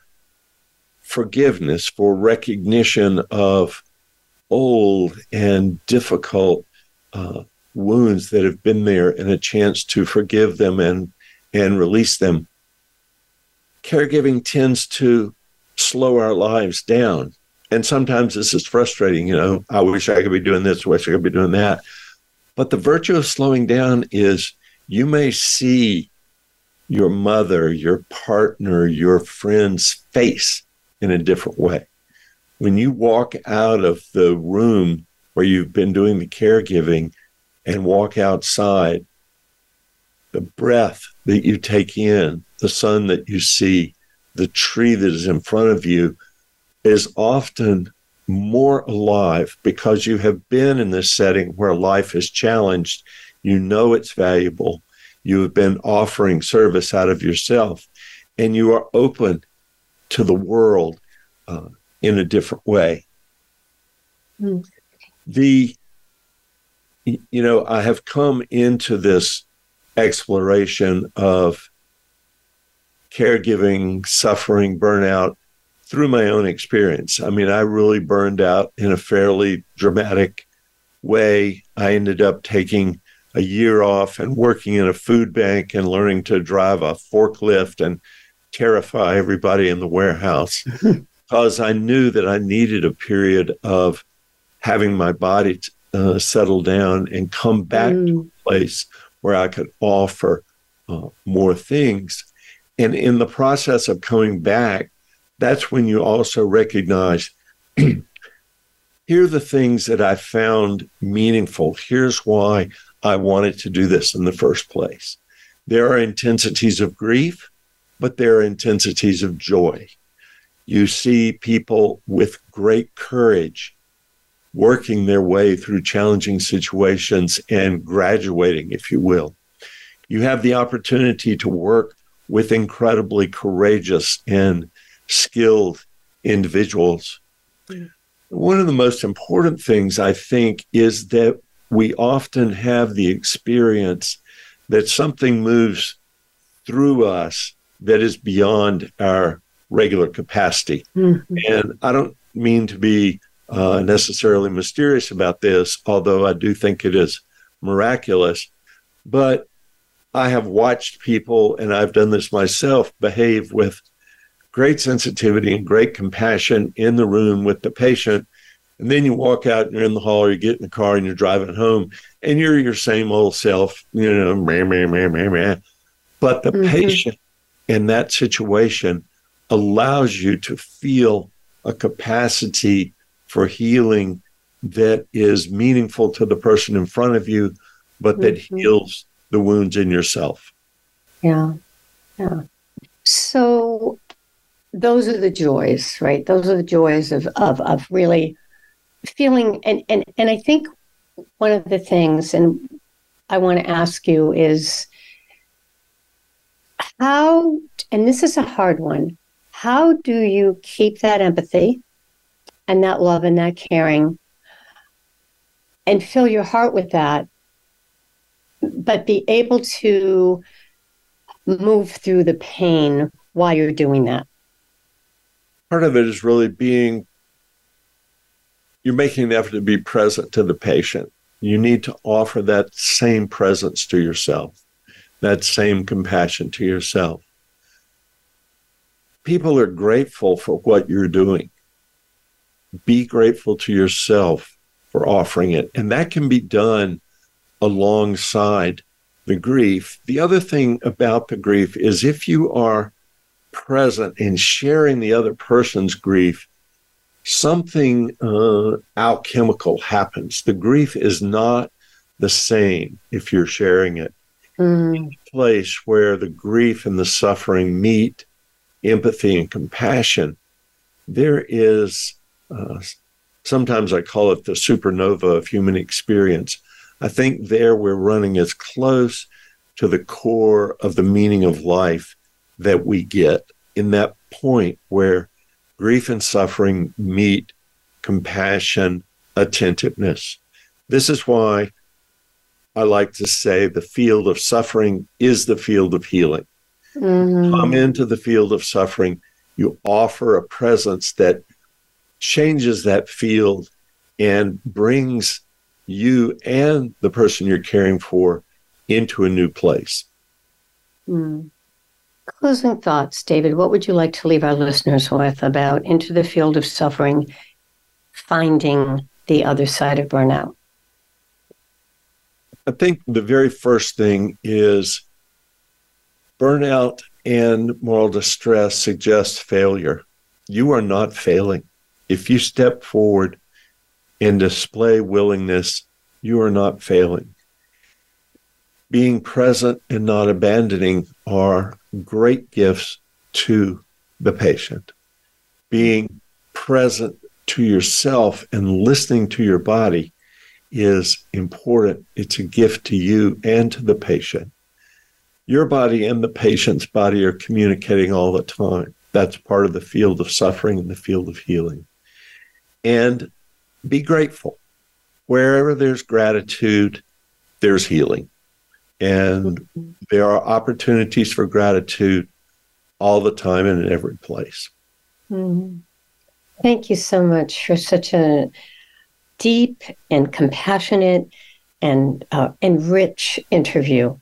forgiveness, 1.02 1.90
for 1.90 2.16
recognition 2.16 3.20
of 3.32 3.84
old 4.50 5.18
and 5.32 5.84
difficult 5.86 6.66
uh, 7.14 7.44
wounds 7.74 8.30
that 8.30 8.44
have 8.44 8.64
been 8.64 8.86
there, 8.86 9.10
and 9.10 9.30
a 9.30 9.38
chance 9.38 9.84
to 9.84 10.06
forgive 10.06 10.58
them 10.58 10.80
and 10.80 11.12
and 11.54 11.78
release 11.78 12.18
them. 12.18 12.48
Caregiving 13.84 14.44
tends 14.44 14.88
to 14.88 15.36
slow 15.76 16.18
our 16.18 16.34
lives 16.34 16.82
down 16.84 17.34
and 17.72 17.86
sometimes 17.86 18.36
this 18.36 18.54
is 18.54 18.68
frustrating. 18.68 19.28
You 19.28 19.38
know, 19.38 19.66
I 19.70 19.82
wish 19.82 20.10
I 20.10 20.22
could 20.22 20.32
be 20.32 20.40
doing 20.40 20.64
this, 20.64 20.86
wish 20.86 21.08
I 21.08 21.14
could 21.14 21.24
be 21.24 21.30
doing 21.30 21.52
that. 21.52 21.82
But 22.56 22.70
the 22.70 22.78
virtue 22.78 23.16
of 23.16 23.26
slowing 23.26 23.66
down 23.66 24.06
is 24.12 24.54
you 24.88 25.06
may 25.06 25.32
see 25.32 26.10
your 26.90 27.10
mother, 27.10 27.72
your 27.72 28.04
partner, 28.10 28.86
your 28.86 29.20
friend's 29.20 29.94
face 30.12 30.64
in 31.00 31.10
a 31.10 31.18
different 31.18 31.58
way. 31.58 31.88
When 32.58 32.78
you 32.78 32.92
walk 32.92 33.36
out 33.46 33.84
of 33.86 34.04
the 34.14 34.36
room 34.36 35.08
where 35.34 35.46
you've 35.46 35.72
been 35.72 35.94
doing 35.94 36.20
the 36.20 36.28
caregiving 36.28 37.14
and 37.66 37.86
walk 37.86 38.18
outside, 38.18 39.06
the 40.34 40.42
breath 40.42 41.04
that 41.26 41.46
you 41.46 41.58
take 41.58 41.98
in, 41.98 42.44
the 42.60 42.70
sun 42.70 43.08
that 43.08 43.30
you 43.30 43.40
see, 43.40 43.96
the 44.36 44.48
tree 44.48 44.96
that 44.96 45.14
is 45.14 45.28
in 45.28 45.40
front 45.40 45.70
of 45.70 45.86
you, 45.86 46.18
is 46.84 47.12
often 47.16 47.92
more 48.28 48.82
alive 48.82 49.58
because 49.64 50.06
you 50.06 50.18
have 50.18 50.48
been 50.50 50.80
in 50.80 50.92
this 50.92 51.12
setting 51.12 51.50
where 51.50 51.76
life 51.76 52.16
is 52.16 52.30
challenged. 52.30 53.04
You 53.44 53.60
know 53.60 53.94
it's 53.94 54.14
valuable. 54.14 54.82
You 55.24 55.42
have 55.44 55.54
been 55.54 55.78
offering 55.80 56.42
service 56.42 56.94
out 56.94 57.10
of 57.10 57.22
yourself, 57.22 57.88
and 58.38 58.56
you 58.56 58.74
are 58.74 58.88
open 58.94 59.44
to 60.10 60.24
the 60.24 60.34
world 60.34 61.00
uh, 61.48 61.70
in 62.02 62.18
a 62.18 62.26
different 62.26 62.66
way. 62.66 63.06
Mm. 64.40 64.66
The, 65.28 65.76
you 67.06 67.44
know, 67.44 67.66
I 67.66 67.82
have 67.82 68.06
come 68.06 68.44
into 68.50 68.98
this 68.98 69.46
exploration 69.96 71.12
of 71.16 71.70
caregiving, 73.12 74.06
suffering, 74.08 74.80
burnout 74.80 75.36
through 75.92 76.08
my 76.08 76.24
own 76.30 76.46
experience. 76.46 77.20
I 77.20 77.30
mean, 77.30 77.50
I 77.50 77.60
really 77.60 78.00
burned 78.00 78.40
out 78.40 78.72
in 78.78 78.94
a 78.94 78.98
fairly 78.98 79.66
dramatic 79.76 80.48
way. 81.02 81.64
I 81.76 81.96
ended 81.96 82.22
up 82.22 82.44
taking 82.44 83.02
a 83.36 83.42
year 83.42 83.82
off 83.82 84.18
and 84.18 84.38
working 84.38 84.76
in 84.76 84.88
a 84.88 84.94
food 84.94 85.34
bank 85.34 85.74
and 85.74 85.86
learning 85.86 86.24
to 86.24 86.40
drive 86.40 86.82
a 86.82 86.94
forklift 86.94 87.86
and 87.86 88.00
terrify 88.54 89.18
everybody 89.18 89.68
in 89.68 89.82
the 89.82 89.88
warehouse 89.88 90.64
because 91.30 91.60
I 91.60 91.74
knew 91.74 92.10
that 92.12 92.28
I 92.28 92.38
needed 92.38 92.86
a 92.86 92.92
period 92.92 93.58
of 93.62 94.06
having 94.60 94.94
my 94.94 95.12
body 95.12 95.60
uh, 95.94 96.20
settle 96.20 96.62
down 96.62 97.10
and 97.12 97.34
come 97.34 97.64
back 97.64 97.92
mm. 97.92 98.08
to 98.08 98.32
a 98.40 98.44
place 98.50 98.86
where 99.20 99.36
I 99.36 99.50
could 99.50 99.70
offer 99.82 100.46
uh, 100.88 101.10
more 101.26 101.54
things. 101.54 102.24
And 102.78 102.96
in 102.96 103.20
the 103.20 103.26
process 103.26 103.90
of 103.90 104.00
coming 104.00 104.40
back, 104.40 104.91
that's 105.42 105.72
when 105.72 105.88
you 105.88 106.04
also 106.04 106.46
recognize 106.46 107.32
here 107.76 108.04
are 109.10 109.28
the 109.28 109.40
things 109.40 109.88
that 109.88 110.00
I 110.00 110.16
found 110.16 110.88
meaningful. 111.02 111.74
Here's 111.74 112.26
why 112.26 112.70
I 113.04 113.16
wanted 113.16 113.58
to 113.60 113.70
do 113.70 113.88
this 113.88 114.16
in 114.16 114.24
the 114.24 114.32
first 114.32 114.70
place. 114.70 115.18
There 115.68 115.92
are 115.92 115.98
intensities 115.98 116.80
of 116.80 116.96
grief, 116.96 117.50
but 118.00 118.18
there 118.18 118.38
are 118.38 118.44
intensities 118.44 119.24
of 119.24 119.38
joy. 119.38 119.88
You 120.66 120.86
see 120.88 121.34
people 121.34 122.02
with 122.08 122.40
great 122.52 122.94
courage 122.96 123.76
working 124.54 125.06
their 125.06 125.22
way 125.22 125.56
through 125.56 125.82
challenging 125.82 126.40
situations 126.40 127.40
and 127.50 127.84
graduating, 127.84 128.72
if 128.72 128.92
you 128.92 129.00
will. 129.00 129.36
You 130.08 130.22
have 130.22 130.44
the 130.44 130.54
opportunity 130.54 131.36
to 131.38 131.50
work 131.50 131.96
with 132.30 132.52
incredibly 132.52 133.28
courageous 133.28 134.22
and 134.28 134.70
skilled 135.12 135.86
individuals. 136.24 137.20
One 138.30 138.60
of 138.60 138.66
the 138.66 138.74
most 138.74 139.04
important 139.04 139.62
things 139.62 140.00
I 140.00 140.14
think 140.14 140.66
is 140.72 141.10
that 141.10 141.40
we 141.70 141.94
often 141.96 142.52
have 142.52 142.96
the 142.96 143.08
experience 143.08 144.18
that 144.70 144.88
something 144.88 145.42
moves 145.42 145.98
through 146.66 147.06
us 147.06 147.54
that 147.82 148.02
is 148.02 148.18
beyond 148.18 148.92
our 149.00 149.42
regular 149.70 150.08
capacity. 150.08 150.86
Mm-hmm. 150.96 151.36
And 151.48 151.74
I 151.82 151.92
don't 151.92 152.16
mean 152.34 152.68
to 152.68 152.78
be 152.78 153.20
uh, 153.50 153.82
necessarily 153.82 154.50
mysterious 154.50 155.12
about 155.12 155.42
this, 155.42 155.78
although 155.86 156.26
I 156.26 156.34
do 156.34 156.54
think 156.54 156.86
it 156.86 156.96
is 156.96 157.22
miraculous. 157.62 158.50
But 159.06 159.48
I 160.14 160.30
have 160.30 160.46
watched 160.46 161.00
people, 161.00 161.56
and 161.58 161.74
I've 161.74 161.94
done 161.94 162.10
this 162.10 162.32
myself, 162.32 162.94
behave 163.00 163.52
with 163.52 163.82
great 164.52 164.80
sensitivity 164.80 165.56
and 165.56 165.66
great 165.66 165.94
compassion 165.94 166.74
in 166.76 166.96
the 166.96 167.08
room 167.08 167.44
with 167.44 167.62
the 167.62 167.72
patient. 167.72 168.28
And 168.80 168.90
then 168.90 169.06
you 169.06 169.14
walk 169.14 169.46
out 169.46 169.68
and 169.68 169.76
you're 169.76 169.84
in 169.84 169.94
the 169.94 170.00
hall 170.00 170.26
or 170.26 170.32
you 170.32 170.38
get 170.38 170.58
in 170.58 170.64
the 170.64 170.70
car 170.70 170.98
and 170.98 171.06
you're 171.06 171.16
driving 171.16 171.56
home 171.56 171.92
and 172.22 172.40
you're 172.40 172.60
your 172.60 172.74
same 172.74 173.12
old 173.12 173.36
self, 173.36 173.86
you 173.94 174.12
know, 174.14 174.36
meh, 174.36 174.64
meh, 174.64 174.86
meh, 174.86 175.08
meh, 175.08 175.30
meh. 175.30 175.56
but 176.20 176.44
the 176.44 176.52
mm-hmm. 176.52 176.70
patient 176.70 177.18
in 177.68 177.88
that 177.88 178.12
situation 178.12 179.04
allows 179.50 180.16
you 180.16 180.38
to 180.38 180.58
feel 180.58 181.30
a 181.64 181.74
capacity 181.74 182.94
for 183.28 183.48
healing 183.48 184.22
that 184.64 185.06
is 185.14 185.52
meaningful 185.52 186.10
to 186.12 186.26
the 186.26 186.36
person 186.36 186.76
in 186.76 186.86
front 186.86 187.16
of 187.16 187.30
you, 187.30 187.54
but 188.00 188.20
that 188.20 188.36
mm-hmm. 188.36 188.58
heals 188.58 189.06
the 189.30 189.40
wounds 189.40 189.78
in 189.78 189.90
yourself. 189.90 190.52
Yeah. 191.22 191.54
Yeah. 192.18 192.42
So 193.04 194.00
those 194.74 195.08
are 195.08 195.18
the 195.18 195.32
joys, 195.32 196.00
right? 196.00 196.26
Those 196.26 196.50
are 196.50 196.58
the 196.58 196.64
joys 196.64 197.12
of 197.12 197.28
of 197.36 197.60
of 197.62 197.88
really 197.92 198.38
feeling 199.06 199.62
and 199.66 199.84
and 199.90 200.04
and 200.18 200.30
I 200.30 200.38
think 200.38 200.68
one 201.38 201.52
of 201.52 201.66
the 201.66 201.80
things 201.80 202.34
and 202.34 202.70
I 203.30 203.38
want 203.38 203.60
to 203.60 203.70
ask 203.70 204.08
you 204.08 204.32
is 204.34 204.88
how 207.00 207.60
and 207.92 208.08
this 208.08 208.24
is 208.24 208.38
a 208.38 208.44
hard 208.44 208.80
one. 208.80 209.18
How 209.52 209.94
do 209.94 210.20
you 210.20 210.60
keep 210.64 211.00
that 211.00 211.22
empathy 211.22 211.82
and 212.68 212.84
that 212.84 213.02
love 213.02 213.24
and 213.24 213.38
that 213.38 213.58
caring 213.58 214.18
and 215.86 216.04
fill 216.04 216.28
your 216.28 216.44
heart 216.44 216.74
with 216.74 216.92
that 216.92 217.28
but 218.62 219.06
be 219.06 219.26
able 219.28 219.60
to 219.60 220.44
move 221.46 221.92
through 221.92 222.24
the 222.24 222.36
pain 222.36 223.12
while 223.34 223.54
you're 223.54 223.74
doing 223.74 224.06
that? 224.06 224.28
Part 225.72 225.84
of 225.86 225.96
it 225.96 226.06
is 226.06 226.22
really 226.22 226.50
being 226.50 227.08
you're 228.84 228.94
making 228.94 229.24
an 229.24 229.32
effort 229.32 229.52
to 229.52 229.62
be 229.62 229.78
present 229.78 230.34
to 230.34 230.44
the 230.44 230.54
patient. 230.54 231.10
You 231.40 231.58
need 231.58 231.82
to 231.84 231.96
offer 232.04 232.42
that 232.42 232.76
same 232.76 233.30
presence 233.30 233.86
to 233.88 233.98
yourself. 233.98 234.62
that 235.22 235.44
same 235.44 235.86
compassion 235.86 236.50
to 236.50 236.66
yourself. 236.66 237.22
People 239.24 239.58
are 239.60 239.68
grateful 239.68 240.36
for 240.36 240.58
what 240.60 240.90
you're 240.90 241.08
doing. 241.08 241.52
Be 242.86 243.06
grateful 243.06 243.56
to 243.58 243.72
yourself 243.72 244.58
for 244.90 245.08
offering 245.08 245.52
it. 245.52 245.70
And 245.76 245.92
that 245.92 246.10
can 246.10 246.28
be 246.28 246.42
done 246.42 247.00
alongside 247.62 248.82
the 249.28 249.36
grief. 249.36 250.00
The 250.06 250.20
other 250.20 250.40
thing 250.40 250.80
about 250.84 251.28
the 251.28 251.38
grief 251.38 251.78
is 251.78 252.04
if 252.04 252.28
you 252.28 252.52
are 252.52 252.92
present 253.52 254.20
in 254.20 254.36
sharing 254.36 255.00
the 255.00 255.14
other 255.14 255.34
person's 255.34 255.96
grief, 255.96 256.48
something 257.24 258.16
uh, 258.22 258.78
alchemical 258.98 259.80
happens. 259.80 260.42
The 260.42 260.54
grief 260.54 260.96
is 260.96 261.22
not 261.22 261.72
the 262.20 262.30
same 262.30 263.00
if 263.12 263.32
you're 263.32 263.46
sharing 263.46 263.98
it. 263.98 264.14
Mm. 264.60 265.12
Place 265.32 265.82
where 265.86 266.18
the 266.18 266.30
grief 266.30 266.86
and 266.86 266.98
the 266.98 267.06
suffering 267.06 267.80
meet 267.80 268.26
empathy 268.84 269.40
and 269.40 269.50
compassion, 269.50 270.38
there 271.08 271.46
is 271.48 272.16
uh, 272.50 272.80
sometimes 273.44 273.94
I 273.94 274.02
call 274.02 274.32
it 274.32 274.44
the 274.44 274.54
supernova 274.54 275.38
of 275.38 275.48
human 275.48 275.76
experience. 275.76 276.62
I 277.00 277.08
think 277.08 277.48
there 277.48 277.76
we're 277.76 277.96
running 277.96 278.38
as 278.38 278.54
close 278.54 279.28
to 279.78 279.88
the 279.88 280.00
core 280.00 280.76
of 280.82 280.96
the 280.96 281.04
meaning 281.04 281.44
of 281.44 281.62
life 281.62 282.16
that 282.62 282.86
we 282.86 283.04
get 283.04 283.50
in 283.76 283.92
that 283.92 284.16
point 284.32 284.78
where 284.90 285.30
grief 285.78 286.10
and 286.10 286.22
suffering 286.22 286.94
meet 286.98 287.54
compassion, 288.02 289.04
attentiveness. 289.36 290.38
This 290.90 291.10
is 291.10 291.28
why 291.28 291.72
I 292.76 292.84
like 292.84 293.14
to 293.14 293.28
say 293.28 293.68
the 293.68 293.82
field 293.82 294.28
of 294.28 294.40
suffering 294.40 295.08
is 295.20 295.46
the 295.46 295.58
field 295.58 295.94
of 295.94 296.06
healing. 296.06 296.46
Mm-hmm. 296.96 297.54
Come 297.54 297.74
into 297.74 298.06
the 298.06 298.18
field 298.18 298.54
of 298.54 298.64
suffering, 298.64 299.22
you 299.56 299.78
offer 299.84 300.36
a 300.36 300.44
presence 300.44 301.14
that 301.14 301.44
changes 302.20 302.84
that 302.84 303.10
field 303.10 303.70
and 304.20 304.64
brings 304.64 305.42
you 305.88 306.38
and 306.46 306.94
the 307.02 307.10
person 307.10 307.48
you're 307.48 307.60
caring 307.60 307.98
for 307.98 308.44
into 308.88 309.26
a 309.26 309.30
new 309.30 309.50
place. 309.50 310.06
Mm. 311.08 311.50
Closing 312.26 312.80
thoughts, 312.80 313.24
David. 313.24 313.56
What 313.56 313.72
would 313.72 313.88
you 313.88 313.94
like 313.94 314.14
to 314.14 314.28
leave 314.28 314.44
our 314.44 314.54
listeners 314.54 315.10
with 315.10 315.44
about 315.44 315.86
into 315.86 316.14
the 316.14 316.24
field 316.24 316.56
of 316.56 316.66
suffering, 316.66 317.34
finding 318.12 319.08
the 319.28 319.44
other 319.44 319.66
side 319.66 320.00
of 320.00 320.08
burnout? 320.08 320.56
I 322.68 322.72
think 322.72 323.02
the 323.08 323.22
very 323.22 323.50
first 323.50 323.98
thing 323.98 324.38
is 324.44 325.02
burnout 326.40 327.02
and 327.26 327.82
moral 327.82 328.10
distress 328.10 328.76
suggest 328.76 329.44
failure. 329.44 330.04
You 330.48 330.72
are 330.72 330.82
not 330.82 331.14
failing. 331.14 331.64
If 332.08 332.30
you 332.30 332.40
step 332.40 332.84
forward 332.84 333.40
and 334.20 334.40
display 334.40 335.02
willingness, 335.02 335.84
you 336.22 336.40
are 336.42 336.52
not 336.52 336.84
failing. 336.84 337.34
Being 338.92 339.22
present 339.22 339.82
and 339.90 340.06
not 340.06 340.30
abandoning 340.30 341.08
are 341.26 341.80
great 342.04 342.52
gifts 342.52 342.98
to 343.34 343.84
the 344.20 344.32
patient. 344.32 344.92
Being 345.70 346.22
present 346.54 347.18
to 347.48 347.64
yourself 347.64 348.46
and 348.52 348.82
listening 348.82 349.28
to 349.30 349.44
your 349.44 349.60
body 349.60 350.14
is 350.72 351.26
important. 351.34 352.06
It's 352.16 352.40
a 352.40 352.44
gift 352.44 352.86
to 352.88 352.96
you 352.96 353.40
and 353.44 353.72
to 353.74 353.84
the 353.84 353.96
patient. 353.96 354.52
Your 355.48 355.66
body 355.66 356.06
and 356.06 356.24
the 356.24 356.30
patient's 356.30 356.86
body 356.86 357.26
are 357.26 357.34
communicating 357.34 358.14
all 358.14 358.32
the 358.32 358.44
time. 358.44 358.96
That's 359.12 359.36
part 359.36 359.66
of 359.66 359.74
the 359.74 359.82
field 359.82 360.22
of 360.22 360.32
suffering 360.32 360.80
and 360.80 360.90
the 360.90 360.96
field 360.96 361.28
of 361.28 361.38
healing. 361.38 361.86
And 362.84 363.32
be 363.88 364.02
grateful. 364.02 364.58
Wherever 365.26 365.76
there's 365.76 366.04
gratitude, 366.04 367.04
there's 367.60 367.86
healing. 367.86 368.30
And 369.02 369.60
mm-hmm. 369.60 369.92
there 370.10 370.26
are 370.26 370.42
opportunities 370.42 371.34
for 371.34 371.46
gratitude 371.48 372.30
all 373.00 373.20
the 373.20 373.34
time 373.34 373.66
and 373.66 373.86
in 373.86 373.92
every 373.92 374.18
place. 374.18 374.70
Mm-hmm. 375.30 375.80
Thank 376.62 376.90
you 376.90 376.96
so 376.96 377.26
much 377.26 377.66
for 377.66 377.76
such 377.76 378.14
a 378.14 378.52
deep 379.40 379.84
and 380.12 380.32
compassionate 380.32 381.34
and 381.82 382.24
uh, 382.32 382.50
and 382.62 382.84
rich 382.84 383.40
interview. 383.50 384.16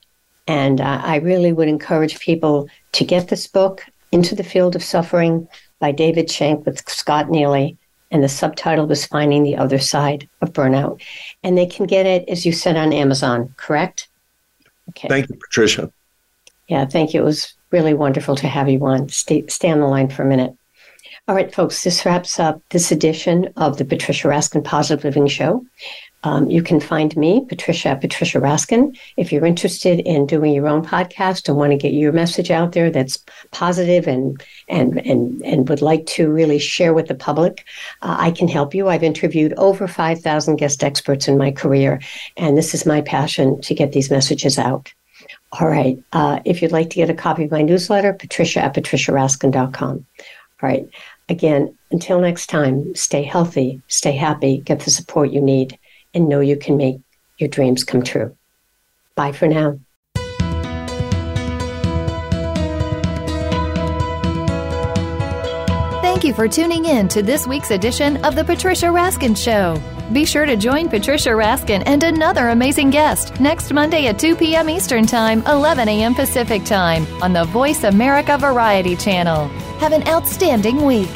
And 0.48 0.82
uh, 0.82 1.02
I 1.04 1.18
really 1.18 1.52
would 1.52 1.68
encourage 1.68 2.20
people 2.20 2.70
to 2.94 3.04
get 3.04 3.28
this 3.28 3.46
book, 3.46 3.86
Into 4.12 4.34
the 4.34 4.44
Field 4.44 4.76
of 4.76 4.84
Suffering 4.84 5.48
by 5.80 5.92
David 5.92 6.32
Schenck 6.32 6.66
with 6.66 6.90
Scott 6.90 7.30
Neely. 7.30 7.78
And 8.12 8.24
the 8.24 8.30
subtitle 8.30 8.88
was 8.88 9.06
Finding 9.06 9.44
the 9.44 9.58
Other 9.58 9.78
Side 9.78 10.28
of 10.42 10.54
Burnout. 10.54 11.02
And 11.44 11.56
they 11.56 11.68
can 11.68 11.86
get 11.86 12.08
it, 12.08 12.28
as 12.28 12.46
you 12.46 12.52
said, 12.52 12.76
on 12.76 12.92
Amazon, 12.92 13.54
correct? 13.58 14.09
Okay. 14.90 15.08
Thank 15.08 15.30
you, 15.30 15.36
Patricia. 15.36 15.92
Yeah, 16.68 16.86
thank 16.86 17.14
you. 17.14 17.22
It 17.22 17.26
was 17.26 17.54
really 17.72 17.94
wonderful 17.94 18.36
to 18.38 18.48
have 18.48 18.70
you 18.70 18.86
on. 18.86 19.10
Stay, 19.10 19.46
stay 19.48 19.72
on 19.72 19.80
the 19.80 19.88
line 19.88 20.10
for 20.10 20.24
a 20.24 20.28
minute. 20.28 20.56
All 21.28 21.36
right, 21.36 21.54
folks, 21.54 21.84
this 21.84 22.06
wraps 22.06 22.40
up 22.40 22.62
this 22.70 22.92
edition 22.92 23.50
of 23.56 23.78
the 23.78 23.86
Patricia 23.86 24.28
Raskin 24.28 24.64
Positive 24.64 25.04
Living 25.04 25.28
Show. 25.28 25.66
Um, 26.24 26.50
you 26.50 26.62
can 26.62 26.82
find 26.82 27.16
me, 27.16 27.46
Patricia, 27.48 27.98
Patricia 28.00 28.40
Raskin. 28.40 28.98
If 29.16 29.32
you're 29.32 29.46
interested 29.46 30.02
in 30.02 30.26
doing 30.26 30.54
your 30.54 30.68
own 30.68 30.86
podcast 30.86 31.48
and 31.48 31.58
want 31.58 31.72
to 31.72 31.78
get 31.78 31.94
your 31.94 32.12
message 32.12 32.52
out 32.52 32.74
there 32.74 32.92
that's 32.92 33.24
positive 33.52 34.06
and 34.06 34.44
and 34.68 35.00
and 35.06 35.42
and 35.44 35.70
would 35.70 35.82
like 35.82 36.06
to 36.08 36.30
really 36.30 36.60
share 36.60 36.94
with 36.94 37.08
the 37.08 37.16
public, 37.16 37.66
uh, 38.02 38.18
I 38.20 38.32
can 38.32 38.50
help 38.50 38.76
you. 38.76 38.90
I've 38.90 39.04
interviewed 39.04 39.54
over 39.54 39.88
5,000 39.88 40.58
guest 40.58 40.84
experts 40.84 41.30
in 41.30 41.38
my 41.38 41.52
career, 41.52 42.02
and 42.36 42.58
this 42.58 42.74
is 42.74 42.86
my 42.86 43.00
passion 43.02 43.62
to 43.62 43.74
get 43.74 43.94
these 43.94 44.12
messages 44.12 44.60
out. 44.60 44.92
All 45.54 45.70
right. 45.70 45.98
Uh, 46.12 46.42
if 46.44 46.62
you'd 46.62 46.74
like 46.74 46.90
to 46.92 46.98
get 46.98 47.10
a 47.10 47.14
copy 47.14 47.46
of 47.46 47.52
my 47.52 47.62
newsletter, 47.62 48.14
patricia 48.14 48.62
at 48.62 48.76
patriciaraskin.com. 48.76 50.06
All 50.62 50.70
right. 50.70 50.88
Again, 51.30 51.76
until 51.92 52.20
next 52.20 52.48
time, 52.48 52.94
stay 52.94 53.24
healthy, 53.24 53.82
stay 53.88 54.12
happy, 54.12 54.58
get 54.58 54.82
the 54.82 54.92
support 54.92 55.32
you 55.32 55.42
need 55.42 55.79
and 56.14 56.30
know 56.30 56.40
you 56.40 56.58
can 56.58 56.78
make 56.78 57.00
your 57.38 57.50
dreams 57.50 57.84
come 57.84 58.04
true. 58.04 58.36
Bye 59.16 59.32
for 59.32 59.48
now. 59.48 59.80
Thank 66.02 66.24
you 66.24 66.34
for 66.34 66.48
tuning 66.50 66.86
in 66.86 67.08
to 67.10 67.22
this 67.22 67.48
week's 67.48 67.72
edition 67.72 68.18
of 68.26 68.36
The 68.36 68.44
Patricia 68.44 68.88
Raskin 68.88 69.38
Show. 69.38 69.82
Be 70.12 70.26
sure 70.26 70.46
to 70.46 70.58
join 70.58 70.90
Patricia 70.90 71.30
Raskin 71.30 71.84
and 71.86 72.04
another 72.04 72.50
amazing 72.50 72.90
guest 72.90 73.40
next 73.40 73.72
Monday 73.72 74.08
at 74.08 74.18
2 74.18 74.36
p.m. 74.36 74.70
Eastern 74.70 75.06
Time, 75.06 75.44
11 75.46 75.88
a.m. 75.88 76.16
Pacific 76.16 76.66
Time 76.66 77.06
on 77.22 77.32
the 77.32 77.46
Voice 77.46 77.84
America 77.84 78.38
Variety 78.38 78.96
Channel. 78.96 79.48
Have 79.80 79.94
an 79.94 80.06
outstanding 80.08 80.84
week. 80.84 81.10